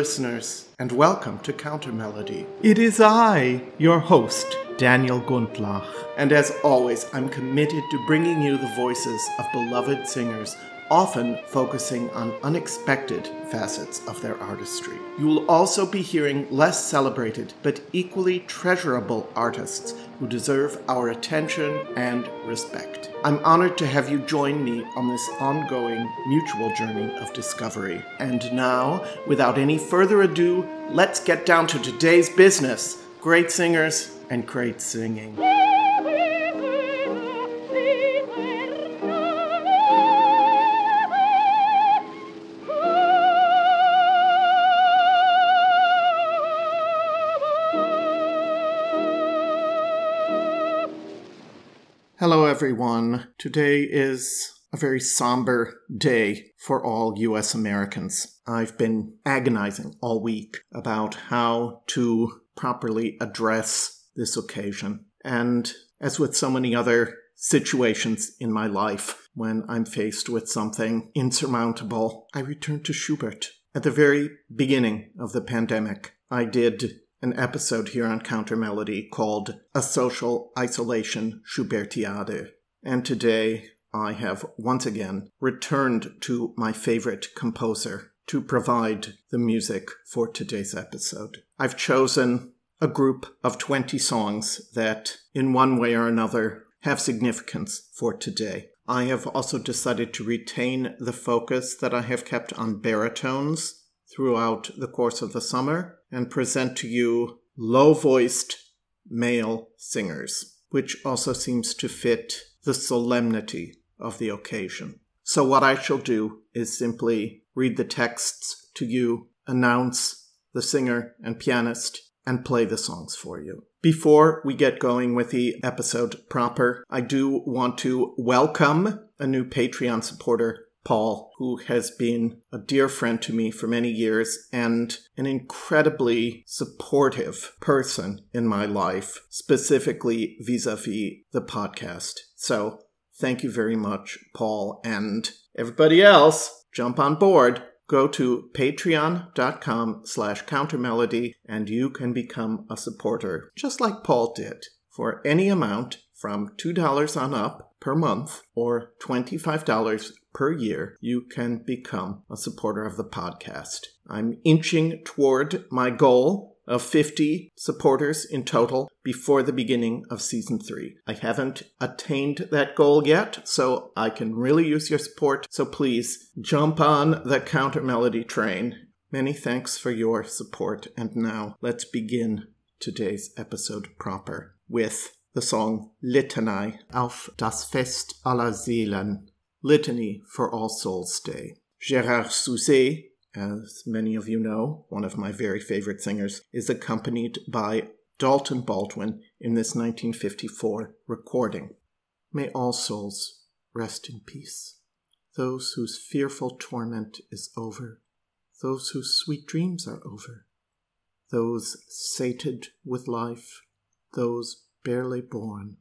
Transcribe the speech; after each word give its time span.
listeners, 0.00 0.66
and 0.78 0.92
welcome 0.92 1.38
to 1.40 1.52
Counter 1.52 1.92
Melody. 1.92 2.46
It 2.62 2.78
is 2.78 3.02
I, 3.02 3.62
your 3.76 3.98
host, 3.98 4.56
Daniel 4.78 5.20
Gundlach. 5.20 5.86
And 6.16 6.32
as 6.32 6.56
always, 6.64 7.04
I'm 7.12 7.28
committed 7.28 7.84
to 7.90 8.06
bringing 8.06 8.40
you 8.40 8.56
the 8.56 8.74
voices 8.76 9.20
of 9.38 9.52
beloved 9.52 10.08
singers, 10.08 10.56
often 10.90 11.38
focusing 11.48 12.08
on 12.12 12.32
unexpected 12.42 13.26
facets 13.50 14.00
of 14.08 14.22
their 14.22 14.40
artistry. 14.40 14.96
You 15.18 15.26
will 15.26 15.50
also 15.50 15.84
be 15.84 16.00
hearing 16.00 16.50
less 16.50 16.82
celebrated 16.82 17.52
but 17.62 17.82
equally 17.92 18.40
treasurable 18.40 19.30
artists 19.36 19.92
who 20.20 20.28
deserve 20.28 20.80
our 20.88 21.08
attention 21.08 21.84
and 21.96 22.28
respect. 22.44 23.10
I'm 23.24 23.42
honored 23.44 23.76
to 23.78 23.86
have 23.86 24.10
you 24.10 24.18
join 24.20 24.62
me 24.62 24.84
on 24.94 25.08
this 25.08 25.28
ongoing 25.40 26.08
mutual 26.28 26.72
journey 26.76 27.12
of 27.18 27.32
discovery. 27.32 28.04
And 28.18 28.52
now, 28.52 29.04
without 29.26 29.58
any 29.58 29.78
further 29.78 30.22
ado, 30.22 30.68
let's 30.90 31.24
get 31.24 31.46
down 31.46 31.66
to 31.68 31.78
today's 31.80 32.28
business 32.28 33.02
great 33.20 33.50
singers 33.50 34.16
and 34.30 34.46
great 34.46 34.80
singing. 34.80 35.36
Everyone. 52.60 53.26
Today 53.38 53.84
is 53.84 54.52
a 54.70 54.76
very 54.76 55.00
somber 55.00 55.80
day 55.96 56.50
for 56.58 56.84
all 56.84 57.14
US 57.16 57.54
Americans. 57.54 58.38
I've 58.46 58.76
been 58.76 59.14
agonizing 59.24 59.94
all 60.02 60.22
week 60.22 60.58
about 60.74 61.14
how 61.14 61.84
to 61.86 62.42
properly 62.58 63.16
address 63.18 64.04
this 64.14 64.36
occasion. 64.36 65.06
And 65.24 65.72
as 66.02 66.20
with 66.20 66.36
so 66.36 66.50
many 66.50 66.74
other 66.74 67.16
situations 67.34 68.36
in 68.38 68.52
my 68.52 68.66
life, 68.66 69.30
when 69.32 69.64
I'm 69.66 69.86
faced 69.86 70.28
with 70.28 70.46
something 70.46 71.12
insurmountable, 71.14 72.26
I 72.34 72.40
return 72.40 72.82
to 72.82 72.92
Schubert. 72.92 73.52
At 73.74 73.84
the 73.84 73.90
very 73.90 74.28
beginning 74.54 75.12
of 75.18 75.32
the 75.32 75.40
pandemic, 75.40 76.12
I 76.30 76.44
did 76.44 77.00
an 77.22 77.38
episode 77.38 77.90
here 77.90 78.06
on 78.06 78.20
Counter 78.20 78.56
Melody 78.56 79.06
called 79.06 79.60
A 79.74 79.82
Social 79.82 80.52
Isolation 80.58 81.42
Schubertiade. 81.46 82.48
And 82.82 83.04
today 83.04 83.66
I 83.92 84.12
have 84.12 84.46
once 84.56 84.86
again 84.86 85.30
returned 85.38 86.12
to 86.20 86.54
my 86.56 86.72
favorite 86.72 87.28
composer 87.36 88.12
to 88.28 88.40
provide 88.40 89.14
the 89.30 89.38
music 89.38 89.90
for 90.06 90.28
today's 90.28 90.74
episode. 90.74 91.38
I've 91.58 91.76
chosen 91.76 92.52
a 92.80 92.88
group 92.88 93.26
of 93.44 93.58
20 93.58 93.98
songs 93.98 94.70
that, 94.72 95.18
in 95.34 95.52
one 95.52 95.78
way 95.78 95.94
or 95.94 96.08
another, 96.08 96.64
have 96.82 97.00
significance 97.00 97.90
for 97.92 98.14
today. 98.14 98.68
I 98.88 99.04
have 99.04 99.26
also 99.26 99.58
decided 99.58 100.14
to 100.14 100.24
retain 100.24 100.94
the 100.98 101.12
focus 101.12 101.76
that 101.76 101.92
I 101.92 102.00
have 102.02 102.24
kept 102.24 102.54
on 102.54 102.80
baritones 102.80 103.84
throughout 104.10 104.70
the 104.78 104.88
course 104.88 105.20
of 105.20 105.34
the 105.34 105.42
summer 105.42 105.99
and 106.10 106.30
present 106.30 106.76
to 106.78 106.88
you 106.88 107.40
low 107.56 107.94
voiced 107.94 108.56
male 109.08 109.68
singers, 109.76 110.58
which 110.70 110.96
also 111.04 111.32
seems 111.32 111.74
to 111.74 111.88
fit 111.88 112.34
the 112.64 112.74
solemnity 112.74 113.76
of 113.98 114.18
the 114.18 114.28
occasion. 114.28 115.00
So, 115.22 115.44
what 115.44 115.62
I 115.62 115.74
shall 115.74 115.98
do 115.98 116.42
is 116.54 116.76
simply 116.76 117.44
read 117.54 117.76
the 117.76 117.84
texts 117.84 118.68
to 118.74 118.86
you, 118.86 119.28
announce 119.46 120.28
the 120.52 120.62
singer 120.62 121.14
and 121.22 121.38
pianist, 121.38 122.00
and 122.26 122.44
play 122.44 122.64
the 122.64 122.78
songs 122.78 123.14
for 123.14 123.40
you. 123.40 123.64
Before 123.82 124.42
we 124.44 124.54
get 124.54 124.78
going 124.78 125.14
with 125.14 125.30
the 125.30 125.56
episode 125.62 126.28
proper, 126.28 126.84
I 126.90 127.00
do 127.00 127.42
want 127.46 127.78
to 127.78 128.14
welcome 128.18 129.08
a 129.18 129.26
new 129.26 129.44
Patreon 129.44 130.04
supporter 130.04 130.66
Paul, 130.84 131.32
who 131.38 131.56
has 131.56 131.90
been 131.90 132.40
a 132.52 132.58
dear 132.58 132.88
friend 132.88 133.20
to 133.22 133.32
me 133.32 133.50
for 133.50 133.66
many 133.66 133.90
years 133.90 134.48
and 134.52 134.96
an 135.16 135.26
incredibly 135.26 136.44
supportive 136.46 137.52
person 137.60 138.22
in 138.32 138.46
my 138.46 138.64
life, 138.64 139.20
specifically 139.28 140.36
vis 140.40 140.66
a 140.66 140.76
vis 140.76 141.18
the 141.32 141.42
podcast. 141.42 142.14
So 142.34 142.80
thank 143.18 143.42
you 143.42 143.50
very 143.50 143.76
much, 143.76 144.18
Paul, 144.34 144.80
and 144.84 145.30
everybody 145.56 146.02
else. 146.02 146.64
Jump 146.72 146.98
on 146.98 147.16
board. 147.16 147.62
Go 147.88 148.06
to 148.06 148.48
patreon.com 148.54 150.02
slash 150.04 150.44
countermelody 150.44 151.32
and 151.44 151.68
you 151.68 151.90
can 151.90 152.12
become 152.12 152.64
a 152.70 152.76
supporter, 152.76 153.50
just 153.56 153.80
like 153.80 154.04
Paul 154.04 154.32
did, 154.32 154.64
for 154.88 155.20
any 155.26 155.48
amount 155.48 155.98
from 156.20 156.50
$2 156.58 157.20
on 157.20 157.34
up 157.34 157.74
per 157.80 157.94
month 157.94 158.42
or 158.54 158.92
$25 159.02 160.12
per 160.34 160.52
year, 160.52 160.96
you 161.00 161.22
can 161.22 161.62
become 161.66 162.22
a 162.30 162.36
supporter 162.36 162.84
of 162.84 162.96
the 162.96 163.04
podcast. 163.04 163.86
I'm 164.06 164.38
inching 164.44 165.02
toward 165.04 165.64
my 165.70 165.90
goal 165.90 166.58
of 166.66 166.82
50 166.82 167.52
supporters 167.56 168.24
in 168.24 168.44
total 168.44 168.90
before 169.02 169.42
the 169.42 169.52
beginning 169.52 170.04
of 170.08 170.22
season 170.22 170.60
three. 170.60 170.96
I 171.06 171.14
haven't 171.14 171.64
attained 171.80 172.48
that 172.52 172.76
goal 172.76 173.06
yet, 173.06 173.48
so 173.48 173.90
I 173.96 174.10
can 174.10 174.36
really 174.36 174.68
use 174.68 174.88
your 174.88 174.98
support. 174.98 175.46
So 175.50 175.64
please 175.64 176.30
jump 176.40 176.80
on 176.80 177.22
the 177.24 177.40
counter 177.40 177.82
melody 177.82 178.22
train. 178.22 178.86
Many 179.10 179.32
thanks 179.32 179.78
for 179.78 179.90
your 179.90 180.22
support. 180.22 180.86
And 180.96 181.16
now 181.16 181.56
let's 181.60 181.84
begin 181.84 182.46
today's 182.78 183.32
episode 183.36 183.88
proper 183.98 184.54
with 184.68 185.16
the 185.32 185.42
song 185.42 185.90
Litanei 186.02 186.78
auf 186.92 187.30
das 187.36 187.64
Fest 187.64 188.20
aller 188.24 188.52
Seelen 188.52 189.30
Litany 189.62 190.22
for 190.26 190.52
All 190.52 190.68
Souls 190.68 191.20
Day. 191.20 191.56
Gérard 191.80 192.30
Souzay, 192.30 193.10
as 193.34 193.84
many 193.86 194.16
of 194.16 194.28
you 194.28 194.40
know, 194.40 194.86
one 194.88 195.04
of 195.04 195.16
my 195.16 195.30
very 195.30 195.60
favorite 195.60 196.00
singers, 196.00 196.42
is 196.52 196.68
accompanied 196.68 197.38
by 197.46 197.88
Dalton 198.18 198.62
Baldwin 198.62 199.22
in 199.40 199.54
this 199.54 199.74
1954 199.74 200.94
recording. 201.06 201.70
May 202.32 202.48
all 202.48 202.72
souls 202.72 203.44
rest 203.72 204.10
in 204.10 204.20
peace. 204.26 204.78
Those 205.36 205.74
whose 205.76 205.96
fearful 205.98 206.56
torment 206.58 207.20
is 207.30 207.50
over, 207.56 208.00
those 208.62 208.90
whose 208.90 209.16
sweet 209.16 209.46
dreams 209.46 209.86
are 209.86 210.00
over, 210.04 210.46
those 211.30 211.76
sated 211.88 212.68
with 212.84 213.06
life, 213.06 213.60
those 214.14 214.64
barely 214.84 215.20
born, 215.20 215.76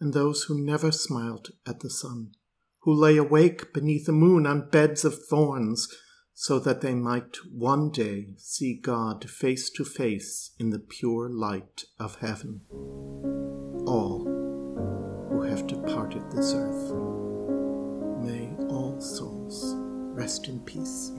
and 0.00 0.12
those 0.12 0.44
who 0.44 0.64
never 0.64 0.92
smiled 0.92 1.50
at 1.66 1.80
the 1.80 1.90
sun 1.90 2.32
who 2.84 2.94
lay 2.94 3.16
awake 3.16 3.72
beneath 3.72 4.04
the 4.04 4.12
moon 4.12 4.46
on 4.46 4.68
beds 4.68 5.06
of 5.06 5.26
thorns, 5.26 5.88
so 6.34 6.58
that 6.58 6.82
they 6.82 6.94
might 6.94 7.36
one 7.50 7.90
day 7.90 8.34
see 8.36 8.74
God 8.74 9.28
face 9.30 9.70
to 9.70 9.84
face 9.84 10.50
in 10.58 10.68
the 10.68 10.78
pure 10.78 11.30
light 11.30 11.84
of 11.98 12.16
heaven. 12.16 12.60
All 13.86 14.24
who 15.30 15.42
have 15.42 15.66
departed 15.66 16.30
this 16.30 16.52
earth, 16.52 16.92
may 18.22 18.54
all 18.68 19.00
souls 19.00 19.74
rest 20.12 20.48
in 20.48 20.60
peace. 20.60 21.10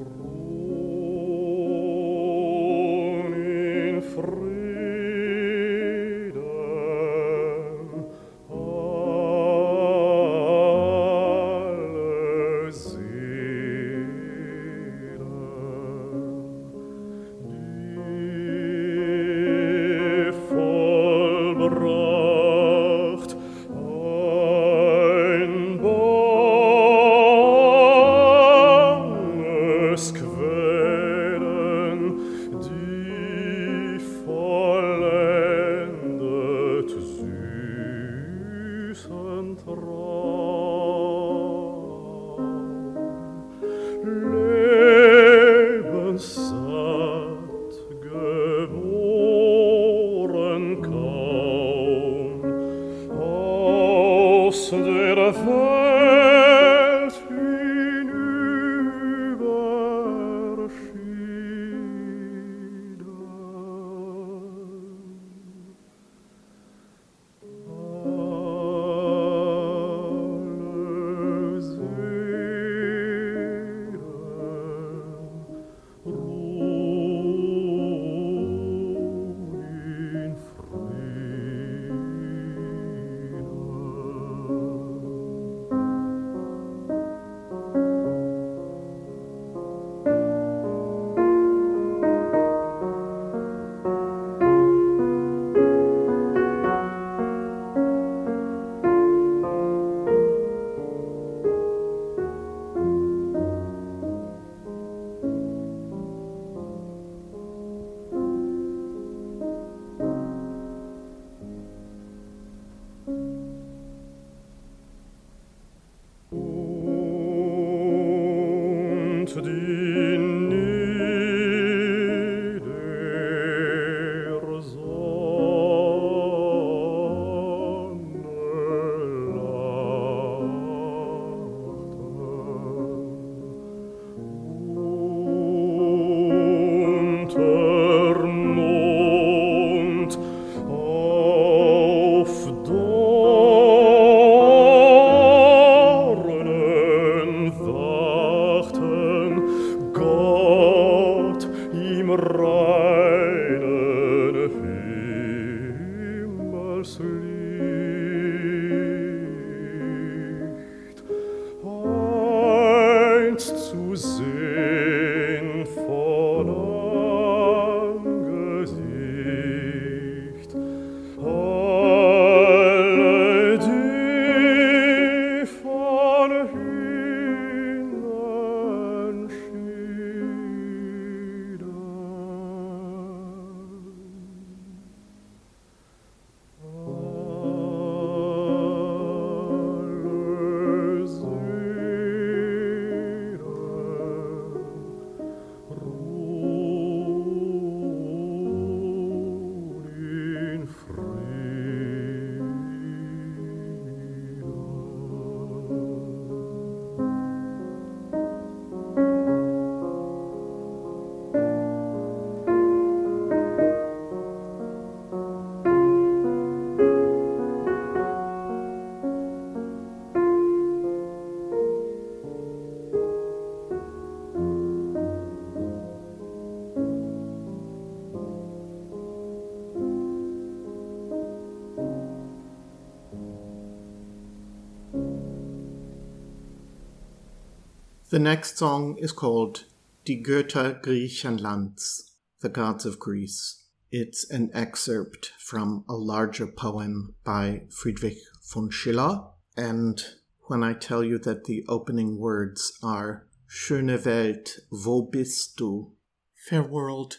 The 238.15 238.19
next 238.19 238.57
song 238.57 238.97
is 238.97 239.11
called 239.11 239.65
Die 240.05 240.23
Götter 240.25 240.81
Griechenlands, 240.81 242.11
The 242.39 242.47
Gods 242.47 242.85
of 242.85 242.97
Greece. 242.97 243.65
It's 243.91 244.23
an 244.31 244.51
excerpt 244.53 245.33
from 245.37 245.83
a 245.89 245.95
larger 245.95 246.47
poem 246.47 247.15
by 247.25 247.63
Friedrich 247.69 248.19
von 248.53 248.69
Schiller. 248.69 249.31
And 249.57 250.01
when 250.43 250.63
I 250.63 250.71
tell 250.71 251.03
you 251.03 251.17
that 251.17 251.43
the 251.43 251.65
opening 251.67 252.17
words 252.17 252.71
are 252.81 253.27
Schöne 253.49 254.05
Welt, 254.05 254.59
wo 254.71 255.01
bist 255.01 255.57
du? 255.57 255.91
Fair 256.37 256.63
world, 256.63 257.17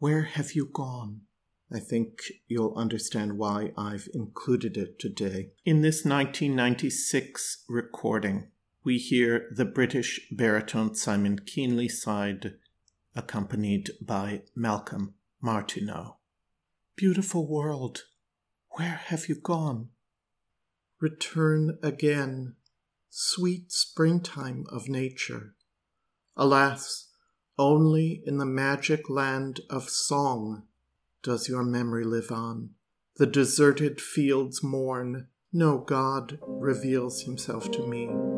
where 0.00 0.22
have 0.22 0.54
you 0.54 0.68
gone? 0.72 1.20
I 1.72 1.78
think 1.78 2.18
you'll 2.48 2.74
understand 2.74 3.38
why 3.38 3.70
I've 3.78 4.08
included 4.12 4.76
it 4.76 4.98
today. 4.98 5.50
In 5.64 5.82
this 5.82 6.04
1996 6.04 7.62
recording, 7.68 8.50
we 8.86 8.98
hear 8.98 9.48
the 9.50 9.64
British 9.64 10.28
baritone 10.30 10.94
Simon 10.94 11.40
Keenlyside, 11.40 12.54
accompanied 13.16 13.90
by 14.00 14.42
Malcolm 14.54 15.14
Martineau. 15.42 16.18
Beautiful 16.94 17.48
world, 17.48 18.04
where 18.76 19.00
have 19.06 19.28
you 19.28 19.34
gone? 19.34 19.88
Return 21.00 21.78
again, 21.82 22.54
sweet 23.10 23.72
springtime 23.72 24.64
of 24.70 24.88
nature. 24.88 25.56
Alas, 26.36 27.08
only 27.58 28.22
in 28.24 28.38
the 28.38 28.46
magic 28.46 29.10
land 29.10 29.62
of 29.68 29.90
song 29.90 30.62
does 31.24 31.48
your 31.48 31.64
memory 31.64 32.04
live 32.04 32.30
on. 32.30 32.70
The 33.16 33.26
deserted 33.26 34.00
fields 34.00 34.62
mourn, 34.62 35.26
no 35.52 35.78
God 35.78 36.38
reveals 36.46 37.22
himself 37.22 37.72
to 37.72 37.84
me. 37.84 38.35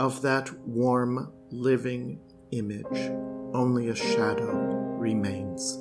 Of 0.00 0.22
that 0.22 0.50
warm, 0.66 1.30
living 1.50 2.20
image, 2.52 3.10
only 3.52 3.90
a 3.90 3.94
shadow 3.94 4.54
remains. 4.98 5.78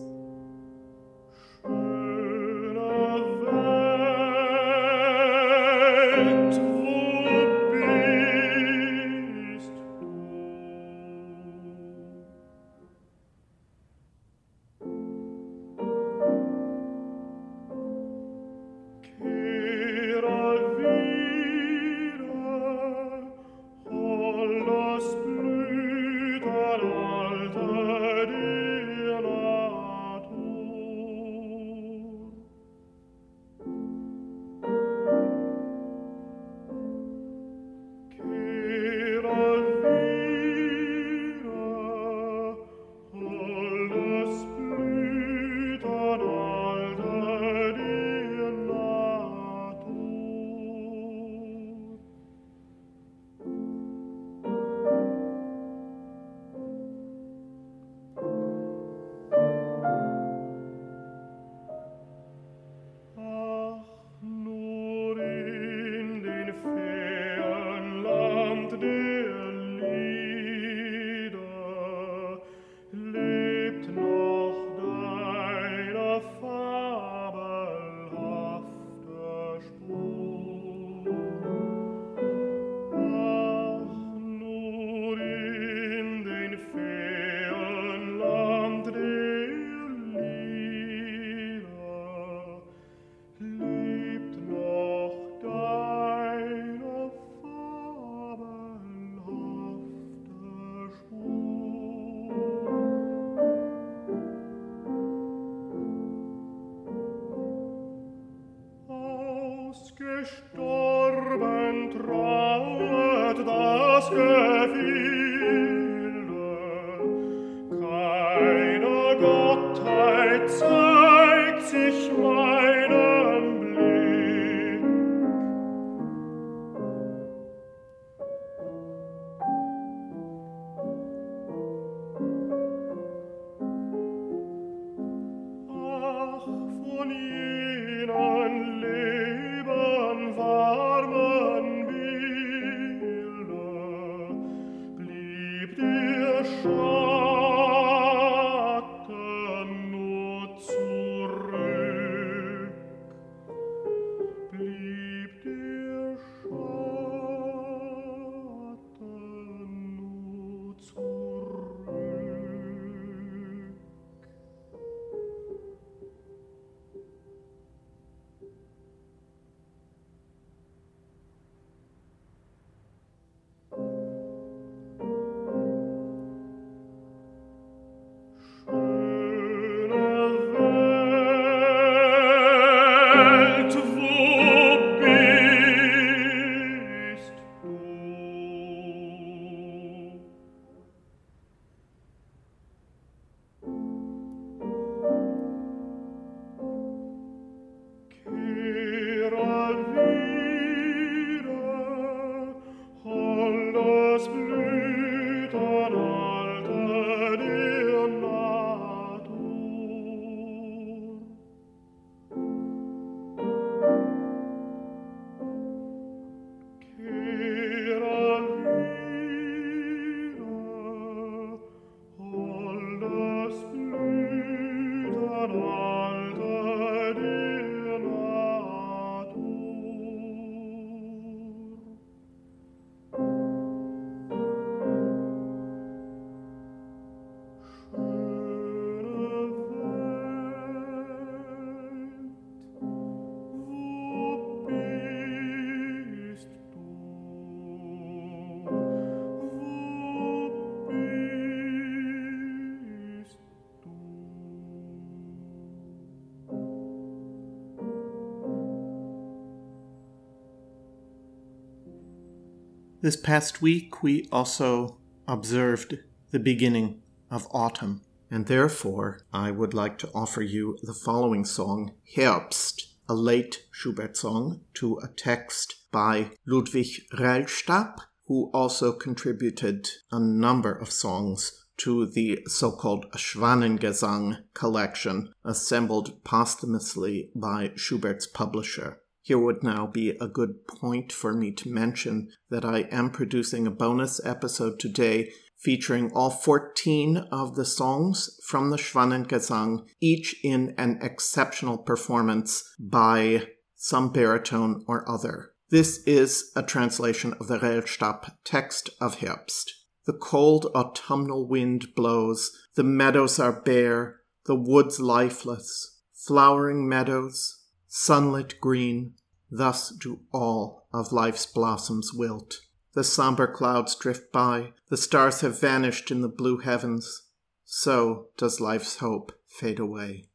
This 263.02 263.16
past 263.16 263.62
week, 263.62 264.04
we 264.04 264.28
also 264.30 264.98
observed 265.26 266.00
the 266.32 266.40
beginning 266.40 267.02
of 267.32 267.48
autumn, 267.52 268.02
and 268.30 268.46
therefore 268.46 269.22
I 269.32 269.52
would 269.52 269.74
like 269.74 269.98
to 270.00 270.10
offer 270.14 270.42
you 270.42 270.78
the 270.84 270.94
following 270.94 271.46
song, 271.46 271.94
Herbst, 272.18 272.82
a 273.08 273.14
late 273.14 273.64
Schubert 273.72 274.18
song 274.18 274.66
to 274.76 274.98
a 275.02 275.08
text 275.08 275.76
by 275.94 276.32
Ludwig 276.46 276.88
Rellstab, 277.14 278.00
who 278.28 278.52
also 278.54 278.92
contributed 278.92 279.88
a 280.12 280.20
number 280.20 280.74
of 280.74 280.92
songs 280.92 281.68
to 281.78 282.06
the 282.06 282.40
so 282.48 282.70
called 282.70 283.06
Schwanengesang 283.16 284.44
collection 284.54 285.32
assembled 285.46 286.22
posthumously 286.26 287.32
by 287.34 287.72
Schubert's 287.78 288.28
publisher. 288.28 289.00
Here 289.30 289.38
would 289.38 289.62
now 289.62 289.86
be 289.86 290.18
a 290.20 290.28
good 290.28 290.66
point 290.66 291.14
for 291.14 291.34
me 291.36 291.52
to 291.52 291.70
mention 291.70 292.30
that 292.50 292.66
I 292.66 292.88
am 292.92 293.12
producing 293.12 293.68
a 293.68 293.70
bonus 293.70 294.20
episode 294.26 294.80
today 294.80 295.32
featuring 295.56 296.12
all 296.14 296.32
14 296.32 297.18
of 297.32 297.54
the 297.54 297.64
songs 297.64 298.40
from 298.44 298.72
the 298.72 298.78
Schwanengesang, 298.78 299.86
each 300.02 300.36
in 300.44 300.74
an 300.80 300.98
exceptional 301.04 301.78
performance 301.78 302.64
by 302.80 303.50
some 303.76 304.12
baritone 304.12 304.84
or 304.88 305.08
other. 305.08 305.52
This 305.70 306.02
is 306.08 306.52
a 306.56 306.64
translation 306.64 307.36
of 307.40 307.46
the 307.46 307.60
Rellstab 307.60 308.32
text 308.44 308.90
of 309.00 309.18
Herbst. 309.18 309.66
The 310.08 310.14
cold 310.14 310.72
autumnal 310.74 311.48
wind 311.48 311.90
blows, 311.96 312.50
the 312.74 312.84
meadows 312.84 313.38
are 313.38 313.62
bare, 313.62 314.22
the 314.48 314.56
woods 314.56 315.00
lifeless, 315.00 316.00
flowering 316.16 316.90
meadows, 316.90 317.58
sunlit 317.88 318.60
green, 318.62 319.14
thus 319.50 319.90
do 319.90 320.22
all 320.32 320.88
of 320.94 321.12
life's 321.12 321.46
blossoms 321.46 322.14
wilt. 322.14 322.62
The 322.94 323.04
somber 323.04 323.48
clouds 323.48 323.96
drift 323.96 324.32
by, 324.32 324.74
the 324.90 324.98
stars 324.98 325.42
have 325.42 325.60
vanished 325.60 326.12
in 326.12 326.22
the 326.22 326.28
blue 326.28 326.58
heavens. 326.58 327.24
So 327.66 328.30
does 328.38 328.60
life's 328.60 328.98
hope 328.98 329.32
fade 329.48 329.80
away. 329.80 330.26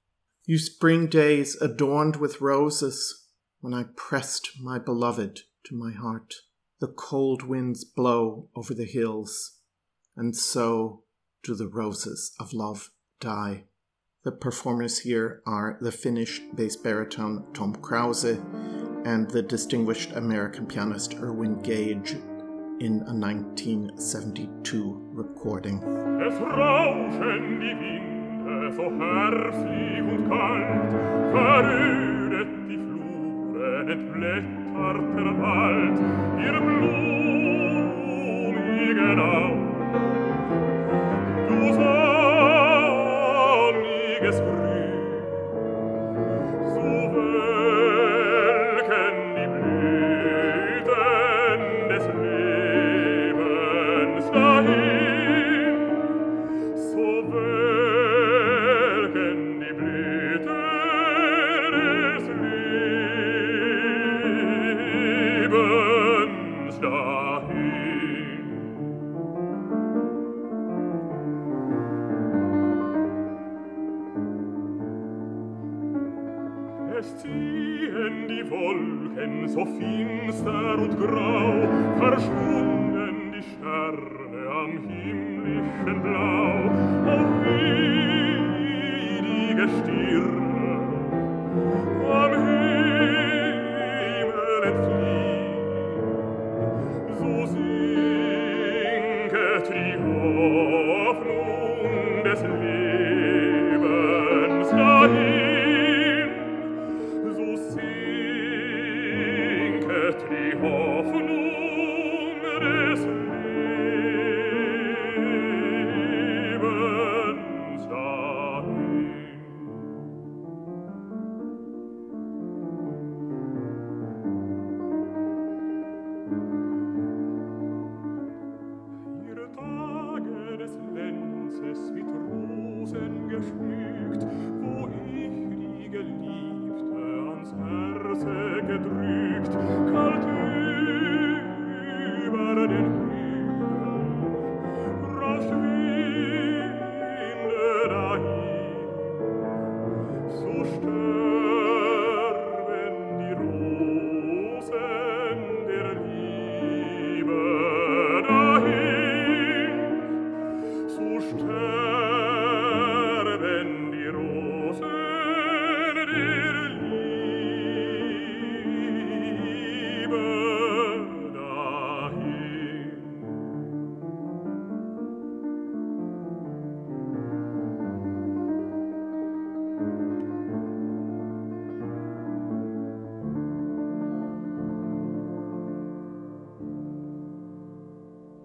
You 0.44 0.58
spring 0.58 1.06
days 1.06 1.56
adorned 1.56 2.16
with 2.16 2.40
roses, 2.40 3.24
when 3.60 3.72
I 3.72 3.86
pressed 3.96 4.50
my 4.60 4.78
beloved 4.78 5.40
to 5.64 5.74
my 5.74 5.92
heart, 5.92 6.34
the 6.80 6.88
cold 6.88 7.42
winds 7.42 7.82
blow 7.82 8.50
over 8.54 8.74
the 8.74 8.84
hills, 8.84 9.58
and 10.16 10.36
so 10.36 11.04
do 11.42 11.54
the 11.54 11.68
roses 11.68 12.34
of 12.38 12.52
love 12.52 12.90
die. 13.20 13.64
The 14.24 14.32
performers 14.32 15.00
here 15.00 15.42
are 15.44 15.76
the 15.82 15.92
Finnish 15.92 16.40
bass 16.54 16.76
baritone 16.76 17.44
Tom 17.52 17.76
Krause 17.76 18.24
and 18.24 19.30
the 19.30 19.42
distinguished 19.42 20.12
American 20.12 20.64
pianist 20.64 21.12
Irwin 21.20 21.60
Gage 21.60 22.12
in 22.80 23.04
a 23.06 23.12
1972 23.12 25.10
recording. 25.12 25.78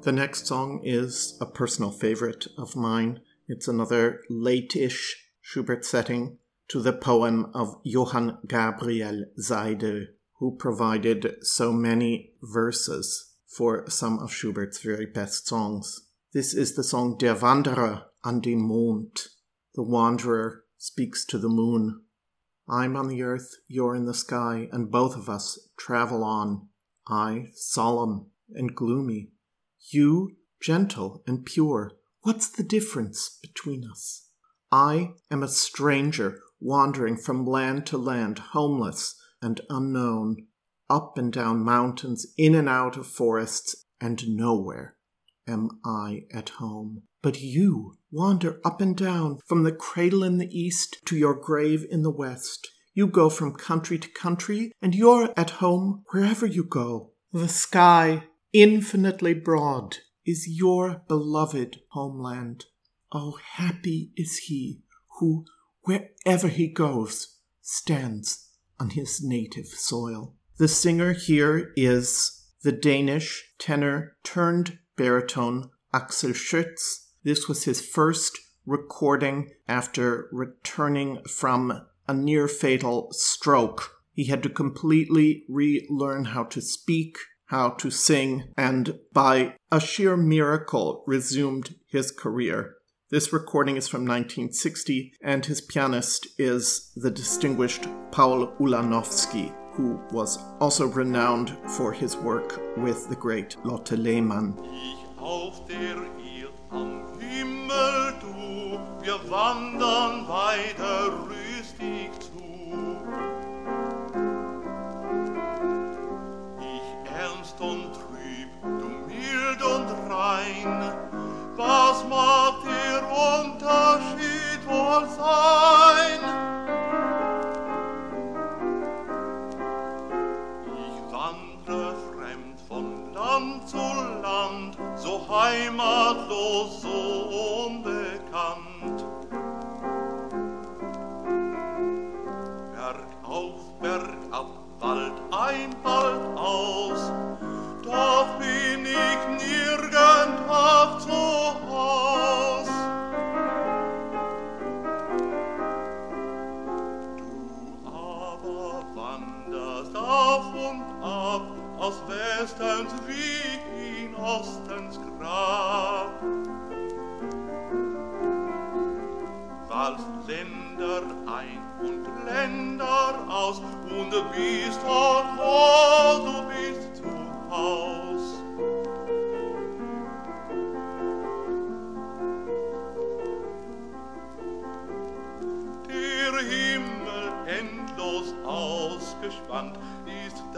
The 0.09 0.15
next 0.15 0.47
song 0.47 0.81
is 0.83 1.37
a 1.39 1.45
personal 1.45 1.91
favorite 1.91 2.47
of 2.57 2.75
mine. 2.75 3.19
It's 3.47 3.67
another 3.67 4.21
late-ish 4.27 5.29
Schubert 5.39 5.85
setting 5.85 6.39
to 6.69 6.81
the 6.81 6.93
poem 6.93 7.51
of 7.53 7.79
Johann 7.83 8.39
Gabriel 8.47 9.25
Seidel, 9.37 10.07
who 10.39 10.57
provided 10.57 11.35
so 11.43 11.71
many 11.71 12.31
verses 12.41 13.35
for 13.45 13.87
some 13.87 14.17
of 14.17 14.33
Schubert's 14.33 14.81
very 14.81 15.05
best 15.05 15.45
songs. 15.45 16.07
This 16.33 16.55
is 16.55 16.75
the 16.75 16.83
song 16.83 17.15
Der 17.19 17.35
Wanderer 17.35 18.05
an 18.23 18.39
dem 18.39 18.67
Mond. 18.67 19.15
The 19.75 19.83
wanderer 19.83 20.63
speaks 20.79 21.23
to 21.25 21.37
the 21.37 21.49
moon. 21.49 22.01
I'm 22.67 22.97
on 22.97 23.09
the 23.09 23.21
earth, 23.21 23.57
you're 23.67 23.93
in 23.93 24.07
the 24.07 24.15
sky, 24.15 24.69
and 24.71 24.89
both 24.89 25.15
of 25.15 25.29
us 25.29 25.69
travel 25.77 26.23
on. 26.23 26.69
I, 27.07 27.49
solemn 27.53 28.31
and 28.55 28.75
gloomy, 28.75 29.33
you, 29.91 30.37
gentle 30.61 31.23
and 31.25 31.45
pure, 31.45 31.91
what's 32.21 32.49
the 32.49 32.63
difference 32.63 33.37
between 33.41 33.85
us? 33.89 34.27
I 34.71 35.11
am 35.31 35.41
a 35.41 35.47
stranger 35.47 36.39
wandering 36.59 37.17
from 37.17 37.45
land 37.45 37.85
to 37.87 37.97
land, 37.97 38.39
homeless 38.39 39.15
and 39.41 39.61
unknown, 39.69 40.47
up 40.89 41.17
and 41.17 41.31
down 41.31 41.63
mountains, 41.63 42.25
in 42.37 42.55
and 42.55 42.67
out 42.67 42.97
of 42.97 43.07
forests, 43.07 43.85
and 44.01 44.27
nowhere 44.27 44.95
am 45.47 45.69
I 45.85 46.23
at 46.33 46.49
home. 46.49 47.03
But 47.21 47.41
you 47.41 47.95
wander 48.11 48.59
up 48.63 48.81
and 48.81 48.95
down 48.95 49.39
from 49.45 49.63
the 49.63 49.71
cradle 49.71 50.23
in 50.23 50.37
the 50.37 50.57
east 50.57 50.97
to 51.05 51.17
your 51.17 51.33
grave 51.33 51.85
in 51.89 52.01
the 52.01 52.11
west. 52.11 52.67
You 52.93 53.07
go 53.07 53.29
from 53.29 53.53
country 53.53 53.97
to 53.97 54.09
country, 54.09 54.71
and 54.81 54.95
you're 54.95 55.33
at 55.37 55.51
home 55.51 56.03
wherever 56.11 56.45
you 56.45 56.63
go. 56.63 57.11
The 57.31 57.47
sky 57.47 58.23
infinitely 58.53 59.33
broad 59.33 59.97
is 60.25 60.47
your 60.47 61.03
beloved 61.07 61.81
homeland. 61.89 62.65
Oh, 63.11 63.39
happy 63.53 64.11
is 64.15 64.37
he 64.47 64.81
who, 65.19 65.45
wherever 65.81 66.47
he 66.47 66.67
goes, 66.67 67.37
stands 67.61 68.49
on 68.79 68.91
his 68.91 69.21
native 69.23 69.67
soil. 69.67 70.35
The 70.57 70.67
singer 70.67 71.13
here 71.13 71.71
is 71.75 72.45
the 72.63 72.71
Danish 72.71 73.53
tenor 73.57 74.17
turned 74.23 74.79
baritone 74.95 75.69
Aksel 75.93 76.33
Schiøtz. 76.33 77.07
This 77.23 77.47
was 77.47 77.63
his 77.63 77.85
first 77.85 78.37
recording 78.65 79.49
after 79.67 80.27
returning 80.31 81.23
from 81.27 81.85
a 82.07 82.13
near 82.13 82.47
fatal 82.47 83.09
stroke. 83.11 83.95
He 84.13 84.25
had 84.25 84.43
to 84.43 84.49
completely 84.49 85.45
relearn 85.47 86.25
how 86.25 86.43
to 86.45 86.61
speak, 86.61 87.17
how 87.49 87.69
to 87.69 87.91
sing, 87.91 88.45
and 88.57 88.99
by 89.13 89.55
a 89.71 89.79
sheer 89.79 90.15
miracle 90.15 91.03
resumed 91.05 91.75
his 91.87 92.11
career. 92.11 92.75
This 93.11 93.33
recording 93.33 93.75
is 93.75 93.87
from 93.87 94.01
1960, 94.01 95.13
and 95.23 95.45
his 95.45 95.61
pianist 95.61 96.27
is 96.37 96.91
the 96.95 97.11
distinguished 97.11 97.87
Paul 98.11 98.53
Ulanowsky, 98.59 99.53
who 99.73 99.99
was 100.11 100.37
also 100.59 100.87
renowned 100.87 101.57
for 101.75 101.91
his 101.91 102.15
work 102.15 102.61
with 102.77 103.09
the 103.09 103.15
great 103.15 103.55
Lotte 103.63 103.97
Lehmann. 103.97 104.55
wir 109.09 109.31
wandern 109.31 110.27
weiter 110.27 111.11
rüstig 111.27 112.28
rein. 120.49 120.93
Was 121.55 122.03
mag 122.07 122.53
der 122.63 123.01
Unterschied 123.39 124.65
wohl 124.65 125.07
sein? 125.09 126.21
Ich 130.87 131.13
wandre 131.13 131.95
fremd 132.11 132.59
von 132.67 133.13
Land 133.13 133.67
zu 133.67 133.77
Land, 133.77 134.77
so 134.95 135.21
heimatlos, 135.29 136.81
so 136.81 137.65
unbekannt. 137.67 139.05
Berg 142.73 143.07
auf, 143.23 143.79
Berg 143.81 145.13
ein, 145.31 145.75
Wald 145.83 146.37
aus, 146.37 147.11
doch 147.83 148.27
bin 148.39 148.58
du 174.09 174.23
bist 174.31 174.79
dort, 174.83 175.25
wo 175.37 176.25
du 176.25 176.47
bist 176.49 176.95
zu 176.97 177.05
Haus. 177.49 178.08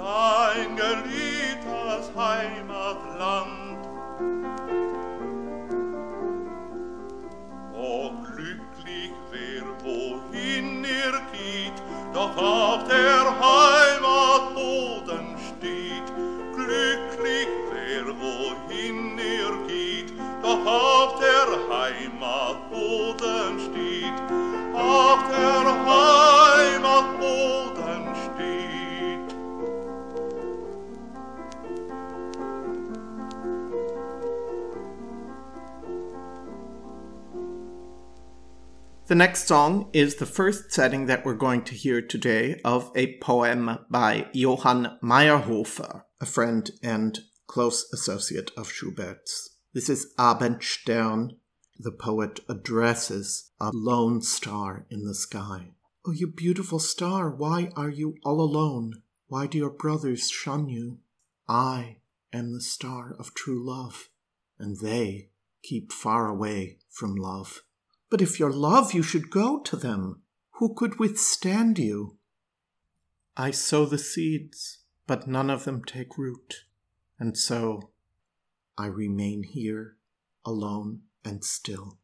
Dein 0.01 0.75
geliebtes 0.75 2.11
Heimatland. 2.15 3.87
Oh, 7.73 8.09
glücklich 8.25 9.11
wer 9.31 9.65
wohin 9.83 10.83
er 10.83 11.21
geht, 11.31 11.77
doch 12.13 12.35
auf 12.37 12.83
der 12.87 13.25
Heimatboden 13.47 15.25
steht. 15.49 16.07
Glücklich 16.55 17.47
wer 17.71 18.05
wohin 18.19 19.19
er 19.19 19.53
geht, 19.67 20.13
doch 20.41 20.65
auf 20.65 21.19
der 21.19 21.49
Heimatboden 21.75 23.59
steht. 23.59 24.17
Auf 24.73 25.19
der 25.29 25.65
Heimatboden 25.65 26.30
The 39.11 39.15
next 39.15 39.45
song 39.45 39.89
is 39.91 40.15
the 40.15 40.25
first 40.25 40.71
setting 40.71 41.07
that 41.07 41.25
we're 41.25 41.33
going 41.33 41.65
to 41.65 41.75
hear 41.75 42.01
today 42.01 42.61
of 42.63 42.93
a 42.95 43.17
poem 43.17 43.79
by 43.89 44.29
Johann 44.31 44.99
Mayrhofer, 45.03 46.03
a 46.21 46.25
friend 46.25 46.71
and 46.81 47.19
close 47.45 47.91
associate 47.91 48.51
of 48.55 48.71
Schubert's. 48.71 49.57
This 49.73 49.89
is 49.89 50.13
Abendstern, 50.17 51.31
the 51.77 51.91
poet 51.91 52.39
addresses 52.47 53.51
a 53.59 53.71
lone 53.73 54.21
star 54.21 54.85
in 54.89 55.03
the 55.03 55.13
sky. 55.13 55.71
Oh, 56.07 56.13
you 56.13 56.27
beautiful 56.27 56.79
star, 56.79 57.29
why 57.29 57.69
are 57.75 57.89
you 57.89 58.15
all 58.23 58.39
alone? 58.39 59.03
Why 59.27 59.45
do 59.45 59.57
your 59.57 59.71
brothers 59.71 60.29
shun 60.29 60.69
you? 60.69 60.99
I 61.49 61.97
am 62.31 62.53
the 62.53 62.61
star 62.61 63.13
of 63.19 63.33
true 63.33 63.61
love, 63.61 64.07
and 64.57 64.79
they 64.79 65.31
keep 65.63 65.91
far 65.91 66.29
away 66.29 66.77
from 66.89 67.15
love. 67.15 67.63
But 68.11 68.21
if 68.21 68.39
your 68.39 68.51
love, 68.51 68.93
you 68.93 69.01
should 69.01 69.31
go 69.31 69.61
to 69.61 69.77
them. 69.77 70.21
Who 70.55 70.75
could 70.75 70.99
withstand 70.99 71.79
you? 71.79 72.17
I 73.37 73.51
sow 73.51 73.85
the 73.85 73.97
seeds, 73.97 74.79
but 75.07 75.27
none 75.27 75.49
of 75.49 75.63
them 75.63 75.83
take 75.83 76.17
root, 76.17 76.65
and 77.17 77.37
so 77.37 77.91
I 78.77 78.87
remain 78.87 79.43
here 79.43 79.95
alone 80.45 81.03
and 81.23 81.43
still. 81.43 81.97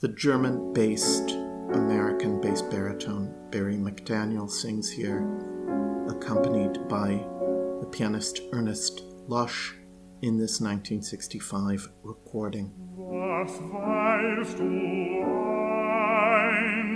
The 0.00 0.08
German 0.08 0.72
based, 0.72 1.32
American 1.74 2.40
based 2.40 2.70
baritone 2.70 3.34
Barry 3.50 3.76
McDaniel 3.76 4.50
sings 4.50 4.90
here, 4.90 5.20
accompanied 6.08 6.88
by 6.88 7.10
the 7.80 7.88
pianist 7.92 8.40
Ernest 8.52 9.02
Lush 9.28 9.74
in 10.22 10.38
this 10.38 10.60
1965 10.60 11.86
recording. 12.02 12.72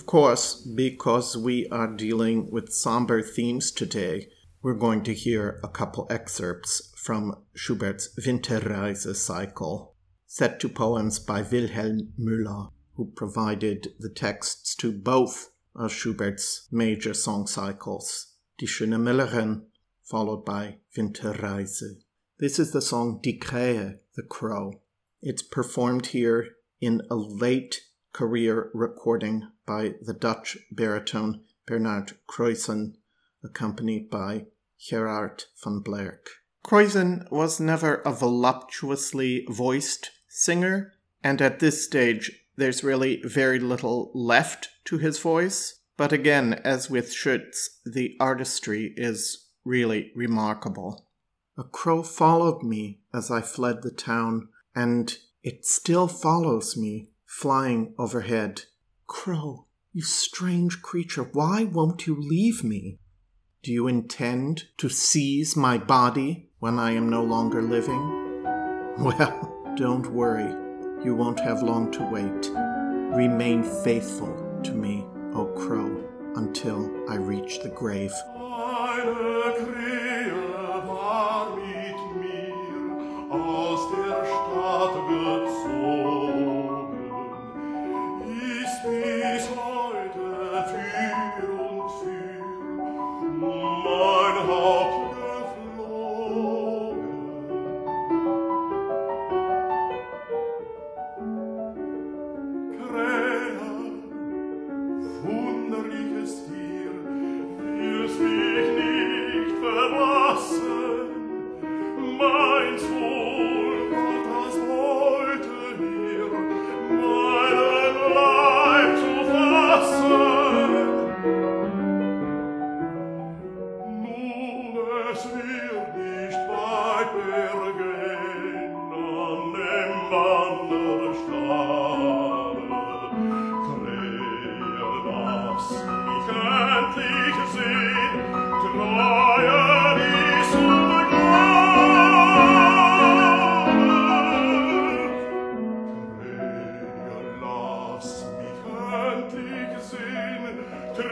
Of 0.00 0.06
course, 0.06 0.54
because 0.54 1.36
we 1.36 1.68
are 1.68 1.86
dealing 1.86 2.50
with 2.50 2.72
somber 2.72 3.20
themes 3.20 3.70
today, 3.70 4.28
we're 4.62 4.72
going 4.72 5.02
to 5.04 5.12
hear 5.12 5.60
a 5.62 5.68
couple 5.68 6.06
excerpts 6.08 6.90
from 6.96 7.36
Schubert's 7.54 8.08
Winterreise 8.18 9.14
cycle, 9.14 9.94
set 10.26 10.58
to 10.60 10.70
poems 10.70 11.18
by 11.18 11.42
Wilhelm 11.42 12.14
Müller, 12.18 12.70
who 12.94 13.12
provided 13.14 13.92
the 13.98 14.08
texts 14.08 14.74
to 14.76 14.90
both 14.90 15.50
of 15.76 15.92
Schubert's 15.92 16.66
major 16.72 17.12
song 17.12 17.46
cycles, 17.46 18.36
Die 18.58 18.64
schöne 18.64 18.98
Müllerin, 18.98 19.66
followed 20.02 20.46
by 20.46 20.76
Winterreise. 20.96 22.00
This 22.38 22.58
is 22.58 22.72
the 22.72 22.80
song 22.80 23.20
Die 23.22 23.38
Krähe, 23.38 23.98
the 24.16 24.22
crow. 24.22 24.80
It's 25.20 25.42
performed 25.42 26.06
here 26.06 26.56
in 26.80 27.02
a 27.10 27.16
late 27.16 27.82
career 28.12 28.70
recording 28.74 29.48
by 29.66 29.94
the 30.02 30.14
Dutch 30.14 30.58
baritone 30.70 31.42
Bernard 31.66 32.12
Kruysen, 32.28 32.94
accompanied 33.44 34.10
by 34.10 34.46
Gerard 34.78 35.44
van 35.62 35.82
Blerk. 35.82 36.26
Kruysen 36.64 37.30
was 37.30 37.60
never 37.60 37.96
a 37.96 38.12
voluptuously 38.12 39.46
voiced 39.48 40.10
singer, 40.28 40.94
and 41.22 41.40
at 41.40 41.60
this 41.60 41.84
stage 41.84 42.46
there's 42.56 42.84
really 42.84 43.22
very 43.24 43.58
little 43.58 44.10
left 44.14 44.68
to 44.84 44.98
his 44.98 45.18
voice. 45.18 45.80
But 45.96 46.12
again, 46.12 46.54
as 46.64 46.90
with 46.90 47.12
Schiøtz, 47.12 47.80
the 47.84 48.16
artistry 48.18 48.94
is 48.96 49.46
really 49.64 50.12
remarkable. 50.14 51.06
A 51.58 51.64
crow 51.64 52.02
followed 52.02 52.62
me 52.62 53.00
as 53.12 53.30
I 53.30 53.42
fled 53.42 53.82
the 53.82 53.90
town, 53.90 54.48
and 54.74 55.16
it 55.42 55.64
still 55.66 56.08
follows 56.08 56.76
me 56.76 57.10
flying 57.30 57.94
overhead. 57.96 58.62
Crow, 59.06 59.64
you 59.92 60.02
strange 60.02 60.82
creature, 60.82 61.22
why 61.32 61.62
won't 61.62 62.04
you 62.04 62.20
leave 62.20 62.64
me? 62.64 62.98
Do 63.62 63.72
you 63.72 63.86
intend 63.86 64.64
to 64.78 64.88
seize 64.88 65.56
my 65.56 65.78
body 65.78 66.50
when 66.58 66.80
I 66.80 66.90
am 66.92 67.08
no 67.08 67.22
longer 67.22 67.62
living? 67.62 68.16
Well, 68.98 69.74
don't 69.76 70.12
worry. 70.12 70.52
You 71.04 71.14
won't 71.14 71.40
have 71.40 71.62
long 71.62 71.90
to 71.92 72.02
wait. 72.02 72.50
Remain 73.16 73.62
faithful 73.62 74.60
to 74.64 74.72
me, 74.72 75.06
O 75.32 75.46
crow, 75.56 76.04
until 76.34 76.90
I 77.08 77.14
reach 77.14 77.62
the 77.62 77.70
grave. 77.70 78.12
Oh. 83.32 83.69
The 151.02 151.06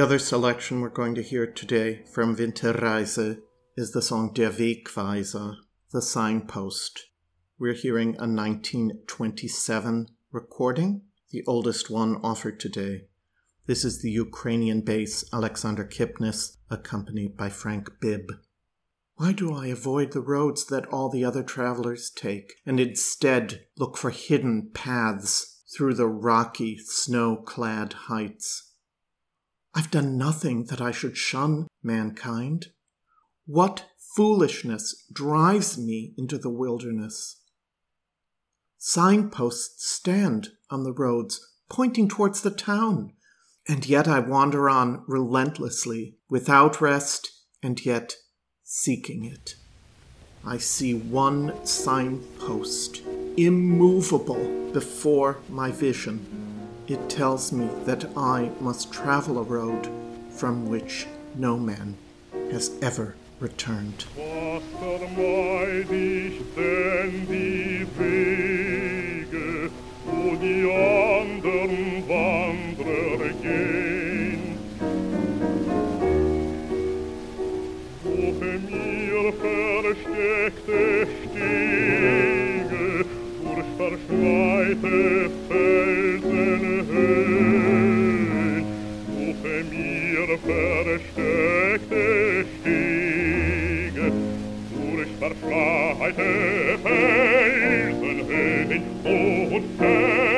other 0.00 0.18
selection 0.18 0.80
we're 0.80 0.88
going 0.88 1.14
to 1.14 1.22
hear 1.22 1.46
today 1.46 2.02
from 2.12 2.34
Winterreise 2.34 3.38
is 3.76 3.92
the 3.92 4.02
song 4.02 4.32
Der 4.34 4.50
Wegweiser, 4.50 5.54
the 5.92 6.02
signpost. 6.02 7.04
We're 7.58 7.72
hearing 7.72 8.08
a 8.16 8.28
1927 8.28 10.08
recording, 10.30 11.00
the 11.30 11.42
oldest 11.46 11.88
one 11.88 12.16
offered 12.16 12.60
today. 12.60 13.06
This 13.64 13.82
is 13.82 14.02
the 14.02 14.10
Ukrainian 14.10 14.82
bass 14.82 15.24
Alexander 15.32 15.86
Kipnis, 15.86 16.58
accompanied 16.68 17.34
by 17.34 17.48
Frank 17.48 17.92
Bibb. 17.98 18.30
Why 19.14 19.32
do 19.32 19.54
I 19.54 19.68
avoid 19.68 20.12
the 20.12 20.20
roads 20.20 20.66
that 20.66 20.84
all 20.88 21.08
the 21.08 21.24
other 21.24 21.42
travelers 21.42 22.10
take, 22.10 22.56
and 22.66 22.78
instead 22.78 23.64
look 23.78 23.96
for 23.96 24.10
hidden 24.10 24.70
paths 24.74 25.62
through 25.74 25.94
the 25.94 26.08
rocky, 26.08 26.76
snow 26.76 27.36
clad 27.36 27.94
heights? 27.94 28.74
I've 29.74 29.90
done 29.90 30.18
nothing 30.18 30.64
that 30.64 30.82
I 30.82 30.90
should 30.90 31.16
shun 31.16 31.68
mankind. 31.82 32.66
What 33.46 33.86
foolishness 34.14 35.06
drives 35.10 35.78
me 35.78 36.12
into 36.18 36.36
the 36.36 36.50
wilderness? 36.50 37.40
Signposts 38.78 39.90
stand 39.90 40.50
on 40.70 40.84
the 40.84 40.92
roads, 40.92 41.40
pointing 41.68 42.08
towards 42.08 42.42
the 42.42 42.50
town, 42.50 43.12
and 43.68 43.86
yet 43.86 44.06
I 44.06 44.20
wander 44.20 44.70
on 44.70 45.02
relentlessly, 45.06 46.16
without 46.28 46.80
rest, 46.80 47.30
and 47.62 47.84
yet 47.84 48.16
seeking 48.62 49.24
it. 49.24 49.56
I 50.44 50.58
see 50.58 50.94
one 50.94 51.52
signpost, 51.64 53.02
immovable 53.36 54.70
before 54.72 55.38
my 55.48 55.72
vision 55.72 56.56
it 56.88 57.10
tells 57.10 57.50
me 57.50 57.68
that 57.84 58.04
I 58.16 58.52
must 58.60 58.92
travel 58.92 59.38
a 59.38 59.42
road 59.42 59.90
from 60.30 60.68
which 60.68 61.06
no 61.34 61.58
man 61.58 61.96
has 62.52 62.70
ever 62.80 63.16
returned. 63.40 64.04
die 70.46 70.70
andern 70.70 71.76
Wanderer 72.08 73.32
gehn. 73.42 74.42
Suche 78.04 78.52
mir 78.68 79.24
versteckte 79.42 80.82
Stiege 81.16 82.84
durch 83.42 83.70
verschneite 83.76 84.96
Felsenhöhen. 85.48 86.64
Suche 89.08 89.56
mir 89.72 90.28
versteckte 90.46 92.04
Stiege 92.54 94.06
durch 94.74 95.12
verschneite 95.18 96.30
Felsenhöhen. 96.84 98.82
Oh, 99.04 99.08
und 99.56 99.66
Felsenhöhen. 99.78 100.35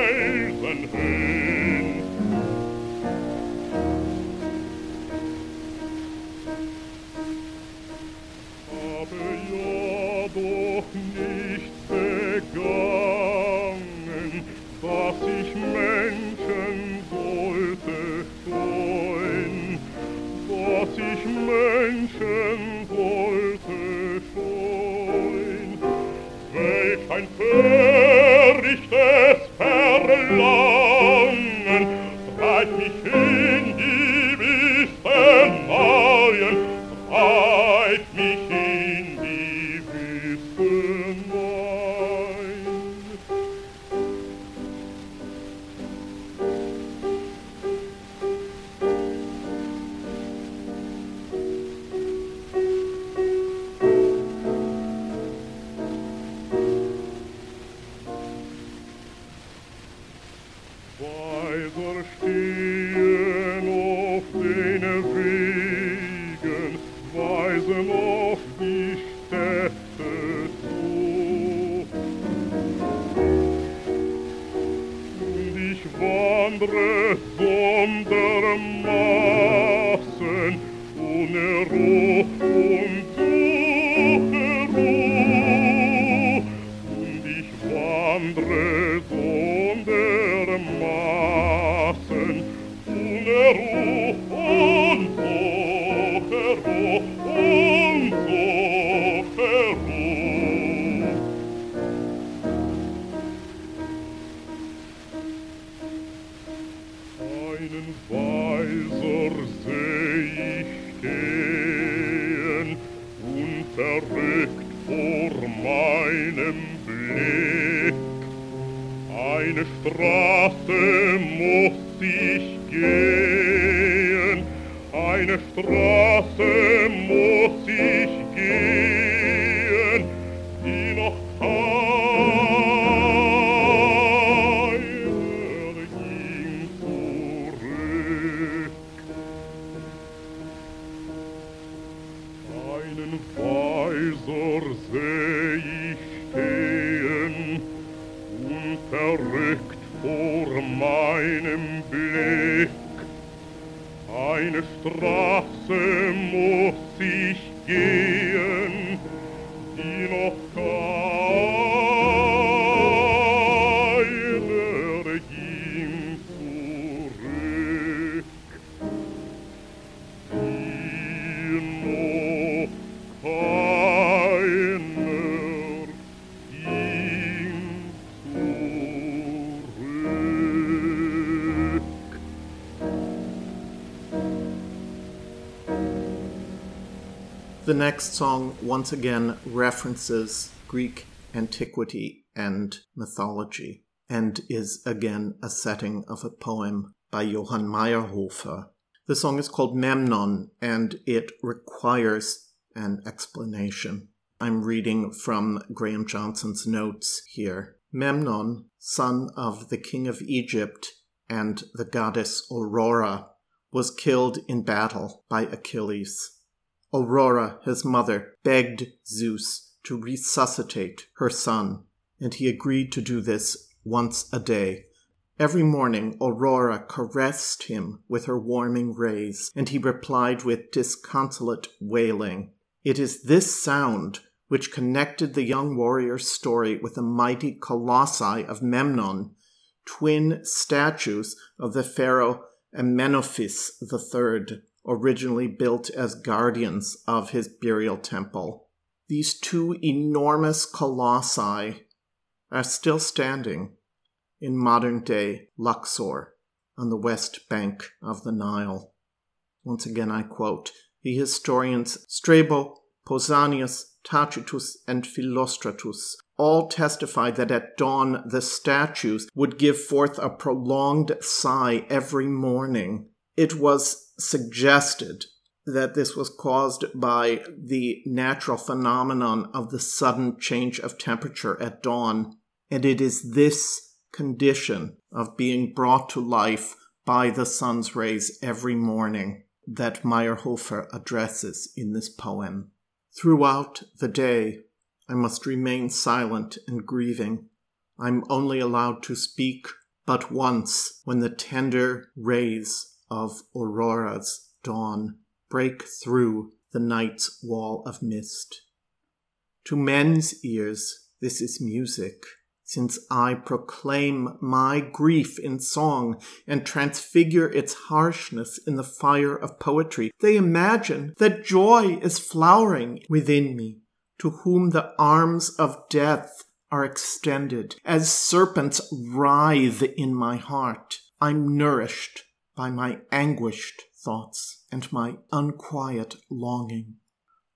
doch 10.38 10.84
nicht 10.94 11.72
begangen, 11.88 12.62
was 14.80 15.16
ich 15.40 15.54
Menschen 15.54 17.02
wollte 17.10 17.98
scheuen, 18.44 19.78
was 20.48 20.90
ich 20.96 21.22
Menschen 21.24 22.58
wollte 22.88 23.80
scheuen. 24.32 25.70
Welch 26.52 27.10
ein 27.10 27.26
Fehler! 27.36 28.07
Straße 119.88 121.18
muss 121.18 121.72
ich 122.00 122.58
gehen, 122.68 124.46
eine 124.92 125.38
Straße 125.38 126.67
next 187.98 188.14
song 188.14 188.56
once 188.62 188.92
again 188.92 189.36
references 189.44 190.52
Greek 190.68 191.04
antiquity 191.34 192.24
and 192.36 192.78
mythology 192.94 193.82
and 194.08 194.40
is 194.48 194.80
again 194.86 195.34
a 195.42 195.50
setting 195.50 196.04
of 196.06 196.22
a 196.22 196.30
poem 196.30 196.94
by 197.10 197.22
Johann 197.22 197.66
Mayrhofer. 197.66 198.68
The 199.08 199.16
song 199.16 199.40
is 199.40 199.48
called 199.48 199.76
Memnon 199.76 200.52
and 200.62 201.00
it 201.08 201.32
requires 201.42 202.52
an 202.76 203.02
explanation. 203.04 204.10
I'm 204.40 204.62
reading 204.62 205.10
from 205.10 205.60
Graham 205.74 206.06
Johnson's 206.06 206.68
notes 206.68 207.22
here. 207.26 207.78
Memnon, 207.90 208.66
son 208.78 209.28
of 209.36 209.70
the 209.70 209.78
king 209.78 210.06
of 210.06 210.22
Egypt 210.22 210.86
and 211.28 211.64
the 211.74 211.84
goddess 211.84 212.46
Aurora, 212.48 213.30
was 213.72 213.90
killed 213.90 214.38
in 214.46 214.62
battle 214.62 215.24
by 215.28 215.42
Achilles. 215.42 216.37
Aurora, 216.92 217.58
his 217.64 217.84
mother, 217.84 218.34
begged 218.42 218.86
Zeus 219.06 219.74
to 219.84 220.00
resuscitate 220.00 221.06
her 221.16 221.30
son, 221.30 221.84
and 222.20 222.34
he 222.34 222.48
agreed 222.48 222.92
to 222.92 223.00
do 223.00 223.20
this 223.20 223.68
once 223.84 224.28
a 224.32 224.38
day. 224.38 224.86
Every 225.38 225.62
morning, 225.62 226.16
Aurora 226.20 226.84
caressed 226.88 227.64
him 227.64 228.02
with 228.08 228.24
her 228.24 228.38
warming 228.38 228.94
rays, 228.94 229.52
and 229.54 229.68
he 229.68 229.78
replied 229.78 230.42
with 230.42 230.72
disconsolate 230.72 231.68
wailing. 231.80 232.52
It 232.84 232.98
is 232.98 233.22
this 233.22 233.62
sound 233.62 234.20
which 234.48 234.72
connected 234.72 235.34
the 235.34 235.44
young 235.44 235.76
warrior's 235.76 236.28
story 236.28 236.78
with 236.78 236.94
the 236.94 237.02
mighty 237.02 237.52
colossi 237.52 238.44
of 238.44 238.62
Memnon, 238.62 239.34
twin 239.84 240.40
statues 240.42 241.36
of 241.58 241.72
the 241.72 241.84
pharaoh 241.84 242.44
Amenophis 242.74 243.70
III, 243.82 244.62
originally 244.88 245.46
built 245.46 245.90
as 245.90 246.14
guardians 246.14 246.96
of 247.06 247.30
his 247.30 247.46
burial 247.46 247.98
temple. 247.98 248.68
These 249.08 249.38
two 249.38 249.76
enormous 249.82 250.66
colossi 250.66 251.86
are 252.50 252.64
still 252.64 252.98
standing 252.98 253.76
in 254.40 254.56
modern 254.56 255.02
day 255.02 255.48
Luxor 255.58 256.34
on 256.76 256.90
the 256.90 256.96
west 256.96 257.48
bank 257.48 257.90
of 258.02 258.22
the 258.22 258.32
Nile. 258.32 258.94
Once 259.64 259.84
again, 259.84 260.10
I 260.10 260.22
quote 260.22 260.72
the 261.02 261.14
historians 261.14 261.98
Strabo, 262.08 262.76
Pausanias, 263.06 263.84
Tacitus, 264.04 264.78
and 264.86 265.04
Philostratus 265.04 266.14
all 266.38 266.68
testify 266.68 267.30
that 267.32 267.50
at 267.50 267.76
dawn 267.76 268.22
the 268.26 268.40
statues 268.40 269.28
would 269.34 269.58
give 269.58 269.78
forth 269.78 270.18
a 270.18 270.30
prolonged 270.30 271.16
sigh 271.20 271.84
every 271.90 272.26
morning. 272.26 273.08
It 273.36 273.56
was 273.58 274.07
suggested 274.18 275.26
that 275.66 275.94
this 275.94 276.16
was 276.16 276.30
caused 276.30 276.86
by 276.94 277.44
the 277.56 278.02
natural 278.06 278.56
phenomenon 278.56 279.50
of 279.52 279.70
the 279.70 279.78
sudden 279.78 280.38
change 280.38 280.80
of 280.80 280.98
temperature 280.98 281.60
at 281.62 281.82
dawn. 281.82 282.36
And 282.70 282.84
it 282.84 283.00
is 283.00 283.32
this 283.32 283.96
condition 284.12 284.96
of 285.12 285.36
being 285.36 285.74
brought 285.74 286.08
to 286.10 286.20
life 286.20 286.74
by 287.04 287.30
the 287.30 287.46
sun's 287.46 287.94
rays 287.94 288.38
every 288.42 288.74
morning 288.74 289.44
that 289.66 290.02
Mayrhofer 290.02 290.86
addresses 290.92 291.72
in 291.76 291.92
this 291.92 292.08
poem. 292.08 292.70
Throughout 293.18 293.82
the 293.98 294.08
day, 294.08 294.60
I 295.08 295.14
must 295.14 295.46
remain 295.46 295.90
silent 295.90 296.58
and 296.66 296.86
grieving. 296.86 297.48
I'm 297.98 298.24
only 298.30 298.60
allowed 298.60 299.02
to 299.04 299.14
speak 299.14 299.66
but 300.06 300.32
once 300.32 301.02
when 301.04 301.18
the 301.18 301.28
tender 301.28 302.08
rays 302.16 302.94
of 303.10 303.42
Aurora's 303.54 304.50
dawn 304.62 305.18
break 305.50 305.82
through 305.84 306.52
the 306.72 306.80
night's 306.80 307.38
wall 307.42 307.82
of 307.86 308.02
mist. 308.02 308.62
To 309.64 309.76
men's 309.76 310.44
ears, 310.44 311.08
this 311.20 311.40
is 311.40 311.60
music 311.60 312.24
since 312.68 312.98
I 313.10 313.32
proclaim 313.32 314.36
my 314.42 314.80
grief 314.80 315.38
in 315.38 315.58
song 315.58 316.20
and 316.46 316.66
transfigure 316.66 317.48
its 317.48 317.72
harshness 317.72 318.60
in 318.66 318.76
the 318.76 318.84
fire 318.84 319.34
of 319.34 319.58
poetry. 319.58 320.10
They 320.20 320.36
imagine 320.36 321.14
that 321.16 321.46
joy 321.46 321.98
is 322.02 322.18
flowering 322.18 323.00
within 323.08 323.56
me, 323.56 323.78
to 324.18 324.30
whom 324.30 324.70
the 324.70 324.92
arms 324.98 325.48
of 325.58 325.88
death 325.88 326.44
are 326.70 326.84
extended, 326.84 327.76
as 327.86 328.12
serpents 328.12 328.82
writhe 328.92 329.82
in 329.82 330.14
my 330.14 330.36
heart. 330.36 330.98
I'm 331.22 331.56
nourished 331.56 332.24
by 332.58 332.68
my 332.70 332.98
anguished 333.12 333.84
thoughts 334.04 334.64
and 334.72 334.92
my 334.92 335.14
unquiet 335.30 336.16
longing. 336.28 336.96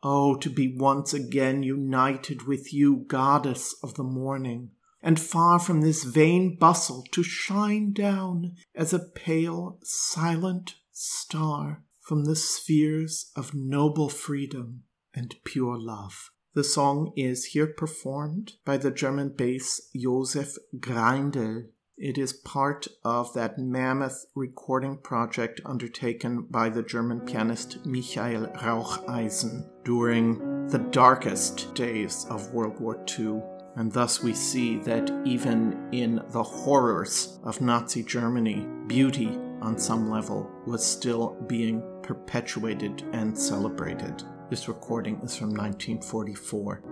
Oh, 0.01 0.37
to 0.37 0.49
be 0.49 0.77
once 0.79 1.13
again 1.13 1.65
united 1.65 2.47
with 2.47 2.73
you, 2.73 3.05
goddess 3.09 3.75
of 3.83 3.95
the 3.95 4.05
morning 4.05 4.71
and 5.03 5.19
far 5.19 5.59
from 5.59 5.81
this 5.81 6.05
vain 6.05 6.57
bustle 6.57 7.05
to 7.11 7.25
shine 7.25 7.93
down 7.93 8.55
as 8.77 8.93
a 8.93 9.01
pale, 9.01 9.81
silent 9.83 10.77
star 10.93 11.83
from 11.99 12.25
the 12.25 12.37
spheres 12.37 13.33
of 13.35 13.55
noble 13.55 14.09
freedom 14.09 14.85
and 15.13 15.35
pure 15.43 15.77
love. 15.77 16.31
The 16.55 16.63
song 16.63 17.13
is 17.17 17.47
here 17.47 17.67
performed 17.67 18.53
by 18.65 18.77
the 18.77 18.93
German 18.93 19.31
bass 19.31 19.81
Josef 19.97 20.55
Greindl. 20.79 21.65
It 22.03 22.19
is 22.19 22.33
part 22.33 22.89
of 23.05 23.33
that 23.35 23.59
mammoth 23.61 24.27
recording 24.35 24.97
project 24.97 25.61
undertaken 25.65 26.49
by 26.51 26.69
the 26.69 26.83
German 26.83 27.21
pianist 27.21 27.87
Michael 27.87 28.49
Raucheisen 28.61 29.65
during 29.85 30.67
the 30.67 30.81
darkest 30.81 31.73
days 31.77 32.27
of 32.29 32.53
World 32.53 32.81
War 32.81 32.99
II. 33.17 33.41
And 33.77 33.93
thus 33.93 34.21
we 34.21 34.35
see 34.35 34.79
that 34.79 35.13
even 35.25 35.79
in 35.93 36.21
the 36.31 36.43
horrors 36.43 37.39
of 37.45 37.61
Nazi 37.61 38.03
Germany, 38.03 38.67
beauty 38.89 39.39
on 39.61 39.79
some 39.79 40.11
level 40.11 40.51
was 40.67 40.85
still 40.85 41.37
being 41.47 41.85
perpetuated 42.03 43.05
and 43.13 43.39
celebrated. 43.39 44.25
This 44.51 44.67
recording 44.67 45.21
is 45.23 45.37
from 45.37 45.55
1944. 45.55 46.83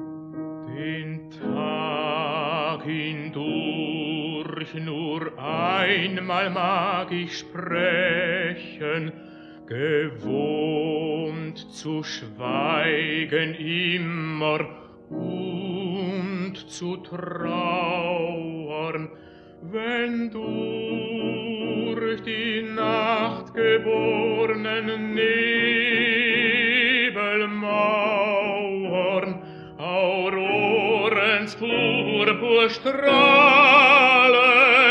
Hindurch 4.60 4.84
nur 4.84 5.38
einmal 5.38 6.50
mag 6.50 7.10
ich 7.12 7.38
sprechen, 7.38 9.10
gewohnt 9.66 11.56
zu 11.72 12.02
schweigen 12.02 13.54
immer 13.54 14.68
und 15.08 16.56
zu 16.68 16.98
trauern, 16.98 17.48
wenn 19.62 20.30
durch 20.30 22.20
die 22.22 22.60
Nacht 22.62 23.54
gebornen 23.54 25.14
Nebelmauern 25.14 25.80
Aurorens 29.78 31.56
Purpurstrahlen 32.20 34.89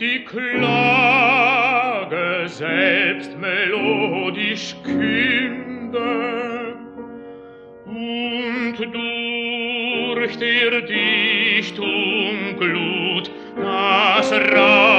die 0.00 0.24
Klage 0.24 1.68
selbst 2.48 3.38
melodisch 3.38 4.74
künde. 4.82 6.74
Und 7.84 8.76
durch 8.78 10.38
der 10.38 10.80
Dichtung 10.80 12.56
Glut 12.58 13.30
das 13.56 14.32
Rad 14.32 14.89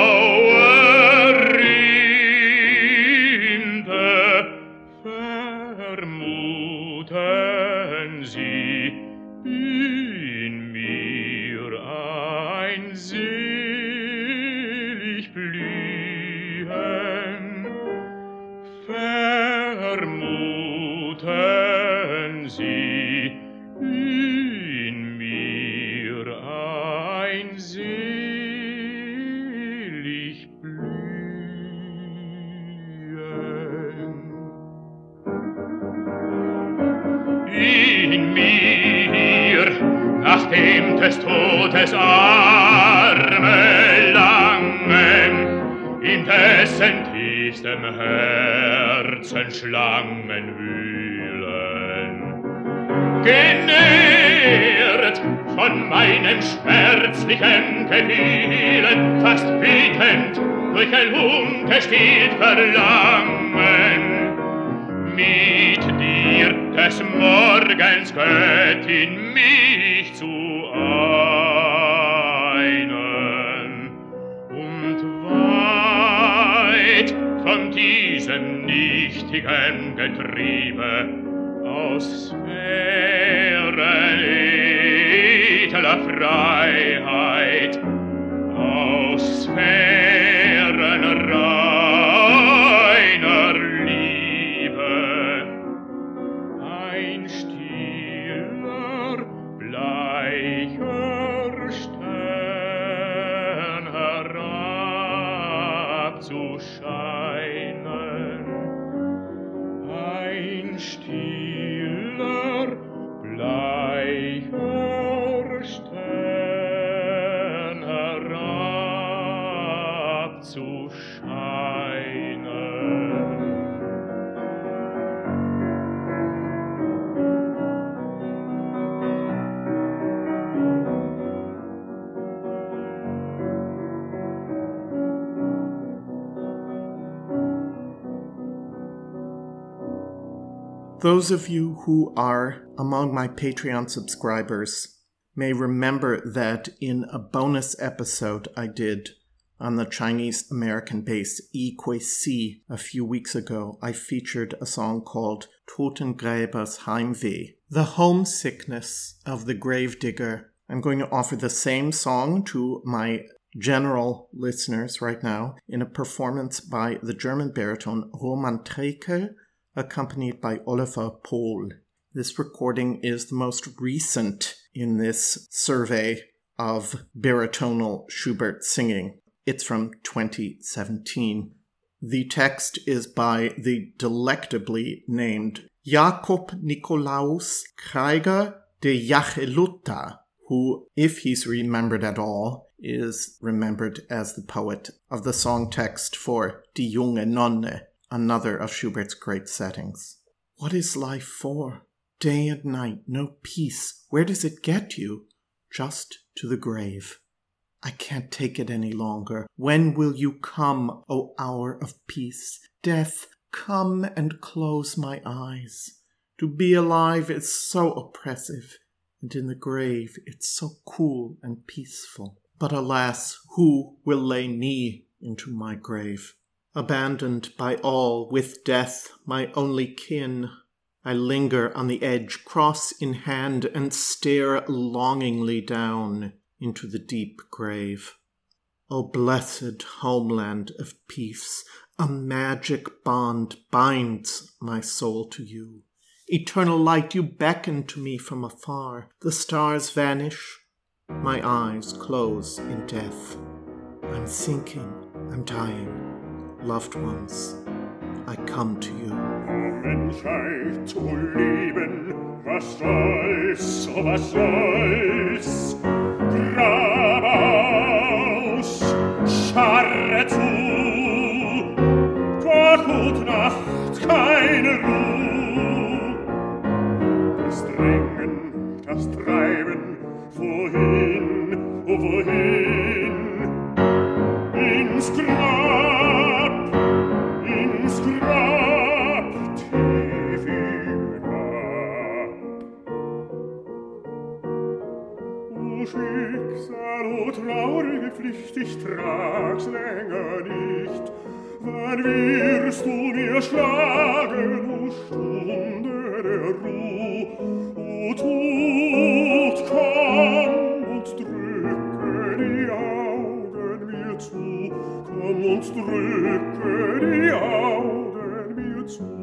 in 37.61 38.33
mir, 38.33 39.71
nach 40.21 40.45
dem 40.49 40.97
des 40.97 41.19
Todes 41.19 41.93
Arme 41.93 43.41
langen, 44.13 46.01
in 46.01 46.25
dessen 46.25 47.03
tiefstem 47.13 47.83
Herzen 47.95 49.51
Schlangen 49.51 50.57
wühlen. 50.57 52.13
Genährt 53.23 55.21
von 55.55 55.89
meinem 55.89 56.41
schmerzlichen 56.41 57.87
Gefühlen, 57.89 59.21
fast 59.21 59.47
bittend 59.59 60.41
durch 60.73 60.93
ein 60.93 61.13
ungestilt 61.13 62.33
Verlangen, 62.39 63.51
mit 65.15 65.19
dir 65.19 65.60
des 66.83 67.03
Morgens 67.03 68.11
Göttin 68.13 69.33
mich 69.33 70.13
zu 70.15 70.25
einen 70.73 71.41
und 74.49 74.99
weit 75.29 77.13
von 77.43 77.71
diesem 77.71 78.65
nichtigen 78.65 79.95
Getriebe 79.95 81.09
aus 81.65 82.29
Sphären 82.29 83.81
edler 85.63 85.99
Freiheit 85.99 86.90
Those 141.01 141.31
of 141.31 141.49
you 141.49 141.79
who 141.85 142.13
are 142.15 142.61
among 142.77 143.11
my 143.11 143.27
Patreon 143.27 143.89
subscribers 143.89 144.99
may 145.35 145.51
remember 145.51 146.21
that 146.29 146.69
in 146.79 147.07
a 147.11 147.17
bonus 147.17 147.75
episode 147.81 148.47
I 148.55 148.67
did 148.67 149.09
on 149.59 149.77
the 149.77 149.85
Chinese 149.85 150.51
American 150.51 151.01
bass 151.01 151.41
EQC 151.55 152.61
a 152.69 152.77
few 152.77 153.03
weeks 153.03 153.33
ago, 153.33 153.79
I 153.81 153.93
featured 153.93 154.53
a 154.61 154.67
song 154.67 155.01
called 155.01 155.47
Totengräbers 155.67 156.81
Heimweh, 156.81 157.55
the 157.67 157.83
homesickness 157.83 159.15
of 159.25 159.45
the 159.45 159.55
gravedigger. 159.55 160.51
I'm 160.69 160.81
going 160.81 160.99
to 160.99 161.09
offer 161.09 161.35
the 161.35 161.49
same 161.49 161.91
song 161.91 162.43
to 162.45 162.83
my 162.85 163.25
general 163.57 164.29
listeners 164.33 165.01
right 165.01 165.23
now 165.23 165.55
in 165.67 165.81
a 165.81 165.85
performance 165.87 166.59
by 166.59 166.99
the 167.01 167.15
German 167.15 167.51
baritone 167.51 168.11
Roman 168.13 168.59
Trekel 168.59 169.33
accompanied 169.75 170.41
by 170.41 170.59
Oliver 170.67 171.11
Pohl. 171.23 171.69
This 172.13 172.37
recording 172.37 172.99
is 173.03 173.27
the 173.27 173.35
most 173.35 173.67
recent 173.79 174.55
in 174.73 174.97
this 174.97 175.47
survey 175.49 176.21
of 176.59 177.05
baritonal 177.17 178.09
Schubert 178.09 178.63
singing. 178.63 179.19
It's 179.45 179.63
from 179.63 179.91
2017. 180.03 181.51
The 182.01 182.27
text 182.27 182.79
is 182.87 183.07
by 183.07 183.53
the 183.57 183.93
delectably 183.97 185.03
named 185.07 185.69
Jakob 185.85 186.51
Nikolaus 186.61 187.61
Craigher 187.77 188.55
de 188.81 189.09
Jachelutta, 189.09 190.17
who, 190.47 190.87
if 190.95 191.19
he's 191.19 191.47
remembered 191.47 192.03
at 192.03 192.19
all, 192.19 192.67
is 192.79 193.37
remembered 193.41 194.01
as 194.09 194.33
the 194.33 194.41
poet 194.41 194.89
of 195.09 195.23
the 195.23 195.33
song 195.33 195.69
text 195.69 196.15
for 196.15 196.63
Die 196.75 196.91
junge 196.93 197.25
Nonne, 197.27 197.81
another 198.11 198.57
of 198.57 198.73
Schubert's 198.73 199.13
great 199.13 199.47
settings. 199.47 200.17
What 200.57 200.73
is 200.73 200.97
life 200.97 201.25
for? 201.25 201.85
Day 202.19 202.49
and 202.49 202.63
night, 202.65 202.99
no 203.07 203.37
peace. 203.41 204.05
Where 204.09 204.25
does 204.25 204.45
it 204.45 204.61
get 204.61 204.97
you? 204.97 205.25
Just 205.73 206.19
to 206.35 206.47
the 206.47 206.57
grave. 206.57 207.19
I 207.81 207.91
can't 207.91 208.29
take 208.29 208.59
it 208.59 208.69
any 208.69 208.91
longer. 208.91 209.47
When 209.55 209.95
will 209.95 210.15
you 210.15 210.33
come, 210.33 211.03
O 211.09 211.33
hour 211.39 211.81
of 211.81 211.95
peace? 212.05 212.59
Death, 212.83 213.27
come 213.51 214.05
and 214.15 214.39
close 214.39 214.97
my 214.97 215.21
eyes. 215.25 216.01
To 216.39 216.47
be 216.47 216.73
alive 216.73 217.31
is 217.31 217.51
so 217.51 217.91
oppressive, 217.93 218.77
and 219.21 219.33
in 219.33 219.47
the 219.47 219.55
grave 219.55 220.17
it's 220.27 220.49
so 220.49 220.71
cool 220.85 221.37
and 221.41 221.65
peaceful. 221.65 222.37
But 222.59 222.71
alas, 222.71 223.39
who 223.55 223.97
will 224.05 224.21
lay 224.21 224.47
me 224.47 225.05
into 225.19 225.49
my 225.51 225.75
grave? 225.75 226.35
Abandoned 226.73 227.51
by 227.57 227.75
all, 227.77 228.29
with 228.29 228.63
death 228.63 229.09
my 229.25 229.51
only 229.53 229.87
kin, 229.87 230.49
I 231.03 231.13
linger 231.13 231.75
on 231.75 231.87
the 231.87 232.01
edge, 232.01 232.45
cross 232.45 232.91
in 232.93 233.13
hand, 233.13 233.65
and 233.65 233.93
stare 233.93 234.63
longingly 234.67 235.61
down 235.61 236.33
into 236.59 236.87
the 236.87 236.99
deep 236.99 237.41
grave. 237.49 238.13
O 238.89 239.03
blessed 239.03 239.81
homeland 239.99 240.71
of 240.79 240.93
peace, 241.07 241.65
a 241.97 242.07
magic 242.07 243.03
bond 243.03 243.57
binds 243.71 244.53
my 244.61 244.79
soul 244.79 245.27
to 245.29 245.43
you. 245.43 245.83
Eternal 246.27 246.77
light, 246.77 247.13
you 247.13 247.23
beckon 247.23 247.85
to 247.87 247.99
me 247.99 248.17
from 248.17 248.43
afar. 248.43 249.09
The 249.21 249.31
stars 249.31 249.89
vanish, 249.89 250.59
my 251.09 251.45
eyes 251.45 251.91
close 251.91 252.59
in 252.59 252.85
death. 252.87 253.35
I'm 254.03 254.27
sinking, 254.27 254.93
I'm 255.31 255.43
dying. 255.43 256.00
Loved 256.63 256.93
ones, 256.93 257.55
I 258.27 258.35
come 258.45 258.79
to 258.79 258.89
you. 258.89 259.09
Zu 260.85 260.99
leben, 260.99 262.13
was 262.45 262.79
oh 263.89 264.03
was 264.03 264.33
scharre 269.25 270.27
zu, 270.27 270.39
Nacht 273.25 274.07
keine 274.07 274.79
Ruh. 274.83 276.15
Das 277.43 277.65
Drängen, 277.65 278.33
das 278.85 279.09
Treiben, 279.09 279.97
wohin, 280.35 281.83
oh 281.87 281.97
wohin? 281.97 283.15
Ins 284.53 285.11
Grab, 285.13 285.90
Salo 296.67 297.31
traurige 297.31 298.11
Pflicht, 298.11 298.55
ich 298.55 298.77
trag's 298.83 299.65
länger 299.65 300.41
nicht. 300.41 301.11
Wann 301.61 302.03
wirst 302.03 302.85
du 302.85 302.89
mir 302.89 303.41
schlagen, 303.41 304.69
o 304.69 304.91
Stunde 304.91 306.21
der 306.23 306.51
Ruh? 306.61 307.27
O 307.77 308.13
Tod, 308.13 309.57
komm 309.69 310.53
und 310.97 311.07
drücke 311.17 312.37
die 312.37 312.69
Augen 312.69 313.85
mir 313.87 314.17
zu. 314.19 314.71
Komm 315.05 315.43
und 315.43 315.65
drücke 315.75 316.99
die 316.99 317.31
Augen 317.31 318.55
mir 318.55 318.85
zu. 318.85 319.20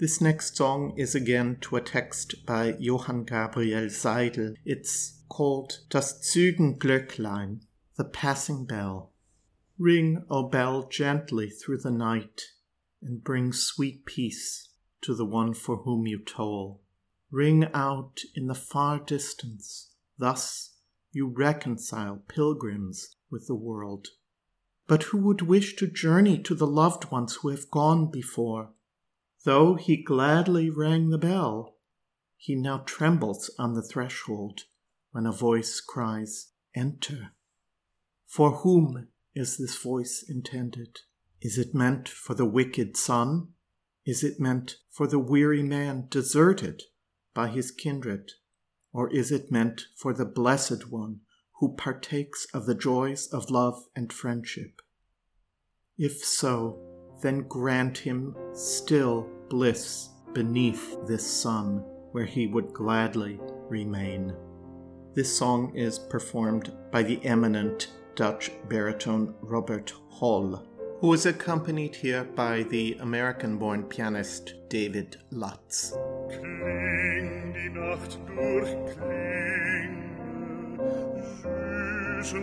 This 0.00 0.20
next 0.20 0.56
song 0.56 0.94
is 0.96 1.16
again 1.16 1.56
to 1.62 1.74
a 1.74 1.80
text 1.80 2.46
by 2.46 2.76
Johann 2.78 3.24
Gabriel 3.24 3.90
Seidel. 3.90 4.54
It's 4.64 5.24
called 5.28 5.80
Das 5.90 6.20
Zügenglöcklein, 6.20 7.62
the 7.96 8.04
passing 8.04 8.64
bell. 8.64 9.10
Ring, 9.76 10.24
O 10.30 10.44
bell, 10.44 10.86
gently 10.88 11.50
through 11.50 11.78
the 11.78 11.90
night, 11.90 12.42
and 13.02 13.24
bring 13.24 13.52
sweet 13.52 14.06
peace 14.06 14.68
to 15.00 15.16
the 15.16 15.24
one 15.24 15.52
for 15.52 15.78
whom 15.78 16.06
you 16.06 16.20
toll. 16.20 16.80
Ring 17.32 17.68
out 17.74 18.20
in 18.36 18.46
the 18.46 18.54
far 18.54 19.00
distance, 19.00 19.90
thus 20.16 20.76
you 21.10 21.26
reconcile 21.26 22.22
pilgrims 22.28 23.16
with 23.32 23.48
the 23.48 23.56
world. 23.56 24.06
But 24.86 25.02
who 25.04 25.18
would 25.22 25.42
wish 25.42 25.74
to 25.74 25.88
journey 25.88 26.38
to 26.44 26.54
the 26.54 26.68
loved 26.68 27.10
ones 27.10 27.40
who 27.42 27.48
have 27.48 27.68
gone 27.68 28.12
before? 28.12 28.70
Though 29.44 29.74
he 29.74 30.02
gladly 30.02 30.68
rang 30.68 31.10
the 31.10 31.18
bell, 31.18 31.76
he 32.36 32.54
now 32.54 32.78
trembles 32.78 33.50
on 33.58 33.74
the 33.74 33.82
threshold 33.82 34.64
when 35.12 35.26
a 35.26 35.32
voice 35.32 35.80
cries, 35.80 36.52
Enter. 36.74 37.32
For 38.26 38.58
whom 38.58 39.08
is 39.34 39.56
this 39.56 39.76
voice 39.76 40.24
intended? 40.28 41.00
Is 41.40 41.56
it 41.56 41.74
meant 41.74 42.08
for 42.08 42.34
the 42.34 42.44
wicked 42.44 42.96
son? 42.96 43.48
Is 44.04 44.24
it 44.24 44.40
meant 44.40 44.76
for 44.90 45.06
the 45.06 45.18
weary 45.18 45.62
man 45.62 46.06
deserted 46.08 46.82
by 47.34 47.48
his 47.48 47.70
kindred? 47.70 48.32
Or 48.92 49.08
is 49.10 49.30
it 49.30 49.52
meant 49.52 49.82
for 49.96 50.12
the 50.12 50.24
blessed 50.24 50.90
one 50.90 51.20
who 51.60 51.74
partakes 51.74 52.46
of 52.52 52.66
the 52.66 52.74
joys 52.74 53.28
of 53.28 53.50
love 53.50 53.84
and 53.94 54.12
friendship? 54.12 54.80
If 55.96 56.24
so, 56.24 56.87
then 57.20 57.42
grant 57.48 57.98
him 57.98 58.34
still 58.52 59.28
bliss 59.48 60.10
beneath 60.32 60.96
this 61.06 61.26
sun, 61.26 61.84
where 62.12 62.24
he 62.24 62.46
would 62.46 62.72
gladly 62.72 63.40
remain. 63.68 64.34
This 65.14 65.36
song 65.36 65.74
is 65.74 65.98
performed 65.98 66.72
by 66.92 67.02
the 67.02 67.24
eminent 67.24 67.88
Dutch 68.14 68.50
baritone 68.68 69.34
Robert 69.40 69.92
Holl, 70.10 70.64
who 71.00 71.12
is 71.12 71.26
accompanied 71.26 71.94
here 71.94 72.24
by 72.24 72.62
the 72.64 72.96
American 73.00 73.58
born 73.58 73.84
pianist 73.84 74.54
David 74.68 75.16
Lutz. 75.30 75.92
Kling 76.28 77.52
die 77.52 77.68
Nacht 77.68 78.18
durch 78.26 78.68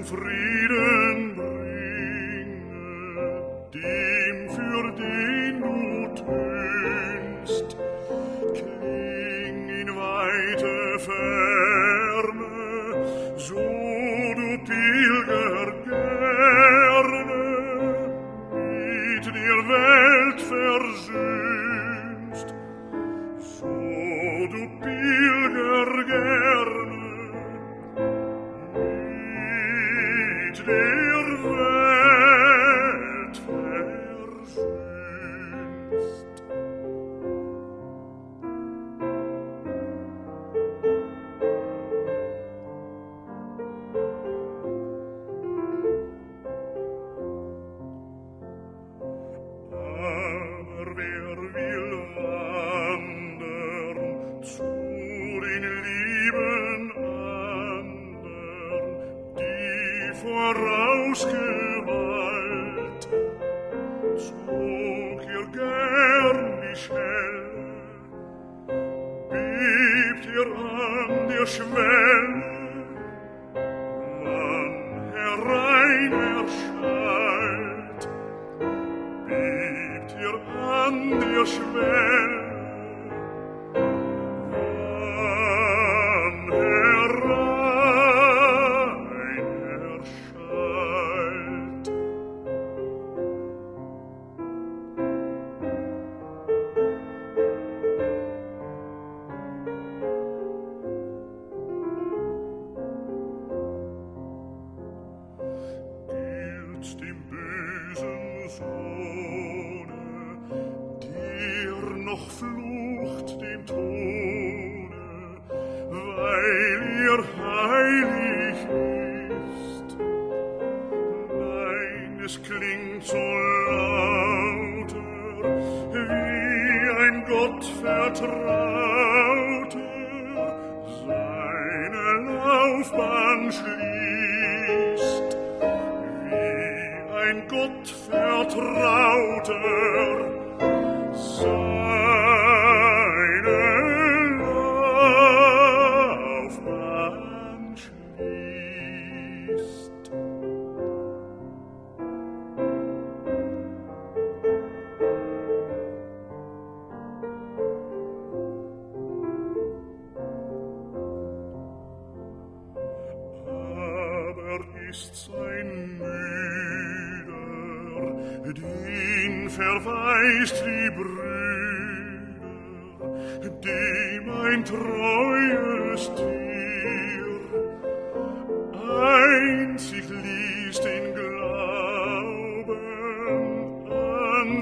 Frieden 0.04 1.36
bring. 1.36 1.65
für 4.76 4.92
den 4.92 5.62
du 5.62 5.78
tönst, 6.16 7.70
kling 8.54 9.70
in 9.70 9.90
weite 9.96 10.76
Ferne, 11.08 12.56
so 13.38 13.64
du 14.40 14.50
Pilger 14.68 15.68
gerne 15.86 17.20
mit 18.54 19.26
der 19.26 19.60
Welt 19.74 20.40
versöhnst, 20.54 22.48
so 23.40 23.76
du 24.54 24.62
Pilger 24.82 25.90
gerne 26.04 26.65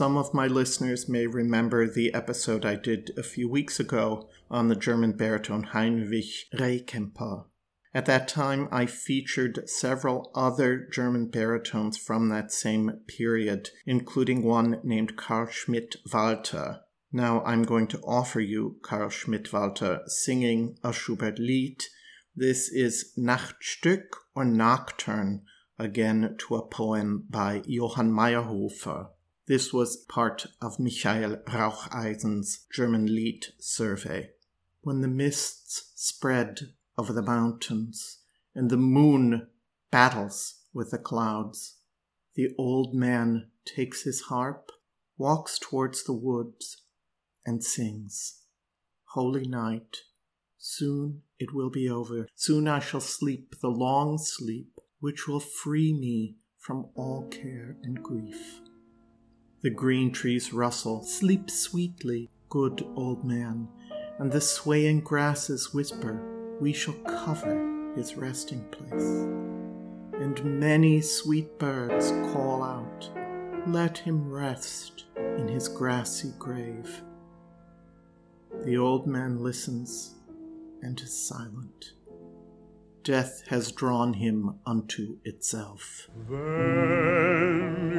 Some 0.00 0.16
of 0.16 0.32
my 0.32 0.46
listeners 0.46 1.10
may 1.10 1.26
remember 1.26 1.86
the 1.86 2.14
episode 2.14 2.64
I 2.64 2.76
did 2.76 3.10
a 3.18 3.22
few 3.22 3.50
weeks 3.50 3.78
ago 3.78 4.30
on 4.50 4.68
the 4.68 4.74
German 4.74 5.12
baritone 5.12 5.62
Heinrich 5.62 6.48
Rehkemper. 6.54 7.44
At 7.92 8.06
that 8.06 8.26
time, 8.26 8.66
I 8.72 8.86
featured 8.86 9.68
several 9.68 10.30
other 10.34 10.88
German 10.90 11.26
baritones 11.26 11.98
from 11.98 12.30
that 12.30 12.50
same 12.50 13.02
period, 13.08 13.68
including 13.84 14.42
one 14.42 14.80
named 14.82 15.18
Karl 15.18 15.48
Schmidt 15.50 15.96
Walter. 16.10 16.80
Now 17.12 17.42
I'm 17.44 17.64
going 17.64 17.86
to 17.88 18.00
offer 18.00 18.40
you 18.40 18.78
Karl 18.80 19.10
Schmitt-Walter 19.10 20.00
singing 20.06 20.78
a 20.82 20.94
Schubert 20.94 21.38
Lied. 21.38 21.82
This 22.34 22.70
is 22.70 23.12
Nachtstück 23.18 24.06
or 24.34 24.46
Nocturne, 24.46 25.42
again 25.78 26.36
to 26.38 26.56
a 26.56 26.66
poem 26.66 27.26
by 27.28 27.60
Johann 27.66 28.10
Mayrhofer. 28.10 29.08
This 29.50 29.72
was 29.72 29.96
part 29.96 30.46
of 30.62 30.78
Michael 30.78 31.38
Raucheisen's 31.48 32.66
German 32.72 33.12
Lied 33.12 33.46
survey. 33.58 34.30
When 34.82 35.00
the 35.00 35.08
mists 35.08 35.90
spread 35.96 36.60
over 36.96 37.12
the 37.12 37.20
mountains 37.20 38.18
and 38.54 38.70
the 38.70 38.76
moon 38.76 39.48
battles 39.90 40.60
with 40.72 40.92
the 40.92 40.98
clouds, 40.98 41.78
the 42.36 42.54
old 42.56 42.94
man 42.94 43.50
takes 43.64 44.04
his 44.04 44.20
harp, 44.20 44.70
walks 45.18 45.58
towards 45.58 46.04
the 46.04 46.12
woods, 46.12 46.82
and 47.44 47.64
sings. 47.64 48.42
Holy 49.14 49.48
night, 49.48 49.96
soon 50.58 51.22
it 51.40 51.52
will 51.52 51.70
be 51.70 51.90
over. 51.90 52.28
Soon 52.36 52.68
I 52.68 52.78
shall 52.78 53.00
sleep 53.00 53.56
the 53.60 53.68
long 53.68 54.16
sleep 54.16 54.78
which 55.00 55.26
will 55.26 55.40
free 55.40 55.92
me 55.92 56.36
from 56.56 56.90
all 56.94 57.26
care 57.28 57.78
and 57.82 58.00
grief. 58.00 58.60
The 59.62 59.68
green 59.70 60.10
trees 60.10 60.54
rustle, 60.54 61.02
sleep 61.02 61.50
sweetly, 61.50 62.30
good 62.48 62.82
old 62.96 63.24
man, 63.24 63.68
and 64.18 64.32
the 64.32 64.40
swaying 64.40 65.00
grasses 65.00 65.74
whisper, 65.74 66.18
We 66.60 66.72
shall 66.72 66.94
cover 66.94 67.92
his 67.94 68.16
resting 68.16 68.64
place. 68.70 69.26
And 70.18 70.58
many 70.58 71.02
sweet 71.02 71.58
birds 71.58 72.10
call 72.32 72.62
out, 72.62 73.10
Let 73.66 73.98
him 73.98 74.30
rest 74.30 75.04
in 75.16 75.46
his 75.46 75.68
grassy 75.68 76.32
grave. 76.38 77.02
The 78.64 78.78
old 78.78 79.06
man 79.06 79.42
listens 79.42 80.14
and 80.80 80.98
is 81.02 81.12
silent. 81.12 81.92
Death 83.02 83.42
has 83.48 83.72
drawn 83.72 84.14
him 84.14 84.54
unto 84.64 85.18
itself. 85.24 86.08
Wenn 86.28 87.90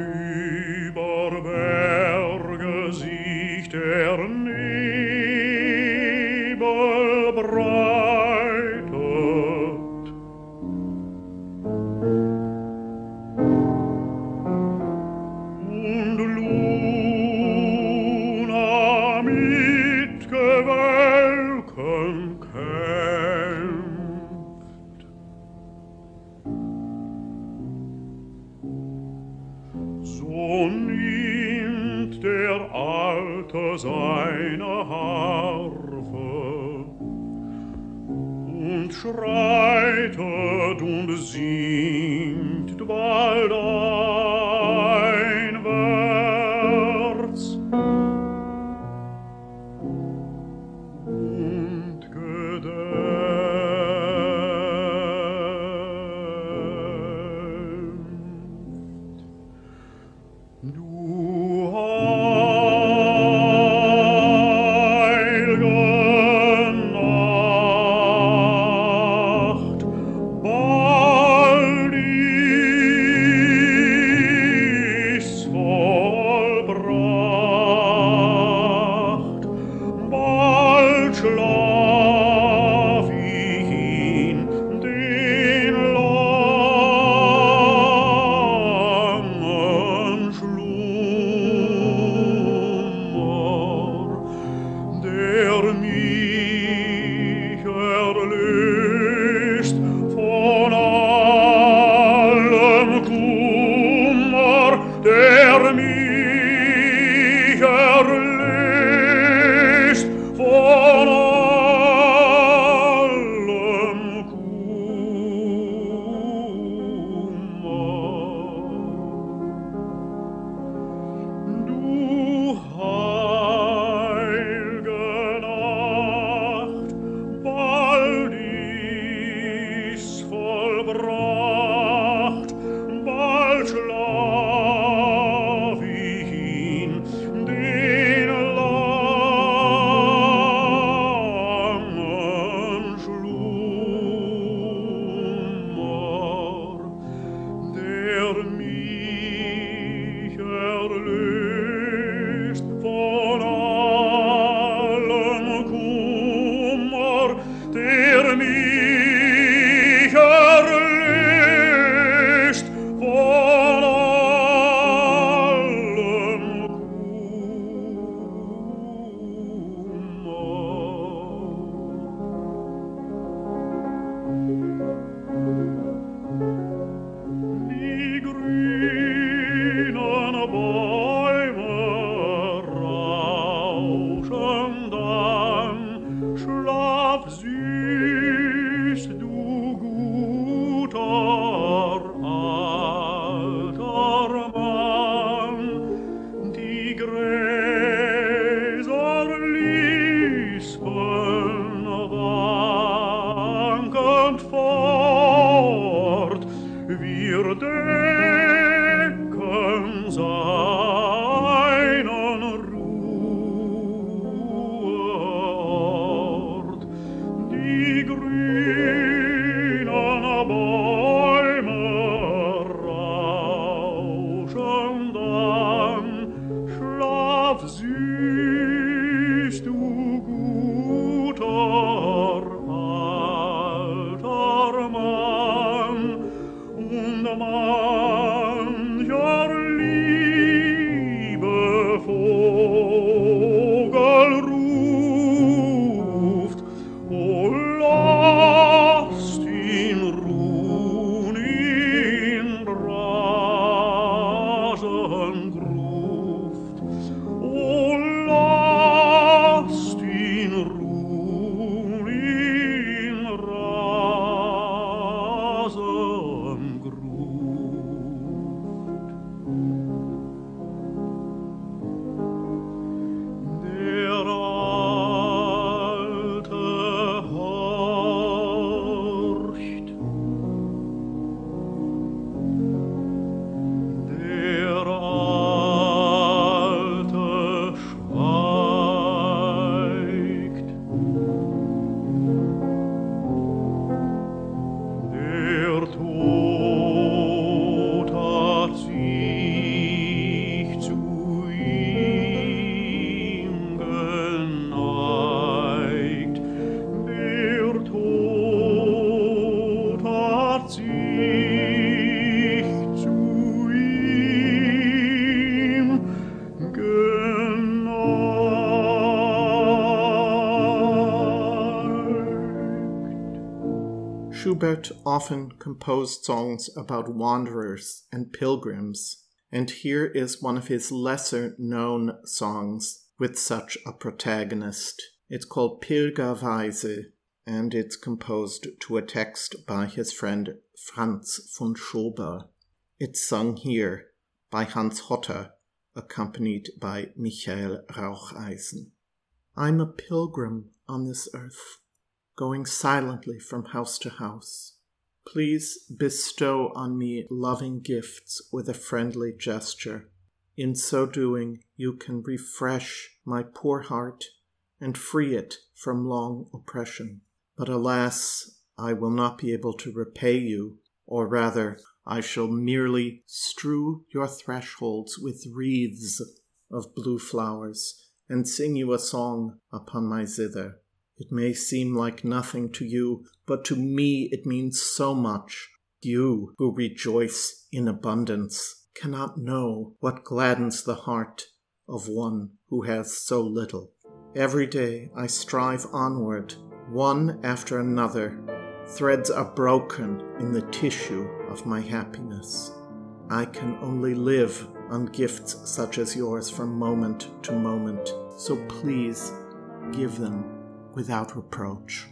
composed 325.62 326.24
songs 326.24 326.68
about 326.76 327.14
wanderers 327.14 328.02
and 328.10 328.32
pilgrims, 328.32 329.22
and 329.52 329.70
here 329.70 330.06
is 330.06 330.42
one 330.42 330.58
of 330.58 330.66
his 330.66 330.90
lesser 330.90 331.54
known 331.56 332.18
songs 332.24 333.04
with 333.16 333.38
such 333.38 333.78
a 333.86 333.92
protagonist. 333.92 335.00
It's 335.30 335.44
called 335.44 335.80
Pilgerweise, 335.80 337.04
and 337.46 337.74
it's 337.74 337.94
composed 337.94 338.66
to 338.80 338.96
a 338.96 339.02
text 339.02 339.54
by 339.64 339.86
his 339.86 340.12
friend 340.12 340.56
Franz 340.76 341.38
von 341.56 341.76
Schober. 341.76 342.48
It's 342.98 343.24
sung 343.24 343.56
here 343.56 344.08
by 344.50 344.64
Hans 344.64 344.98
Hotter, 344.98 345.52
accompanied 345.94 346.70
by 346.80 347.10
Michael 347.16 347.84
Raucheisen. 347.88 348.90
I'm 349.56 349.80
a 349.80 349.86
pilgrim 349.86 350.70
on 350.88 351.06
this 351.06 351.28
earth, 351.32 351.78
going 352.34 352.66
silently 352.66 353.38
from 353.38 353.66
house 353.66 353.96
to 354.00 354.10
house. 354.10 354.72
Please 355.26 355.78
bestow 355.96 356.72
on 356.74 356.98
me 356.98 357.26
loving 357.30 357.80
gifts 357.80 358.42
with 358.52 358.68
a 358.68 358.74
friendly 358.74 359.32
gesture. 359.32 360.10
In 360.56 360.74
so 360.74 361.06
doing, 361.06 361.62
you 361.76 361.94
can 361.94 362.22
refresh 362.22 363.16
my 363.24 363.42
poor 363.42 363.82
heart 363.82 364.24
and 364.80 364.98
free 364.98 365.34
it 365.34 365.58
from 365.74 366.06
long 366.06 366.50
oppression. 366.52 367.22
But 367.56 367.68
alas, 367.68 368.58
I 368.76 368.92
will 368.92 369.10
not 369.10 369.38
be 369.38 369.52
able 369.52 369.74
to 369.74 369.92
repay 369.92 370.38
you, 370.38 370.78
or 371.06 371.26
rather, 371.26 371.78
I 372.06 372.20
shall 372.20 372.48
merely 372.48 373.22
strew 373.26 374.04
your 374.12 374.26
thresholds 374.26 375.18
with 375.18 375.46
wreaths 375.54 376.20
of 376.70 376.94
blue 376.94 377.18
flowers 377.18 378.08
and 378.28 378.48
sing 378.48 378.76
you 378.76 378.92
a 378.92 378.98
song 378.98 379.58
upon 379.72 380.06
my 380.06 380.24
zither. 380.24 380.81
It 381.22 381.30
may 381.30 381.52
seem 381.52 381.94
like 381.94 382.24
nothing 382.24 382.72
to 382.72 382.84
you, 382.84 383.26
but 383.46 383.64
to 383.66 383.76
me 383.76 384.28
it 384.32 384.44
means 384.44 384.82
so 384.82 385.14
much. 385.14 385.68
You, 386.00 386.56
who 386.58 386.74
rejoice 386.74 387.68
in 387.70 387.86
abundance, 387.86 388.88
cannot 388.96 389.38
know 389.38 389.94
what 390.00 390.24
gladdens 390.24 390.82
the 390.82 390.96
heart 390.96 391.44
of 391.88 392.08
one 392.08 392.54
who 392.70 392.82
has 392.82 393.16
so 393.16 393.40
little. 393.40 393.92
Every 394.34 394.66
day 394.66 395.12
I 395.14 395.28
strive 395.28 395.86
onward, 395.92 396.56
one 396.90 397.38
after 397.44 397.78
another. 397.78 398.40
Threads 398.88 399.30
are 399.30 399.54
broken 399.54 400.20
in 400.40 400.50
the 400.50 400.66
tissue 400.72 401.28
of 401.48 401.66
my 401.66 401.80
happiness. 401.80 402.72
I 403.30 403.44
can 403.44 403.78
only 403.80 404.16
live 404.16 404.66
on 404.90 405.06
gifts 405.06 405.70
such 405.70 405.98
as 405.98 406.16
yours 406.16 406.50
from 406.50 406.76
moment 406.76 407.30
to 407.44 407.52
moment, 407.52 408.12
so 408.36 408.56
please 408.66 409.32
give 409.92 410.18
them 410.18 410.61
without 410.94 411.34
reproach. 411.36 412.06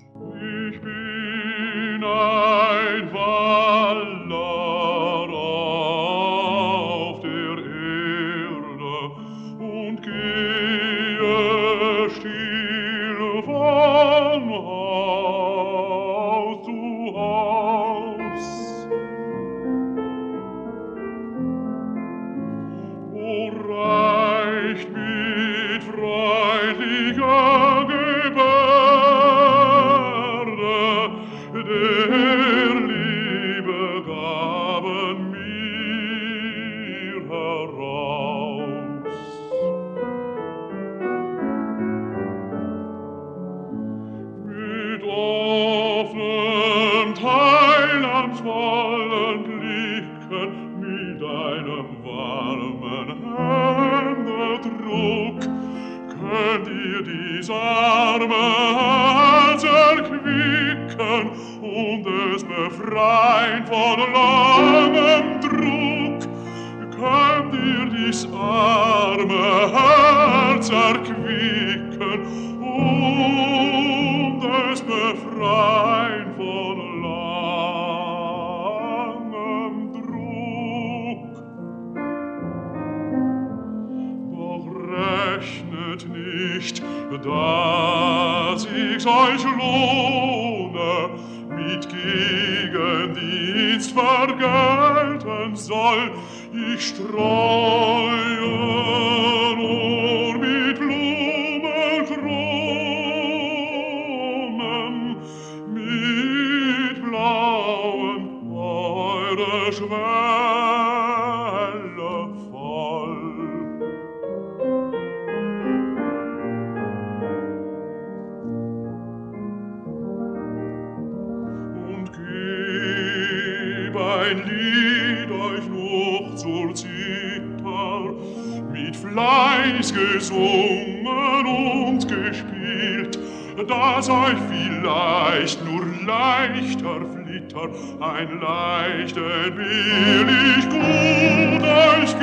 Dass 134.00 134.08
euch 134.08 134.38
vielleicht 134.48 135.62
nur 135.62 135.84
leichter 136.06 137.02
Flitter 137.12 137.68
ein 138.00 138.40
leichten 138.40 139.54
billig 139.54 140.64
gut 140.70 141.62
euch. 141.62 142.16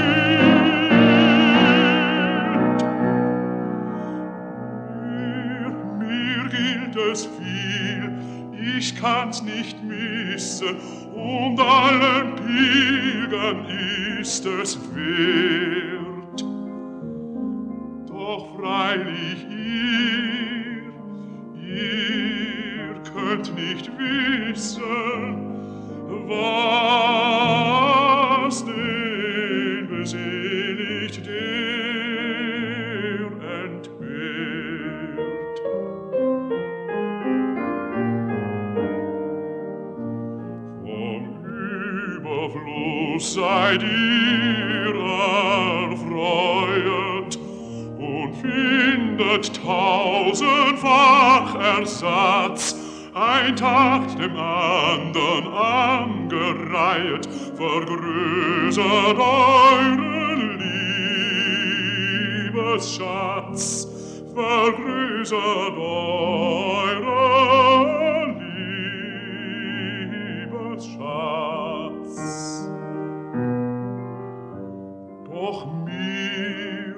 Mir, 5.06 5.70
mir 6.00 6.50
gilt 6.50 6.96
es 6.96 7.28
viel, 7.28 8.12
ich 8.76 8.96
kann's 9.00 9.44
nicht 9.44 9.78
missen, 9.84 10.78
und 11.14 11.60
allen 11.60 12.36
Pilgern 12.38 13.68
ist 14.20 14.44
es 14.48 14.80
wert. 14.96 16.44
Doch 18.08 18.48
freilich 18.60 19.47
könnt 23.38 23.56
nicht 23.56 23.92
wissen, 24.00 25.38
was 26.28 27.06
den 28.66 29.88
beseligt, 29.88 31.26
der 31.28 31.34
entbehrt. 33.64 33.98
Vom 40.82 41.26
Überfluss 42.18 43.34
seid 43.34 43.84
ihr 43.84 44.07
ein 53.48 53.56
Tag 53.56 54.04
dem 54.18 54.36
anderen 54.36 55.48
angereiht, 55.54 57.26
vergrößert 57.56 59.18
euren 59.18 60.60
Liebesschatz, 62.52 63.88
vergrößert 64.36 65.78
euren 65.78 67.08
Liebesschatz. 70.44 71.08
Doch 75.32 75.68
mir, 75.86 76.96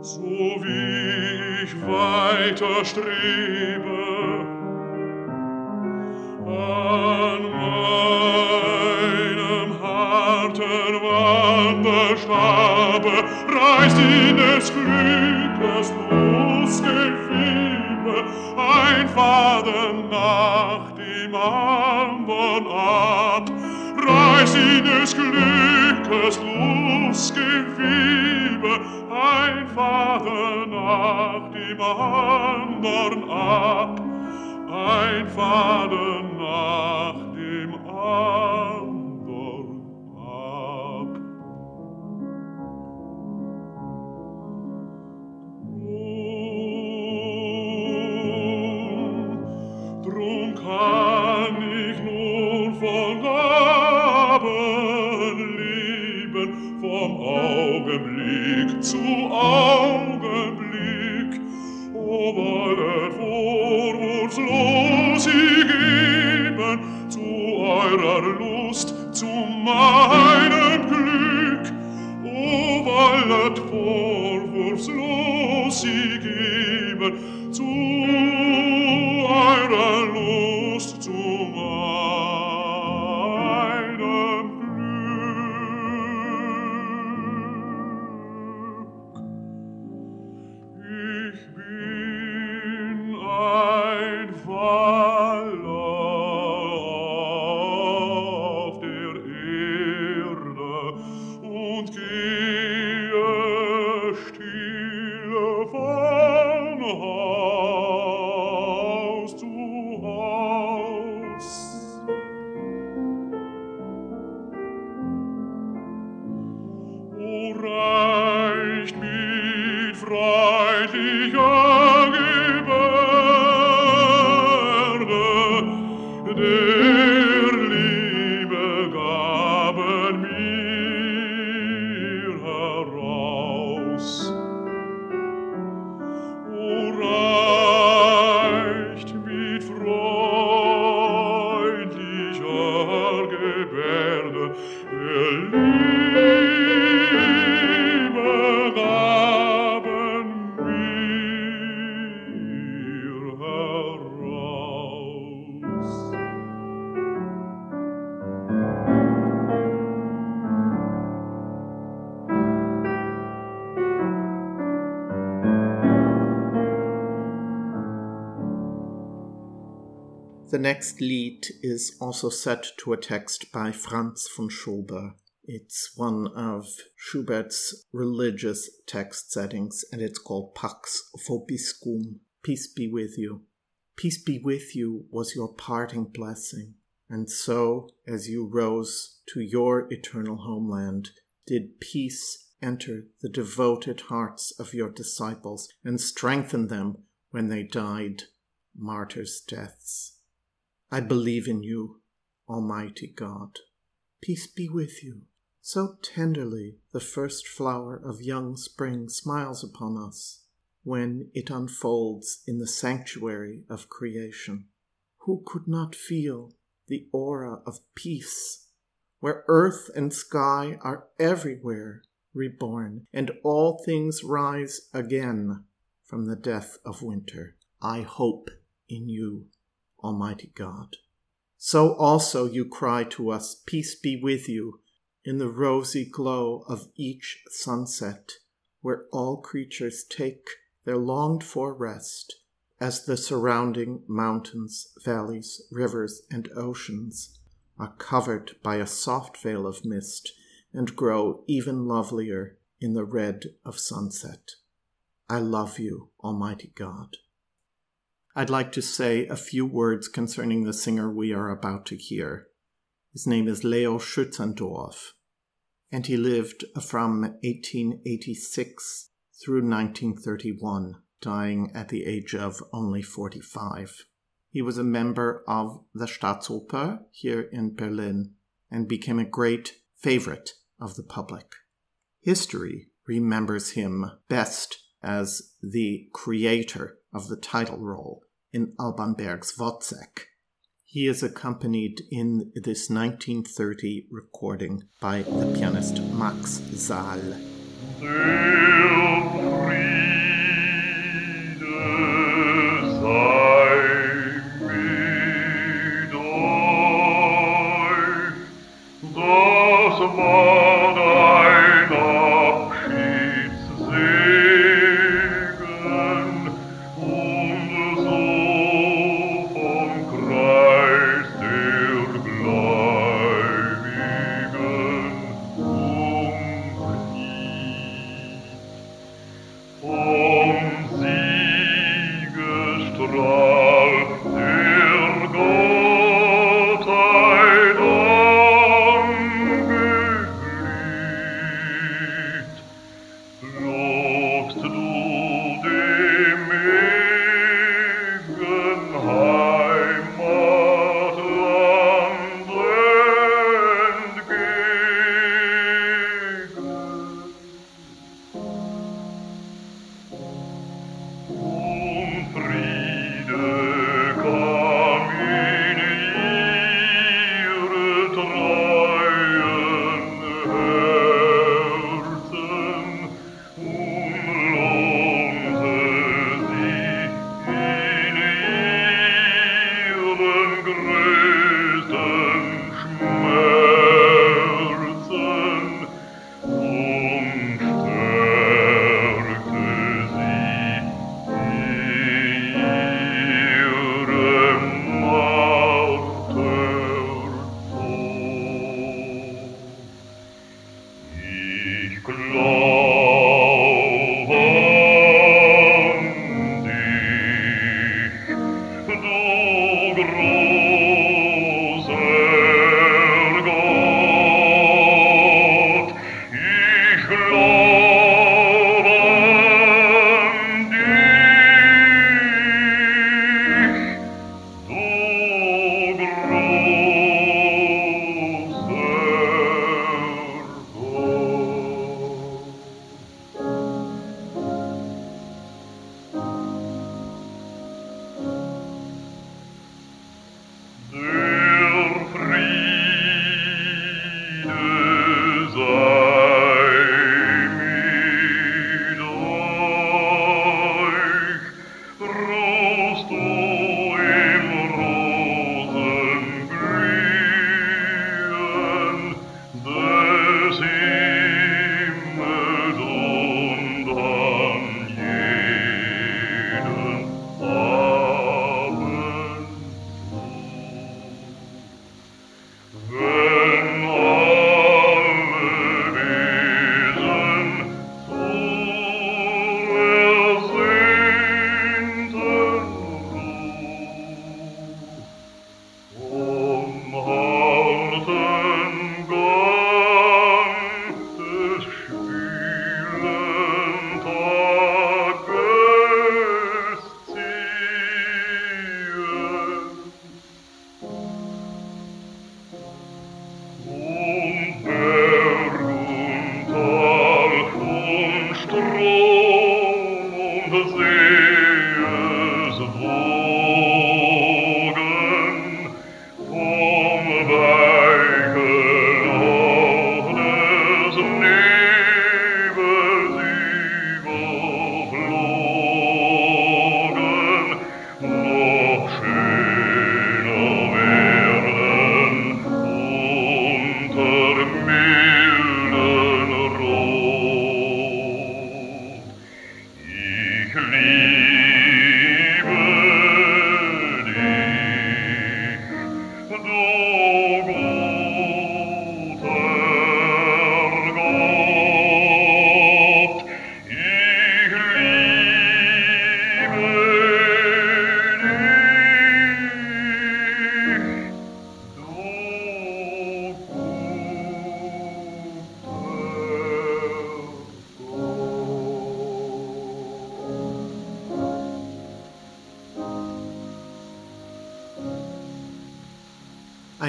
so 0.00 0.24
wie 0.64 1.62
ich 1.62 1.72
weiter 1.86 2.84
strebe, 2.84 3.85
Geist 13.66 13.98
in 13.98 14.36
des 14.36 14.72
Glückes 14.72 15.90
Brustgefiebe, 15.90 16.94
ein 18.56 19.08
Faden 19.08 20.08
nach 20.08 20.92
dem 20.92 21.34
anderen 21.34 22.66
ab. 22.68 23.50
Reiß 24.06 24.54
in 24.54 24.84
des 24.84 25.16
Glückes 25.16 26.38
Brustgefiebe, 27.10 27.60
ein 29.10 29.66
Faden 29.74 30.70
nach 30.70 31.50
dem 31.50 31.80
anderen 31.80 33.28
ab. 33.28 34.00
Ein 34.70 35.26
Vater, 35.28 36.05
next 170.66 171.00
lied 171.00 171.46
is 171.62 171.96
also 172.00 172.28
set 172.28 172.66
to 172.76 172.92
a 172.92 172.96
text 172.96 173.52
by 173.52 173.70
Franz 173.70 174.28
von 174.36 174.48
Schober. 174.48 175.14
It's 175.44 175.92
one 175.94 176.26
of 176.34 176.66
Schubert's 176.96 177.84
religious 177.92 178.68
text 178.84 179.30
settings, 179.30 179.84
and 179.92 180.02
it's 180.02 180.18
called 180.18 180.56
Pax 180.56 181.08
Vobiscum. 181.16 182.16
Peace 182.42 182.66
be 182.66 182.88
with 182.88 183.16
you. 183.16 183.42
Peace 183.94 184.20
be 184.20 184.40
with 184.40 184.74
you 184.74 185.04
was 185.08 185.36
your 185.36 185.54
parting 185.54 186.06
blessing, 186.06 186.74
and 187.08 187.30
so, 187.30 187.90
as 188.04 188.28
you 188.28 188.50
rose 188.52 189.20
to 189.28 189.40
your 189.40 189.86
eternal 189.92 190.38
homeland, 190.38 191.10
did 191.46 191.78
peace 191.78 192.48
enter 192.60 193.04
the 193.22 193.28
devoted 193.28 194.00
hearts 194.08 194.52
of 194.58 194.74
your 194.74 194.90
disciples 194.90 195.68
and 195.84 196.00
strengthen 196.00 196.66
them 196.66 197.04
when 197.30 197.50
they 197.50 197.62
died 197.62 198.24
martyrs' 198.76 199.40
deaths. 199.46 200.15
I 200.90 201.00
believe 201.00 201.48
in 201.48 201.62
you, 201.62 202.00
Almighty 202.48 203.08
God. 203.08 203.58
Peace 204.22 204.46
be 204.46 204.68
with 204.68 205.02
you. 205.02 205.22
So 205.60 205.98
tenderly 206.00 206.76
the 206.92 207.00
first 207.00 207.48
flower 207.48 207.96
of 207.96 208.22
young 208.22 208.56
spring 208.56 209.08
smiles 209.08 209.64
upon 209.64 209.98
us 209.98 210.44
when 210.84 211.28
it 211.34 211.50
unfolds 211.50 212.44
in 212.46 212.58
the 212.58 212.68
sanctuary 212.68 213.64
of 213.68 213.88
creation. 213.88 214.66
Who 215.22 215.42
could 215.44 215.66
not 215.66 215.96
feel 215.96 216.52
the 216.86 217.08
aura 217.10 217.62
of 217.66 217.80
peace, 217.96 218.68
where 219.18 219.44
earth 219.48 219.90
and 219.96 220.12
sky 220.12 220.78
are 220.82 221.08
everywhere 221.18 222.02
reborn, 222.32 223.08
and 223.12 223.32
all 223.42 223.82
things 223.84 224.22
rise 224.22 224.82
again 224.94 225.64
from 226.04 226.26
the 226.26 226.36
death 226.36 226.78
of 226.84 227.02
winter? 227.02 227.56
I 227.82 228.02
hope 228.02 228.50
in 228.88 229.08
you. 229.08 229.46
Almighty 230.06 230.52
God. 230.54 230.96
So 231.58 231.94
also 231.94 232.46
you 232.46 232.64
cry 232.64 233.02
to 233.04 233.30
us, 233.30 233.60
Peace 233.66 233.96
be 233.96 234.14
with 234.14 234.48
you, 234.48 234.80
in 235.24 235.38
the 235.38 235.48
rosy 235.48 236.04
glow 236.04 236.64
of 236.68 236.86
each 236.94 237.42
sunset, 237.48 238.34
where 238.82 239.06
all 239.10 239.38
creatures 239.38 240.04
take 240.08 240.46
their 240.84 240.96
longed 240.96 241.42
for 241.42 241.74
rest, 241.74 242.36
as 242.80 243.04
the 243.04 243.16
surrounding 243.16 244.04
mountains, 244.06 244.92
valleys, 245.04 245.60
rivers, 245.72 246.22
and 246.30 246.48
oceans 246.54 247.40
are 247.76 247.94
covered 247.98 248.52
by 248.62 248.76
a 248.76 248.86
soft 248.86 249.36
veil 249.36 249.66
of 249.66 249.84
mist 249.84 250.32
and 250.72 250.94
grow 250.94 251.42
even 251.48 251.86
lovelier 251.86 252.58
in 252.80 252.94
the 252.94 253.04
red 253.04 253.46
of 253.64 253.80
sunset. 253.80 254.52
I 255.28 255.40
love 255.40 255.80
you, 255.80 256.10
Almighty 256.22 256.70
God. 256.76 257.16
I'd 258.38 258.50
like 258.50 258.70
to 258.72 258.82
say 258.82 259.26
a 259.26 259.34
few 259.34 259.64
words 259.64 260.08
concerning 260.08 260.64
the 260.64 260.74
singer 260.74 261.10
we 261.10 261.32
are 261.32 261.48
about 261.48 261.86
to 261.86 261.96
hear. 261.96 262.48
His 263.14 263.26
name 263.26 263.48
is 263.48 263.64
Leo 263.64 263.96
Schützendorf, 263.96 265.12
and 265.90 266.06
he 266.06 266.18
lived 266.18 266.66
from 266.82 267.22
1886 267.22 269.08
through 269.42 269.62
1931, 269.62 270.96
dying 271.22 271.72
at 271.74 271.88
the 271.88 272.04
age 272.04 272.34
of 272.34 272.62
only 272.74 273.00
45. 273.00 274.04
He 274.50 274.60
was 274.60 274.76
a 274.76 274.84
member 274.84 275.42
of 275.48 275.86
the 275.94 276.04
Staatsoper 276.04 277.04
here 277.12 277.48
in 277.50 277.74
Berlin 277.74 278.34
and 278.70 278.86
became 278.86 279.18
a 279.18 279.24
great 279.24 279.76
favorite 279.96 280.50
of 280.78 280.96
the 280.96 281.04
public. 281.04 281.46
History 282.20 282.90
remembers 283.08 283.70
him 283.70 284.04
best 284.28 284.76
as 285.02 285.54
the 285.62 286.10
creator 286.12 286.98
of 287.14 287.28
the 287.28 287.36
title 287.36 287.78
role 287.78 288.25
in 288.56 288.72
Alban 288.80 289.12
Berg's 289.12 289.54
Wozzeck. 289.58 290.28
He 290.86 291.06
is 291.06 291.22
accompanied 291.22 292.00
in 292.10 292.52
this 292.54 292.88
1930 292.88 294.06
recording 294.10 294.84
by 294.98 295.22
the 295.22 295.52
pianist 295.54 296.00
Max 296.00 296.62
Zahl. 296.74 297.20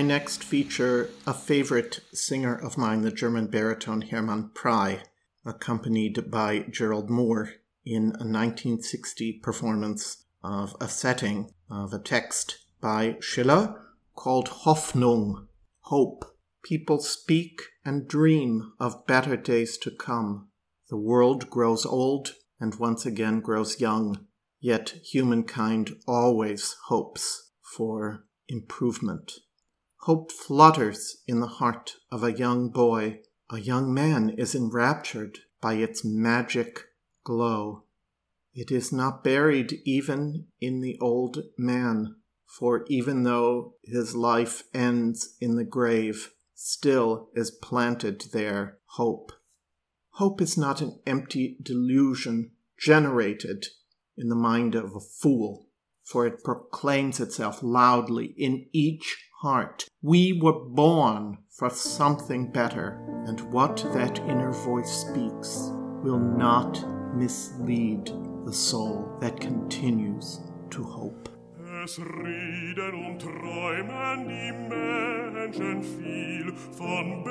Next 0.07 0.41
feature 0.41 1.09
a 1.25 1.33
favorite 1.33 1.99
singer 2.13 2.55
of 2.55 2.77
mine, 2.77 3.01
the 3.01 3.11
German 3.11 3.47
baritone 3.47 4.01
Hermann 4.01 4.51
Prey, 4.53 5.01
accompanied 5.45 6.31
by 6.31 6.59
Gerald 6.71 7.09
Moore 7.09 7.49
in 7.85 8.03
a 8.03 8.23
1960 8.23 9.33
performance 9.43 10.23
of 10.41 10.75
a 10.79 10.87
setting 10.87 11.51
of 11.69 11.91
a 11.91 11.99
text 11.99 12.59
by 12.79 13.17
Schiller 13.19 13.81
called 14.15 14.47
Hoffnung, 14.47 15.47
Hope. 15.81 16.23
People 16.63 16.99
speak 16.99 17.61
and 17.83 18.07
dream 18.07 18.71
of 18.79 19.05
better 19.07 19.35
days 19.35 19.77
to 19.79 19.91
come. 19.91 20.47
The 20.89 20.97
world 20.97 21.49
grows 21.49 21.85
old 21.85 22.35
and 22.61 22.75
once 22.75 23.05
again 23.05 23.41
grows 23.41 23.81
young, 23.81 24.27
yet 24.61 24.95
humankind 25.03 25.97
always 26.07 26.77
hopes 26.85 27.51
for 27.61 28.23
improvement. 28.47 29.33
Hope 30.01 30.31
flutters 30.31 31.23
in 31.27 31.39
the 31.39 31.47
heart 31.47 31.95
of 32.11 32.23
a 32.23 32.31
young 32.31 32.69
boy. 32.69 33.21
A 33.49 33.59
young 33.59 33.93
man 33.93 34.29
is 34.29 34.55
enraptured 34.55 35.39
by 35.61 35.75
its 35.75 36.05
magic 36.05 36.81
glow. 37.23 37.83
It 38.53 38.71
is 38.71 38.91
not 38.91 39.23
buried 39.23 39.81
even 39.85 40.47
in 40.59 40.81
the 40.81 40.97
old 40.99 41.43
man, 41.57 42.15
for 42.45 42.85
even 42.87 43.23
though 43.23 43.75
his 43.83 44.15
life 44.15 44.63
ends 44.73 45.35
in 45.39 45.55
the 45.55 45.63
grave, 45.63 46.31
still 46.53 47.29
is 47.35 47.51
planted 47.51 48.25
there 48.31 48.79
hope. 48.91 49.31
Hope 50.11 50.41
is 50.41 50.57
not 50.57 50.81
an 50.81 50.99
empty 51.05 51.57
delusion 51.61 52.51
generated 52.79 53.67
in 54.17 54.29
the 54.29 54.35
mind 54.35 54.73
of 54.73 54.95
a 54.95 54.99
fool, 54.99 55.67
for 56.03 56.25
it 56.25 56.43
proclaims 56.43 57.19
itself 57.19 57.61
loudly 57.61 58.33
in 58.37 58.67
each 58.73 59.26
heart. 59.41 59.85
We 60.01 60.39
were 60.41 60.59
born 60.59 61.37
for 61.49 61.69
something 61.69 62.51
better, 62.51 62.99
and 63.27 63.39
what 63.51 63.77
that 63.93 64.19
inner 64.19 64.51
voice 64.51 64.91
speaks 65.07 65.71
will 66.03 66.19
not 66.19 66.83
mislead 67.15 68.11
the 68.45 68.53
soul 68.53 69.17
that 69.21 69.39
continues 69.39 70.39
to 70.71 70.83
hope. 70.83 71.29
Es 71.83 71.99
reden 71.99 73.05
und 73.05 73.21
träumen 73.21 74.27
die 74.27 74.51
Menschen 74.69 75.83
viel 75.83 76.53
von 76.53 77.23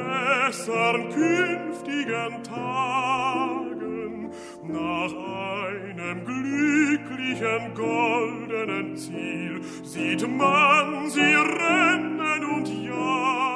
künftigen 1.12 2.42
Tagen, 2.42 3.75
nach 4.62 5.12
einem 5.68 6.24
glücklichen 6.24 7.74
goldenen 7.74 8.96
Ziel 8.96 9.60
sieht 9.82 10.28
man 10.28 11.08
sie 11.10 11.20
rennen 11.20 12.44
und 12.44 12.68
jagen. 12.68 13.55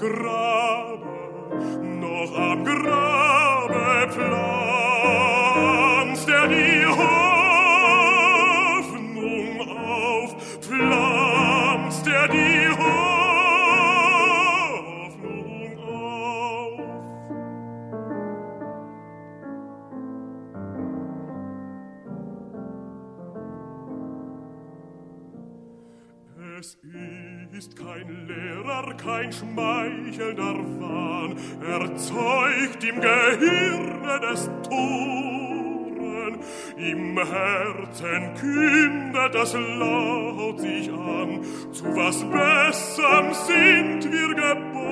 Noch 0.00 0.59
Gehirne 34.30 34.34
des 34.34 34.50
Toren. 34.68 36.38
Im 36.76 37.18
Herzen 37.18 38.34
kündet 38.40 39.34
es 39.34 39.54
laut 39.54 40.60
sich 40.60 40.90
an, 40.90 41.40
zu 41.72 41.84
was 41.96 42.24
Besserem 42.24 43.34
sind 43.34 44.12
wir 44.12 44.34
geboren. 44.34 44.90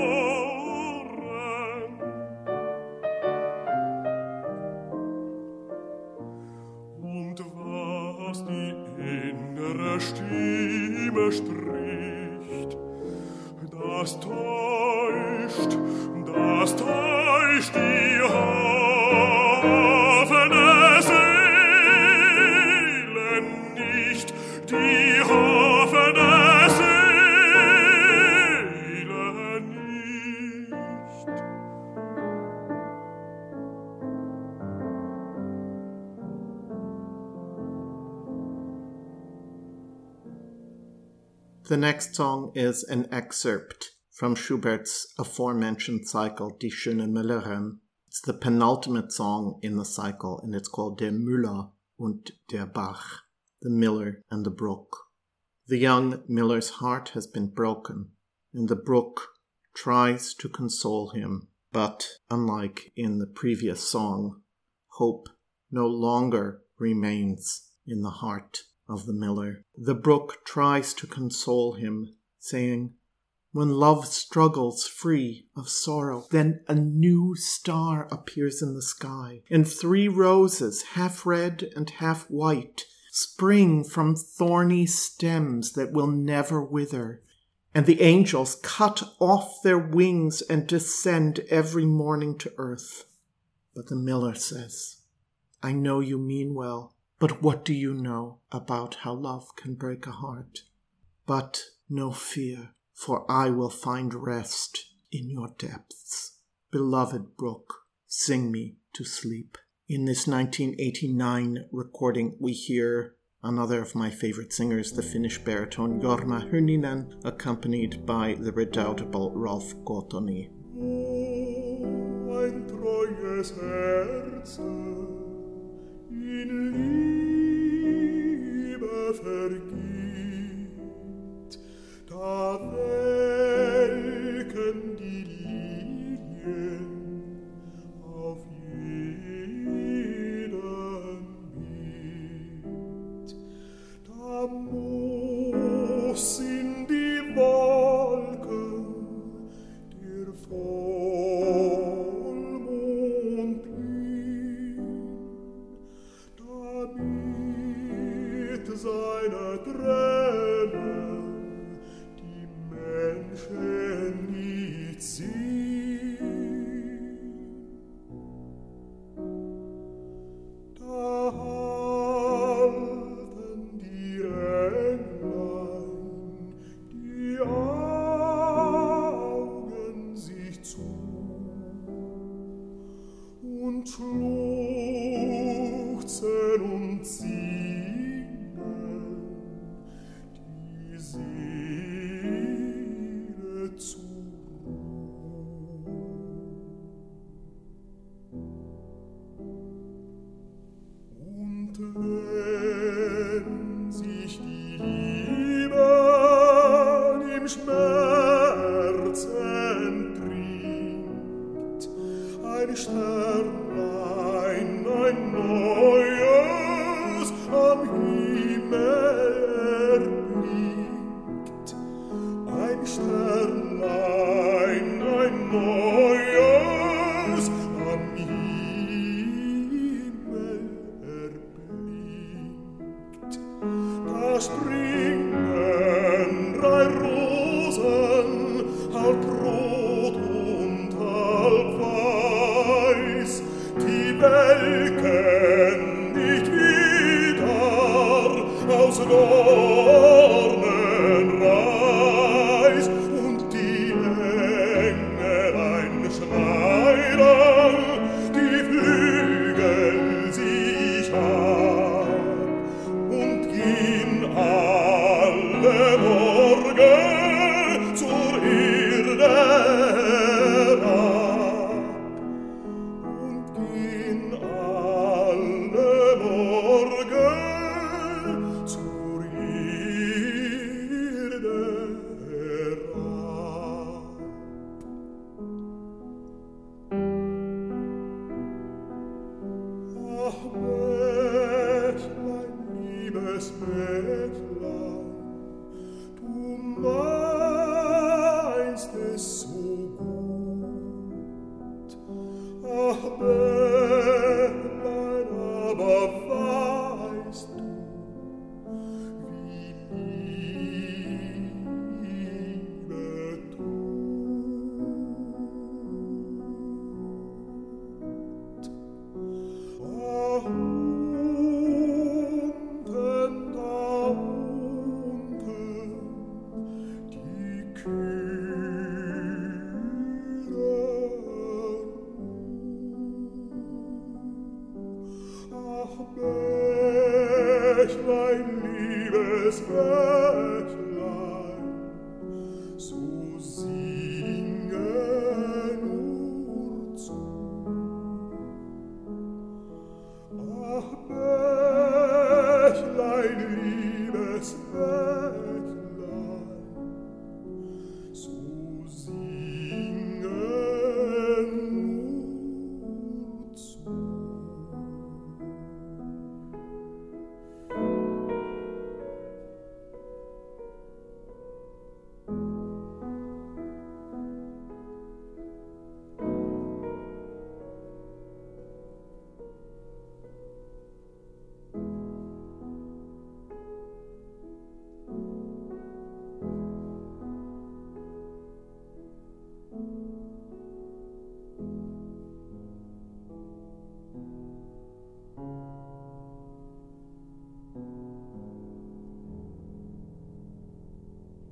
Stimme 10.00 11.32
spricht, 11.32 12.78
das 13.72 14.20
täuscht, 14.20 15.76
The 41.68 41.76
next 41.76 42.14
song 42.14 42.52
is 42.54 42.82
an 42.82 43.08
excerpt 43.12 43.90
from 44.10 44.34
Schubert's 44.34 45.12
aforementioned 45.18 46.08
cycle, 46.08 46.56
Die 46.58 46.68
schöne 46.68 47.10
Müllerin. 47.10 47.80
It's 48.06 48.22
the 48.22 48.32
penultimate 48.32 49.12
song 49.12 49.60
in 49.60 49.76
the 49.76 49.84
cycle, 49.84 50.40
and 50.42 50.54
it's 50.54 50.66
called 50.70 50.98
Der 50.98 51.10
Müller 51.10 51.72
und 52.00 52.30
der 52.48 52.64
Bach, 52.64 53.20
the 53.60 53.68
miller 53.68 54.24
and 54.30 54.46
the 54.46 54.50
brook. 54.50 54.96
The 55.66 55.76
young 55.76 56.22
miller's 56.26 56.70
heart 56.80 57.10
has 57.10 57.26
been 57.26 57.48
broken, 57.48 58.12
and 58.54 58.70
the 58.70 58.74
brook 58.74 59.28
tries 59.74 60.32
to 60.36 60.48
console 60.48 61.10
him, 61.10 61.48
but 61.70 62.08
unlike 62.30 62.92
in 62.96 63.18
the 63.18 63.26
previous 63.26 63.86
song, 63.86 64.40
hope 64.92 65.28
no 65.70 65.86
longer 65.86 66.62
remains 66.78 67.68
in 67.86 68.00
the 68.00 68.24
heart 68.24 68.62
of 68.88 69.06
the 69.06 69.12
miller. 69.12 69.64
The 69.76 69.94
brook 69.94 70.38
tries 70.44 70.94
to 70.94 71.06
console 71.06 71.74
him, 71.74 72.14
saying, 72.38 72.94
When 73.52 73.70
love 73.70 74.06
struggles 74.06 74.86
free 74.86 75.46
of 75.56 75.68
sorrow, 75.68 76.26
then 76.30 76.60
a 76.68 76.74
new 76.74 77.36
star 77.36 78.08
appears 78.10 78.62
in 78.62 78.74
the 78.74 78.82
sky, 78.82 79.42
and 79.50 79.68
three 79.68 80.08
roses, 80.08 80.82
half 80.94 81.26
red 81.26 81.70
and 81.76 81.90
half 81.90 82.24
white, 82.30 82.84
spring 83.12 83.84
from 83.84 84.16
thorny 84.16 84.86
stems 84.86 85.72
that 85.72 85.92
will 85.92 86.06
never 86.06 86.62
wither. 86.62 87.22
And 87.74 87.84
the 87.84 88.00
angels 88.00 88.58
cut 88.62 89.02
off 89.20 89.62
their 89.62 89.78
wings 89.78 90.40
and 90.42 90.66
descend 90.66 91.40
every 91.50 91.84
morning 91.84 92.38
to 92.38 92.52
earth. 92.56 93.04
But 93.74 93.88
the 93.88 93.96
miller 93.96 94.34
says, 94.34 94.96
I 95.62 95.72
know 95.72 96.00
you 96.00 96.18
mean 96.18 96.54
well, 96.54 96.94
but 97.18 97.42
what 97.42 97.64
do 97.64 97.74
you 97.74 97.94
know 97.94 98.38
about 98.52 98.96
how 99.02 99.12
love 99.12 99.56
can 99.56 99.74
break 99.74 100.06
a 100.06 100.12
heart? 100.12 100.60
But 101.26 101.62
no 101.88 102.12
fear, 102.12 102.74
for 102.94 103.30
I 103.30 103.50
will 103.50 103.70
find 103.70 104.14
rest 104.14 104.86
in 105.10 105.28
your 105.28 105.48
depths. 105.58 106.36
Beloved 106.70 107.36
brook, 107.36 107.74
sing 108.06 108.52
me 108.52 108.76
to 108.92 109.04
sleep. 109.04 109.58
In 109.88 110.04
this 110.04 110.26
1989 110.26 111.66
recording, 111.72 112.36
we 112.38 112.52
hear 112.52 113.14
another 113.42 113.80
of 113.80 113.94
my 113.94 114.10
favorite 114.10 114.52
singers, 114.52 114.92
the 114.92 115.02
Finnish 115.02 115.38
baritone 115.38 116.00
Jorma 116.00 116.50
Hynninen, 116.50 117.24
accompanied 117.24 118.04
by 118.04 118.34
the 118.38 118.52
redoubtable 118.52 119.32
Ralf 119.34 119.74
Gothóni. 119.84 120.50
Oh, 120.78 121.08
vergibt, 129.14 130.68
da 132.08 132.58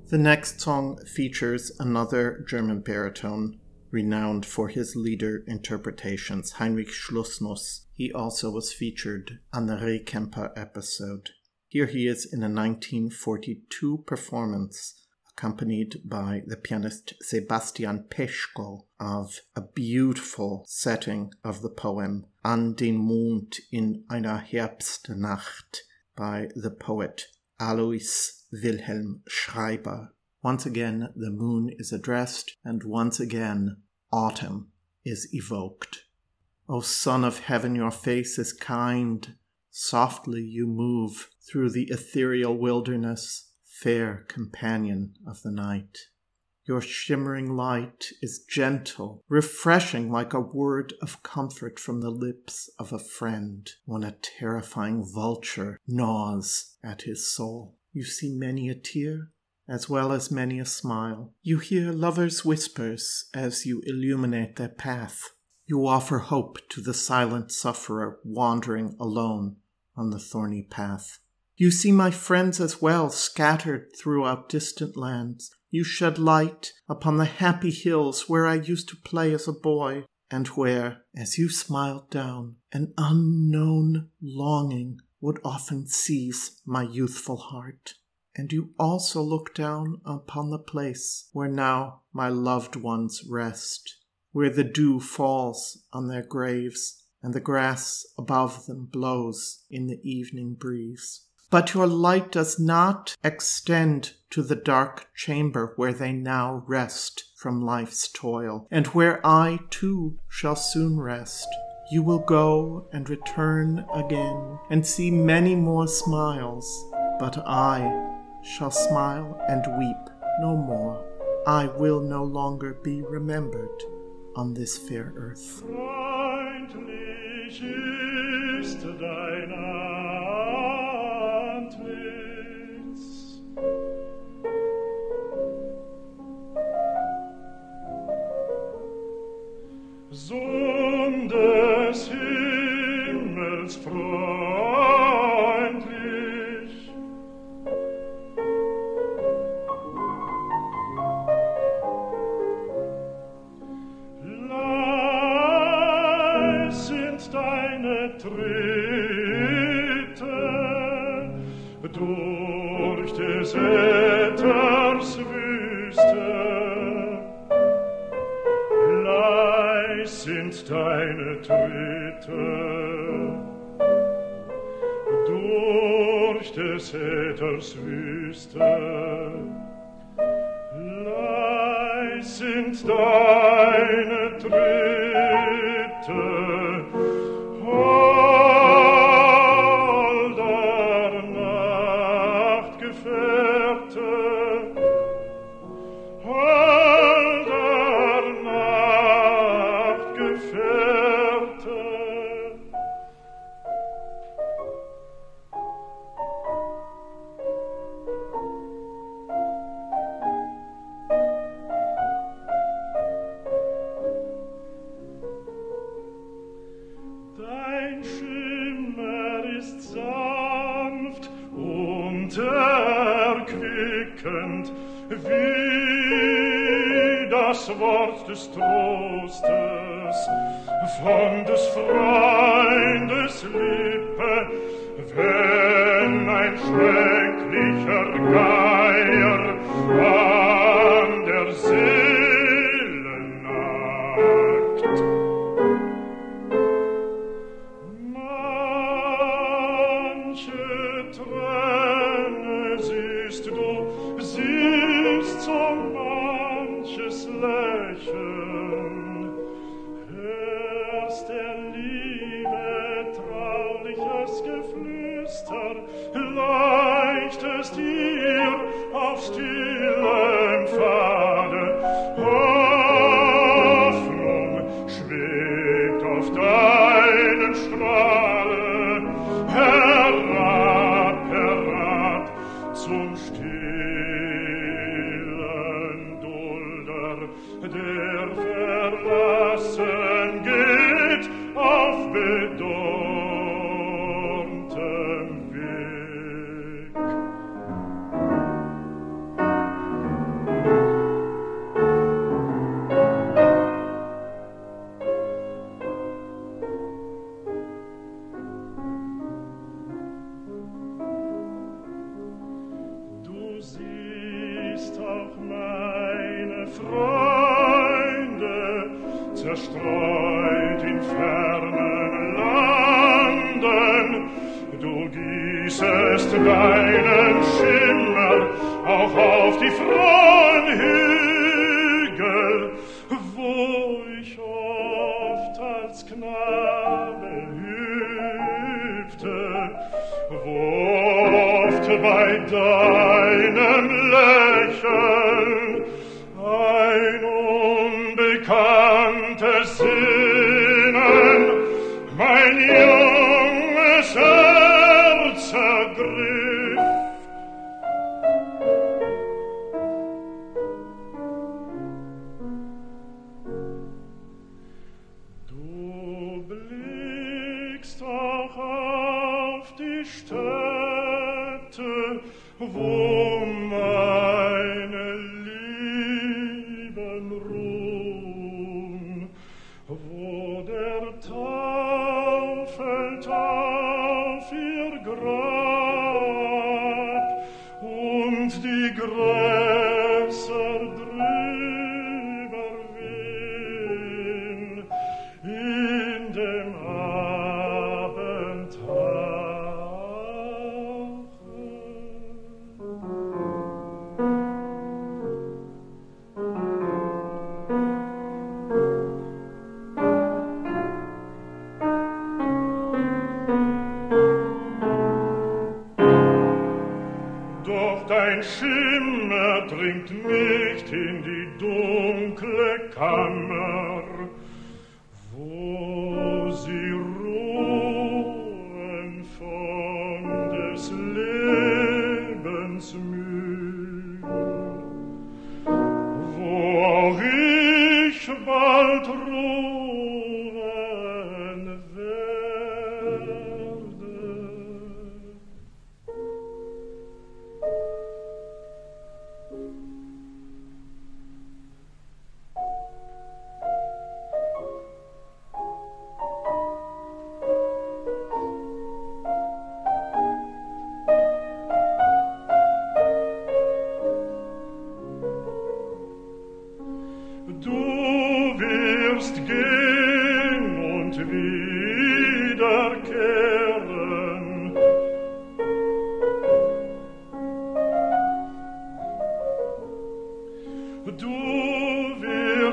The 0.09 0.17
next 0.17 0.61
song 0.61 1.03
features 1.05 1.69
another 1.81 2.41
German 2.47 2.79
baritone 2.79 3.59
renowned 3.91 4.45
for 4.45 4.69
his 4.69 4.95
lieder 4.95 5.43
interpretations, 5.47 6.51
Heinrich 6.53 6.91
Schlusnus. 6.91 7.81
He 7.93 8.13
also 8.13 8.49
was 8.49 8.71
featured 8.71 9.39
on 9.51 9.65
the 9.65 9.75
Ray 9.75 10.05
episode. 10.55 11.31
Here 11.67 11.87
he 11.87 12.07
is 12.07 12.23
in 12.23 12.39
a 12.39 12.47
1942 12.47 14.05
performance 14.07 14.93
accompanied 15.33 15.99
by 16.05 16.41
the 16.47 16.55
pianist 16.55 17.13
Sebastian 17.21 18.05
Peschko 18.09 18.85
of 19.01 19.41
a 19.57 19.61
beautiful 19.61 20.63
setting 20.69 21.33
of 21.43 21.61
the 21.61 21.69
poem 21.69 22.27
An 22.45 22.75
den 22.75 22.95
Mond 22.95 23.57
in 23.73 24.05
einer 24.09 24.45
Herbstnacht 24.49 25.81
by 26.15 26.47
the 26.55 26.71
poet 26.71 27.25
Alois 27.59 28.43
Wilhelm 28.51 29.23
Schreiber. 29.27 30.13
Once 30.43 30.65
again, 30.65 31.09
the 31.15 31.31
moon 31.31 31.69
is 31.77 31.91
addressed, 31.91 32.55
and 32.63 32.83
once 32.83 33.19
again, 33.19 33.77
autumn 34.11 34.71
is 35.03 35.27
evoked. 35.33 36.05
O 36.69 36.81
Son 36.81 37.23
of 37.23 37.39
Heaven, 37.39 37.75
your 37.75 37.91
face 37.91 38.37
is 38.37 38.53
kind. 38.53 39.35
Softly 39.71 40.41
you 40.41 40.67
move 40.67 41.29
through 41.49 41.71
the 41.71 41.89
ethereal 41.89 42.57
wilderness 42.57 43.51
fair 43.65 44.25
companion 44.27 45.13
of 45.25 45.41
the 45.43 45.51
night. 45.51 45.97
Your 46.67 46.81
shimmering 46.81 47.55
light 47.55 48.11
is 48.21 48.43
gentle, 48.43 49.23
refreshing 49.29 50.11
like 50.11 50.33
a 50.33 50.41
word 50.41 50.93
of 51.01 51.23
comfort 51.23 51.79
from 51.79 52.01
the 52.01 52.09
lips 52.09 52.69
of 52.77 52.91
a 52.91 52.99
friend 52.99 53.71
when 53.85 54.03
a 54.03 54.17
terrifying 54.21 55.05
vulture 55.05 55.79
gnaws 55.87 56.75
at 56.83 57.03
his 57.03 57.33
soul. 57.33 57.77
You 57.93 58.03
see 58.03 58.35
many 58.35 58.67
a 58.67 58.75
tear, 58.75 59.29
as 59.69 59.87
well 59.87 60.11
as 60.11 60.29
many 60.29 60.59
a 60.59 60.65
smile. 60.65 61.33
You 61.41 61.59
hear 61.59 61.93
lovers' 61.93 62.43
whispers 62.43 63.29
as 63.33 63.65
you 63.65 63.81
illuminate 63.85 64.57
their 64.57 64.67
path. 64.67 65.29
You 65.67 65.87
offer 65.87 66.19
hope 66.19 66.57
to 66.71 66.81
the 66.81 66.93
silent 66.93 67.53
sufferer 67.53 68.19
wandering 68.25 68.97
alone 68.99 69.55
on 69.95 70.09
the 70.09 70.19
thorny 70.19 70.63
path. 70.63 71.19
You 71.55 71.71
see 71.71 71.93
my 71.93 72.11
friends 72.11 72.59
as 72.59 72.81
well 72.81 73.09
scattered 73.09 73.95
throughout 73.97 74.49
distant 74.49 74.97
lands. 74.97 75.55
You 75.69 75.83
shed 75.83 76.17
light 76.17 76.71
upon 76.87 77.17
the 77.17 77.25
happy 77.25 77.71
hills 77.71 78.29
where 78.29 78.47
I 78.47 78.55
used 78.55 78.87
to 78.89 78.95
play 78.95 79.33
as 79.33 79.47
a 79.47 79.53
boy, 79.53 80.05
and 80.31 80.47
where, 80.47 81.03
as 81.15 81.37
you 81.37 81.49
smiled 81.49 82.09
down, 82.09 82.57
an 82.71 82.93
unknown 82.97 84.09
longing 84.21 84.99
would 85.19 85.39
often 85.43 85.87
seize 85.87 86.61
my 86.65 86.83
youthful 86.83 87.37
heart. 87.37 87.95
And 88.35 88.53
you 88.53 88.69
also 88.77 89.21
look 89.21 89.55
down 89.55 89.99
upon 90.05 90.51
the 90.51 90.59
place 90.59 91.29
where 91.33 91.49
now 91.49 92.03
my 92.13 92.29
loved 92.29 92.75
ones 92.75 93.23
rest, 93.27 93.97
where 94.31 94.51
the 94.51 94.63
dew 94.63 94.99
falls 94.99 95.85
on 95.91 96.07
their 96.07 96.23
graves, 96.23 97.03
and 97.23 97.33
the 97.33 97.39
grass 97.39 98.05
above 98.17 98.67
them 98.67 98.85
blows 98.85 99.65
in 99.69 99.87
the 99.87 99.99
evening 100.03 100.53
breeze. 100.53 101.26
But 101.49 101.73
your 101.73 101.87
light 101.87 102.31
does 102.31 102.59
not 102.59 103.15
extend 103.23 104.13
to 104.31 104.43
the 104.43 104.55
dark 104.55 105.07
chamber 105.15 105.73
where 105.77 105.93
they 105.93 106.11
now 106.11 106.63
rest 106.67 107.23
from 107.37 107.61
life's 107.61 108.09
toil, 108.11 108.67
and 108.69 108.87
where 108.87 109.25
I 109.25 109.59
too 109.69 110.19
shall 110.27 110.57
soon 110.57 110.99
rest. 110.99 111.47
You 111.89 112.03
will 112.03 112.19
go 112.19 112.89
and 112.91 113.09
return 113.09 113.85
again, 113.93 114.59
and 114.69 114.85
see 114.85 115.09
many 115.09 115.55
more 115.55 115.87
smiles, 115.87 116.67
but 117.17 117.37
I 117.47 117.79
shall 118.43 118.71
smile 118.71 119.39
and 119.47 119.65
weep 119.79 120.13
no 120.41 120.57
more. 120.57 121.01
I 121.47 121.67
will 121.67 122.01
no 122.01 122.25
longer 122.25 122.73
be 122.73 123.01
remembered 123.01 123.83
on 124.35 124.53
this 124.53 124.77
fair 124.77 125.13
earth. 125.15 125.63
Sohn 140.27 141.29
des 141.29 142.09
Himmels 142.09 143.77
frei, 143.77 144.36
jetzt 170.57 170.69
deine 170.71 171.41
Tritte. 171.41 172.33
Durch 175.27 176.51
des 176.53 176.93
Äthers 176.93 177.77
Wüste, 177.83 178.59
leis 181.05 182.37
sind 182.37 182.87
deine 182.87 184.16
des 228.27 228.51
Trostes, 228.51 229.45
von 230.99 231.45
des 231.45 231.67
Freundes 231.67 233.43
Liebe. 233.43 233.76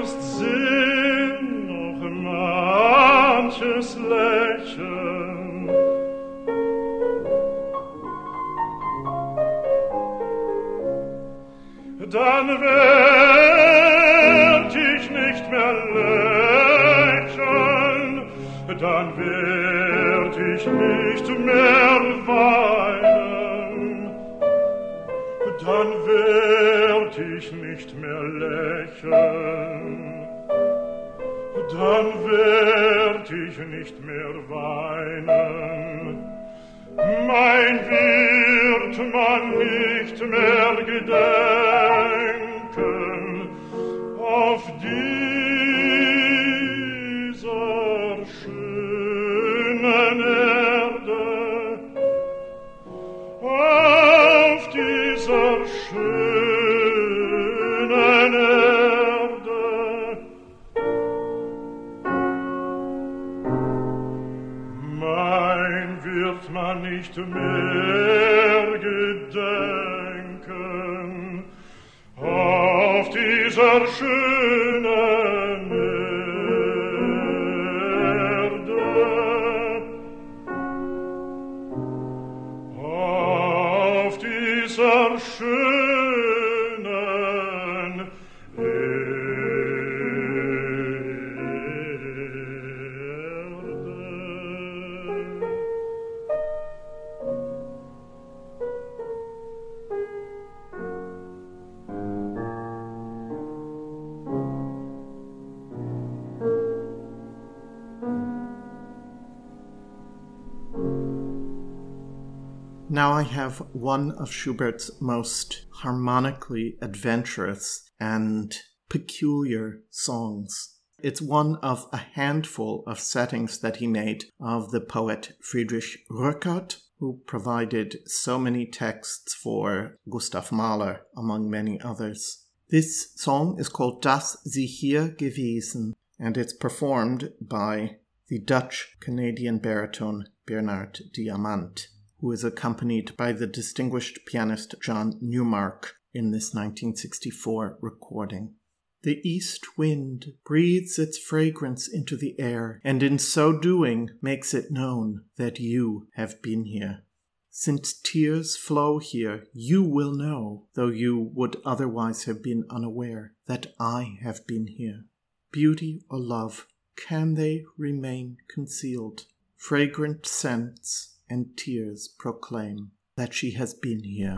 wirst 0.05 0.23
Sinn, 0.39 1.67
noch 1.67 2.01
manches 3.41 3.97
Lächeln. 3.97 5.71
Dann 12.11 12.49
werd 12.61 13.05
ich 14.77 15.11
nicht 15.11 15.51
mehr 15.51 15.75
lächeln, 15.95 17.33
dann 18.79 19.17
werd 19.17 20.37
ich 20.55 20.67
nicht 20.67 21.29
mehr 21.41 22.01
weinen, 22.27 24.11
dann 25.65 25.89
werd 26.07 27.19
ich 27.19 27.47
nicht 27.53 27.91
mehr 27.99 28.23
lächeln 28.23 29.74
dann 31.85 32.09
werd 32.25 33.31
ich 33.31 33.59
nicht 33.59 33.97
mehr 34.05 34.35
weinen. 34.49 36.17
Mein 37.27 37.77
wird 37.91 38.97
man 39.13 39.43
nicht 39.59 40.19
mehr 40.35 40.75
gedenken, 40.87 41.74
mehr 67.33 68.79
gedenken 68.79 69.45
auf 72.17 73.09
dieser 73.11 73.87
schönen 73.87 74.34
have 113.55 113.69
one 113.73 114.11
of 114.13 114.33
Schubert's 114.33 114.91
most 115.01 115.67
harmonically 115.75 116.77
adventurous 116.83 117.89
and 118.01 118.53
peculiar 118.89 119.81
songs. 119.91 120.77
It's 121.01 121.21
one 121.23 121.57
of 121.57 121.87
a 121.93 121.99
handful 121.99 122.83
of 122.87 122.99
settings 122.99 123.59
that 123.61 123.77
he 123.77 123.87
made 123.87 124.25
of 124.41 124.71
the 124.71 124.81
poet 124.81 125.37
Friedrich 125.41 126.05
Rückert, 126.11 126.81
who 126.99 127.21
provided 127.27 127.99
so 128.07 128.39
many 128.39 128.67
texts 128.67 129.35
for 129.35 129.99
Gustav 130.11 130.51
Mahler, 130.51 131.03
among 131.17 131.51
many 131.51 131.81
others. 131.81 132.47
This 132.71 133.13
song 133.15 133.57
is 133.61 133.69
called 133.69 134.03
Dass 134.03 134.39
sie 134.45 134.67
hier 134.67 135.09
gewesen, 135.09 135.95
and 136.19 136.37
it's 136.37 136.53
performed 136.53 137.33
by 137.41 137.99
the 138.29 138.39
Dutch 138.39 138.97
Canadian 139.01 139.59
baritone 139.59 140.27
Bernard 140.47 141.01
Diamant, 141.13 141.89
who 142.25 142.33
is 142.33 142.43
accompanied 142.43 143.15
by 143.19 143.33
the 143.33 143.47
distinguished 143.47 144.19
pianist 144.25 144.75
John 144.81 145.19
Newmark 145.21 145.97
in 146.15 146.31
this 146.31 146.55
1964 146.55 147.77
recording. 147.83 148.55
The 149.03 149.21
east 149.29 149.77
wind 149.77 150.33
breathes 150.43 150.99
its 150.99 151.19
fragrance 151.19 151.87
into 151.87 152.17
the 152.17 152.35
air, 152.41 152.81
and 152.83 153.03
in 153.03 153.19
so 153.19 153.53
doing 153.53 154.09
makes 154.23 154.55
it 154.55 154.71
known 154.71 155.25
that 155.37 155.61
you 155.61 156.09
have 156.15 156.41
been 156.41 156.65
here. 156.65 157.03
Since 157.51 157.93
tears 157.93 158.57
flow 158.57 159.01
here, 159.01 159.45
you 159.53 159.83
will 159.83 160.15
know, 160.15 160.65
though 160.73 160.89
you 160.89 161.31
would 161.35 161.61
otherwise 161.63 162.25
have 162.25 162.43
been 162.43 162.65
unaware, 162.71 163.35
that 163.49 163.75
I 163.79 164.17
have 164.23 164.47
been 164.47 164.69
here. 164.69 165.05
Beauty 165.53 166.01
or 166.09 166.21
love, 166.21 166.69
can 166.97 167.35
they 167.35 167.65
remain 167.77 168.39
concealed? 168.49 169.27
Fragrant 169.59 170.25
scents 170.25 171.14
and 171.29 171.57
tears 171.57 172.09
proclaim 172.09 172.93
that 173.17 173.35
she 173.35 173.53
has 173.53 173.75
been 173.75 174.05
here. 174.05 174.37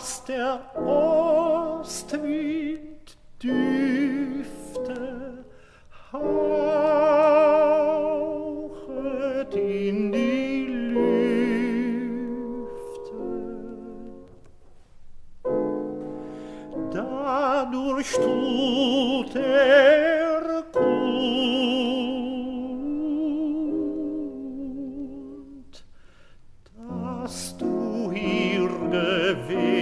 dass 0.00 0.24
der 0.24 0.60
Ostwind 1.80 3.18
düfte, 3.42 5.44
hauchet 6.10 6.34
in 9.54 10.10
die 10.10 10.66
Lüfte. 10.94 11.92
Dadurch 16.90 18.12
tut 18.12 19.19
gewesen, 29.48 29.79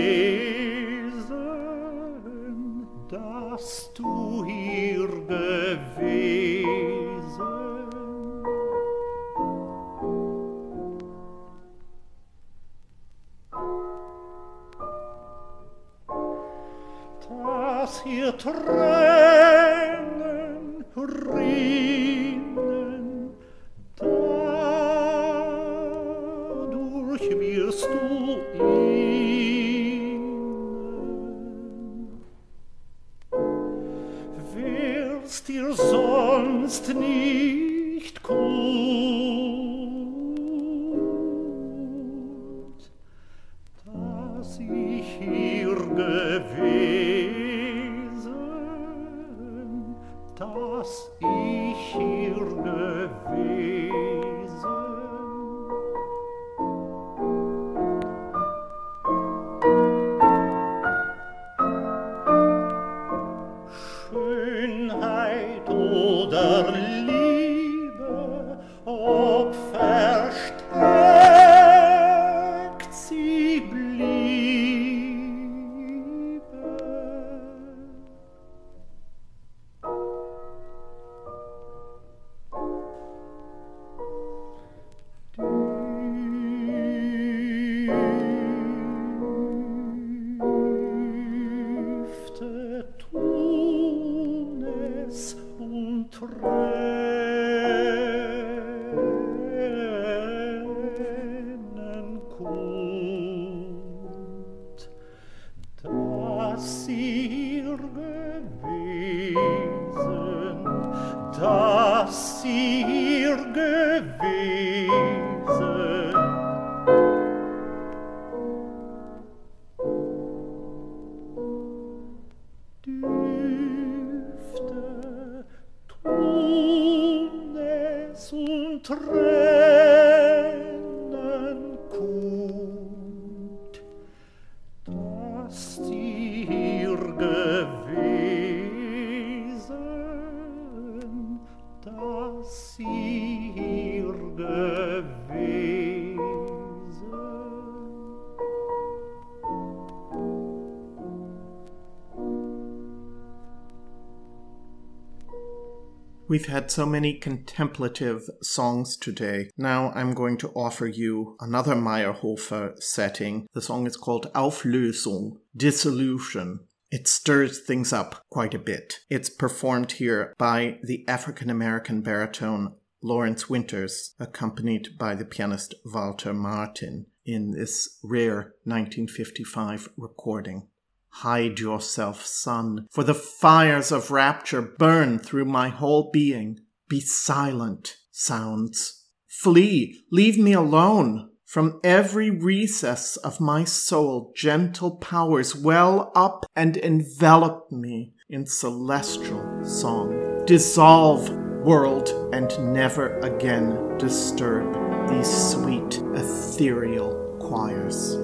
We've 156.38 156.46
had 156.46 156.70
so 156.70 156.86
many 156.86 157.14
contemplative 157.14 158.30
songs 158.42 158.96
today. 158.96 159.50
Now 159.56 159.90
I'm 159.96 160.14
going 160.14 160.36
to 160.36 160.50
offer 160.50 160.86
you 160.86 161.36
another 161.40 161.74
Mayrhofer 161.74 162.80
setting. 162.80 163.48
The 163.54 163.60
song 163.60 163.88
is 163.88 163.96
called 163.96 164.32
Auflösung, 164.34 165.38
Dissolution. 165.56 166.60
It 166.92 167.08
stirs 167.08 167.58
things 167.58 167.92
up 167.92 168.22
quite 168.30 168.54
a 168.54 168.60
bit. 168.60 169.00
It's 169.10 169.28
performed 169.28 169.90
here 169.90 170.32
by 170.38 170.78
the 170.80 171.04
African 171.08 171.50
American 171.50 172.02
baritone 172.02 172.76
Lawrence 173.02 173.50
Winters, 173.50 174.14
accompanied 174.20 174.96
by 174.96 175.16
the 175.16 175.24
pianist 175.24 175.74
Walter 175.84 176.32
Martin 176.32 177.06
in 177.26 177.50
this 177.50 177.98
rare 178.04 178.54
1955 178.62 179.88
recording. 179.96 180.68
Hide 181.10 181.58
yourself, 181.58 182.24
sun, 182.24 182.86
for 182.92 183.02
the 183.02 183.14
fires 183.14 183.90
of 183.90 184.10
rapture 184.10 184.62
burn 184.62 185.18
through 185.18 185.46
my 185.46 185.68
whole 185.68 186.10
being. 186.12 186.60
Be 186.88 187.00
silent, 187.00 187.96
sounds. 188.10 189.06
Flee, 189.26 190.04
leave 190.12 190.38
me 190.38 190.52
alone. 190.52 191.30
From 191.44 191.80
every 191.82 192.28
recess 192.30 193.16
of 193.16 193.40
my 193.40 193.64
soul, 193.64 194.32
gentle 194.36 194.96
powers 194.96 195.56
well 195.56 196.12
up 196.14 196.44
and 196.54 196.76
envelop 196.76 197.72
me 197.72 198.12
in 198.28 198.44
celestial 198.46 199.64
song. 199.64 200.44
Dissolve, 200.44 201.30
world, 201.64 202.10
and 202.32 202.50
never 202.74 203.18
again 203.20 203.96
disturb 203.96 204.74
these 205.08 205.50
sweet, 205.52 206.02
ethereal 206.14 207.36
choirs. 207.40 208.16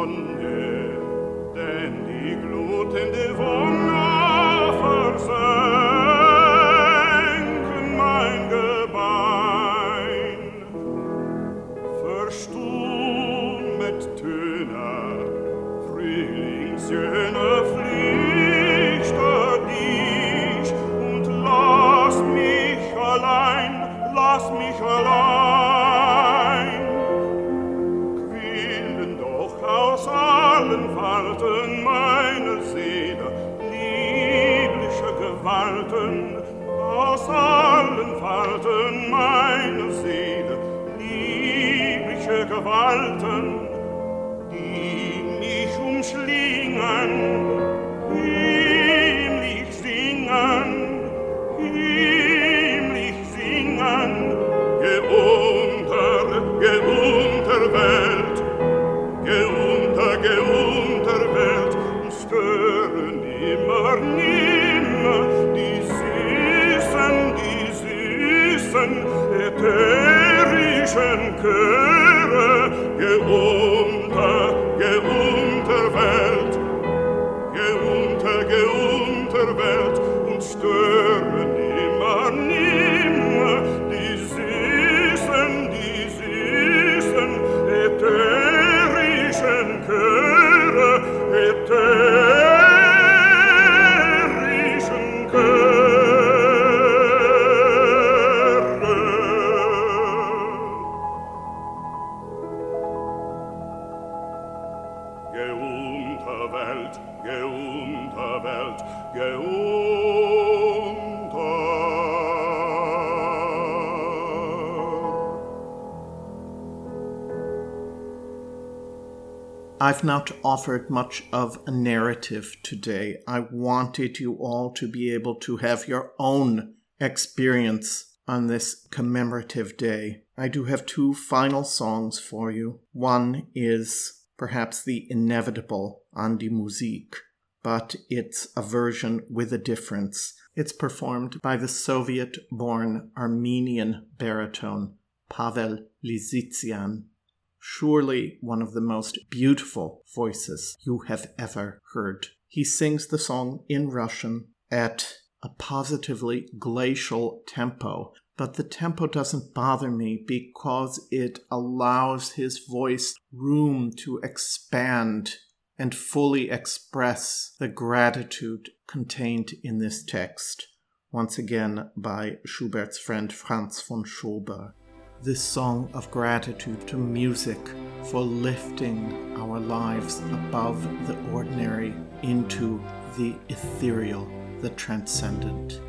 Sonne, 0.00 0.96
denn 1.54 1.94
die 2.06 2.34
glutende 2.40 3.36
Wolke 3.36 3.69
liebliche 42.94 43.29
I've 120.00 120.06
not 120.06 120.32
offered 120.42 120.88
much 120.88 121.24
of 121.30 121.60
a 121.66 121.70
narrative 121.70 122.56
today. 122.62 123.18
I 123.28 123.40
wanted 123.40 124.18
you 124.18 124.32
all 124.36 124.72
to 124.72 124.88
be 124.90 125.12
able 125.12 125.34
to 125.40 125.58
have 125.58 125.88
your 125.88 126.12
own 126.18 126.76
experience 126.98 128.16
on 128.26 128.46
this 128.46 128.86
commemorative 128.90 129.76
day. 129.76 130.22
I 130.38 130.48
do 130.48 130.64
have 130.64 130.86
two 130.86 131.12
final 131.12 131.64
songs 131.64 132.18
for 132.18 132.50
you. 132.50 132.80
One 132.92 133.48
is 133.54 134.22
perhaps 134.38 134.82
the 134.82 135.06
inevitable 135.10 136.00
An 136.14 136.38
die 136.38 136.48
Musik, 136.48 137.16
but 137.62 137.94
it's 138.08 138.48
a 138.56 138.62
version 138.62 139.26
with 139.28 139.52
a 139.52 139.58
difference. 139.58 140.32
It's 140.56 140.72
performed 140.72 141.42
by 141.42 141.58
the 141.58 141.68
Soviet 141.68 142.38
born 142.50 143.10
Armenian 143.18 144.06
baritone 144.16 144.94
Pavel 145.28 145.88
Lisitsian 146.02 147.04
surely 147.60 148.38
one 148.40 148.62
of 148.62 148.72
the 148.72 148.80
most 148.80 149.18
beautiful 149.30 150.02
voices 150.14 150.76
you 150.84 151.00
have 151.06 151.30
ever 151.38 151.80
heard. 151.92 152.26
He 152.48 152.64
sings 152.64 153.06
the 153.06 153.18
song 153.18 153.64
in 153.68 153.90
Russian 153.90 154.48
at 154.70 155.14
a 155.42 155.50
positively 155.50 156.48
glacial 156.58 157.42
tempo, 157.46 158.12
but 158.36 158.54
the 158.54 158.64
tempo 158.64 159.06
doesn't 159.06 159.54
bother 159.54 159.90
me 159.90 160.22
because 160.26 161.06
it 161.10 161.40
allows 161.50 162.32
his 162.32 162.64
voice 162.68 163.14
room 163.32 163.92
to 163.98 164.18
expand 164.22 165.36
and 165.78 165.94
fully 165.94 166.50
express 166.50 167.54
the 167.58 167.68
gratitude 167.68 168.70
contained 168.86 169.52
in 169.62 169.78
this 169.78 170.04
text, 170.04 170.66
once 171.10 171.38
again 171.38 171.90
by 171.96 172.36
Schubert's 172.44 172.98
friend 172.98 173.32
Franz 173.32 173.80
von 173.80 174.04
Schober 174.04 174.74
this 175.22 175.42
song 175.42 175.90
of 175.92 176.10
gratitude 176.10 176.88
to 176.88 176.96
music 176.96 177.58
for 178.04 178.22
lifting 178.22 179.36
our 179.36 179.60
lives 179.60 180.20
above 180.20 180.82
the 181.06 181.16
ordinary 181.30 181.92
into 182.22 182.82
the 183.18 183.34
ethereal, 183.50 184.26
the 184.62 184.70
transcendent. 184.70 185.80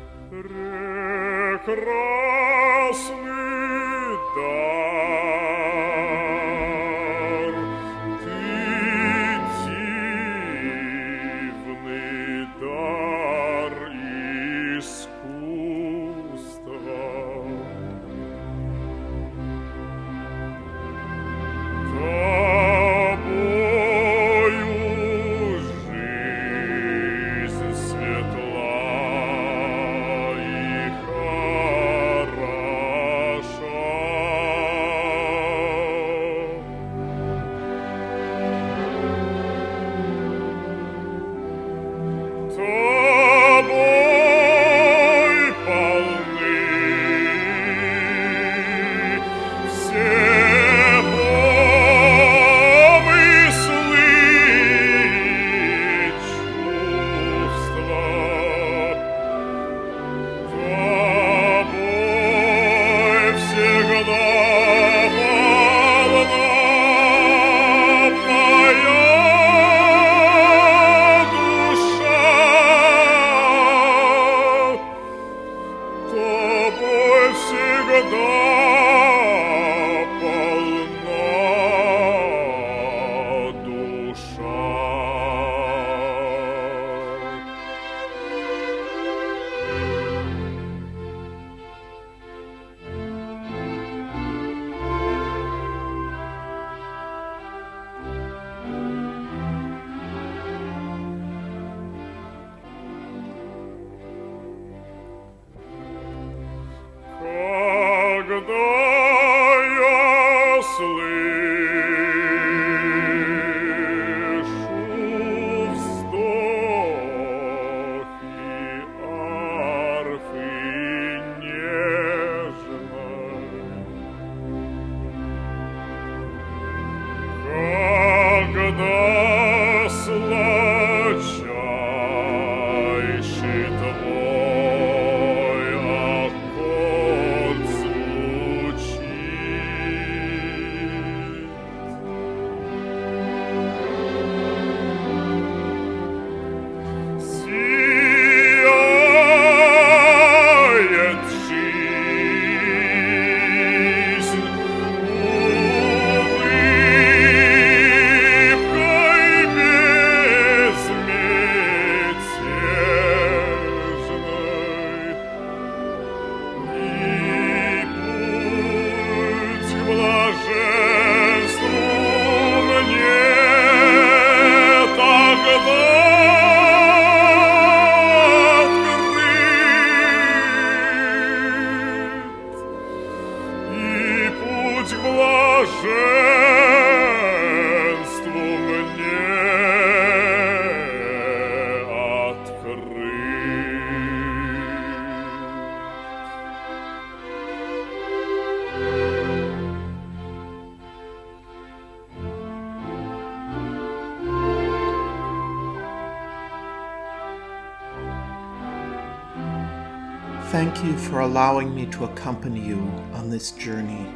You 210.82 210.98
for 210.98 211.20
allowing 211.20 211.72
me 211.76 211.86
to 211.86 212.06
accompany 212.06 212.58
you 212.60 212.80
on 213.12 213.30
this 213.30 213.52
journey 213.52 214.12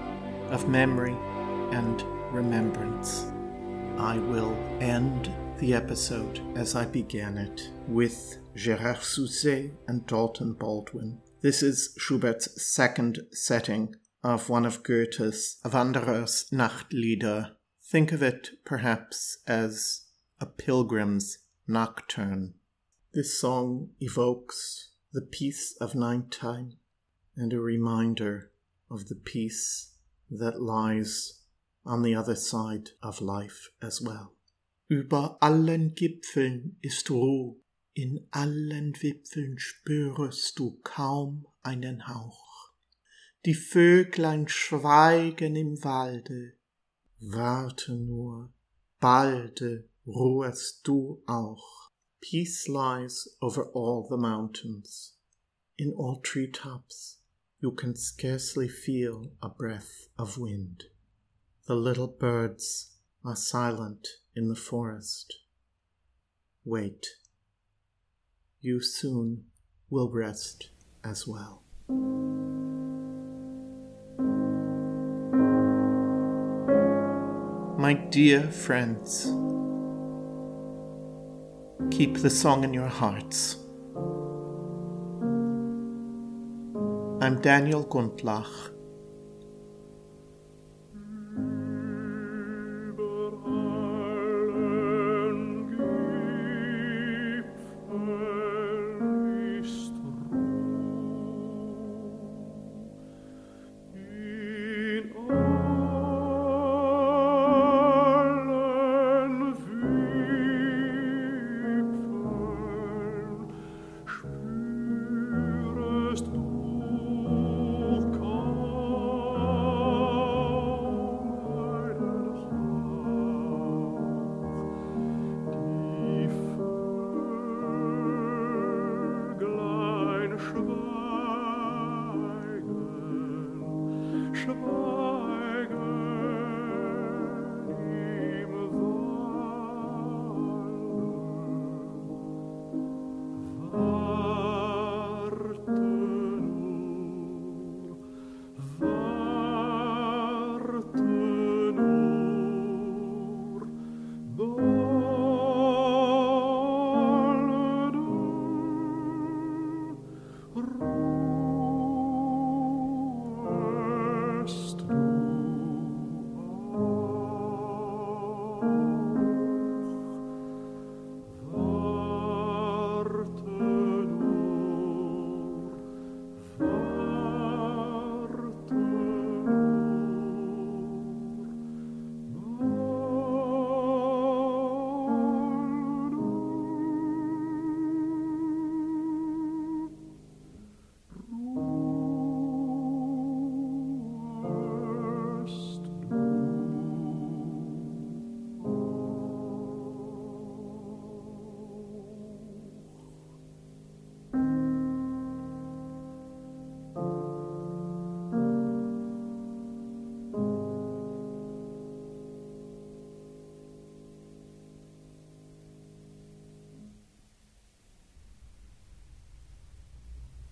of 0.50 0.68
memory 0.68 1.16
and 1.70 2.02
remembrance. 2.34 3.30
I 3.98 4.18
will 4.18 4.52
end 4.80 5.32
the 5.58 5.74
episode 5.74 6.40
as 6.56 6.74
I 6.74 6.84
began 6.86 7.38
it 7.38 7.70
with 7.86 8.38
Gérard 8.56 8.96
Souzay 8.96 9.70
and 9.86 10.04
Dalton 10.08 10.54
Baldwin. 10.54 11.20
This 11.40 11.62
is 11.62 11.96
Schubert's 12.00 12.60
second 12.60 13.20
setting 13.30 13.94
of 14.24 14.48
one 14.48 14.66
of 14.66 14.82
Goethe's 14.82 15.60
Wanderers 15.64 16.46
Nachtlieder. 16.52 17.52
Think 17.80 18.10
of 18.10 18.24
it 18.24 18.50
perhaps 18.64 19.38
as 19.46 20.06
a 20.40 20.46
pilgrim's 20.46 21.38
nocturne. 21.68 22.54
This 23.14 23.38
song 23.40 23.90
evokes 24.00 24.85
the 25.16 25.22
peace 25.22 25.74
of 25.80 25.94
nighttime 25.94 26.74
and 27.34 27.50
a 27.54 27.58
reminder 27.58 28.50
of 28.90 29.08
the 29.08 29.14
peace 29.14 29.94
that 30.30 30.60
lies 30.60 31.40
on 31.86 32.02
the 32.02 32.14
other 32.14 32.36
side 32.36 32.90
of 33.02 33.22
life 33.22 33.70
as 33.80 33.98
well. 34.02 34.34
Über 34.90 35.38
allen 35.40 35.94
Gipfeln 35.94 36.76
ist 36.82 37.08
Ruhe, 37.08 37.56
in 37.94 38.26
allen 38.30 38.92
Wipfeln 39.00 39.56
spürest 39.58 40.58
du 40.58 40.78
kaum 40.84 41.46
einen 41.62 42.06
Hauch. 42.06 42.74
Die 43.46 43.54
Vöglein 43.54 44.48
schweigen 44.48 45.56
im 45.56 45.82
Walde, 45.82 46.52
warte 47.20 47.94
nur, 47.94 48.52
balde 49.00 49.88
ruhest 50.06 50.86
du 50.86 51.22
auch. 51.26 51.85
Peace 52.20 52.68
lies 52.68 53.28
over 53.40 53.64
all 53.66 54.06
the 54.08 54.16
mountains. 54.16 55.12
In 55.78 55.92
all 55.92 56.20
tree 56.20 56.50
tops, 56.50 57.18
you 57.60 57.70
can 57.72 57.94
scarcely 57.94 58.68
feel 58.68 59.30
a 59.42 59.48
breath 59.48 60.08
of 60.18 60.38
wind. 60.38 60.84
The 61.66 61.74
little 61.74 62.08
birds 62.08 62.96
are 63.24 63.36
silent 63.36 64.08
in 64.34 64.48
the 64.48 64.54
forest. 64.54 65.38
Wait. 66.64 67.06
You 68.60 68.80
soon 68.80 69.44
will 69.90 70.10
rest 70.10 70.70
as 71.04 71.26
well. 71.26 71.62
My 77.78 77.94
dear 77.94 78.42
friends, 78.42 79.30
Keep 81.90 82.18
the 82.18 82.30
song 82.30 82.64
in 82.64 82.72
your 82.72 82.88
hearts. 82.88 83.56
I'm 87.20 87.40
Daniel 87.42 87.84
Gundlach. 87.84 88.75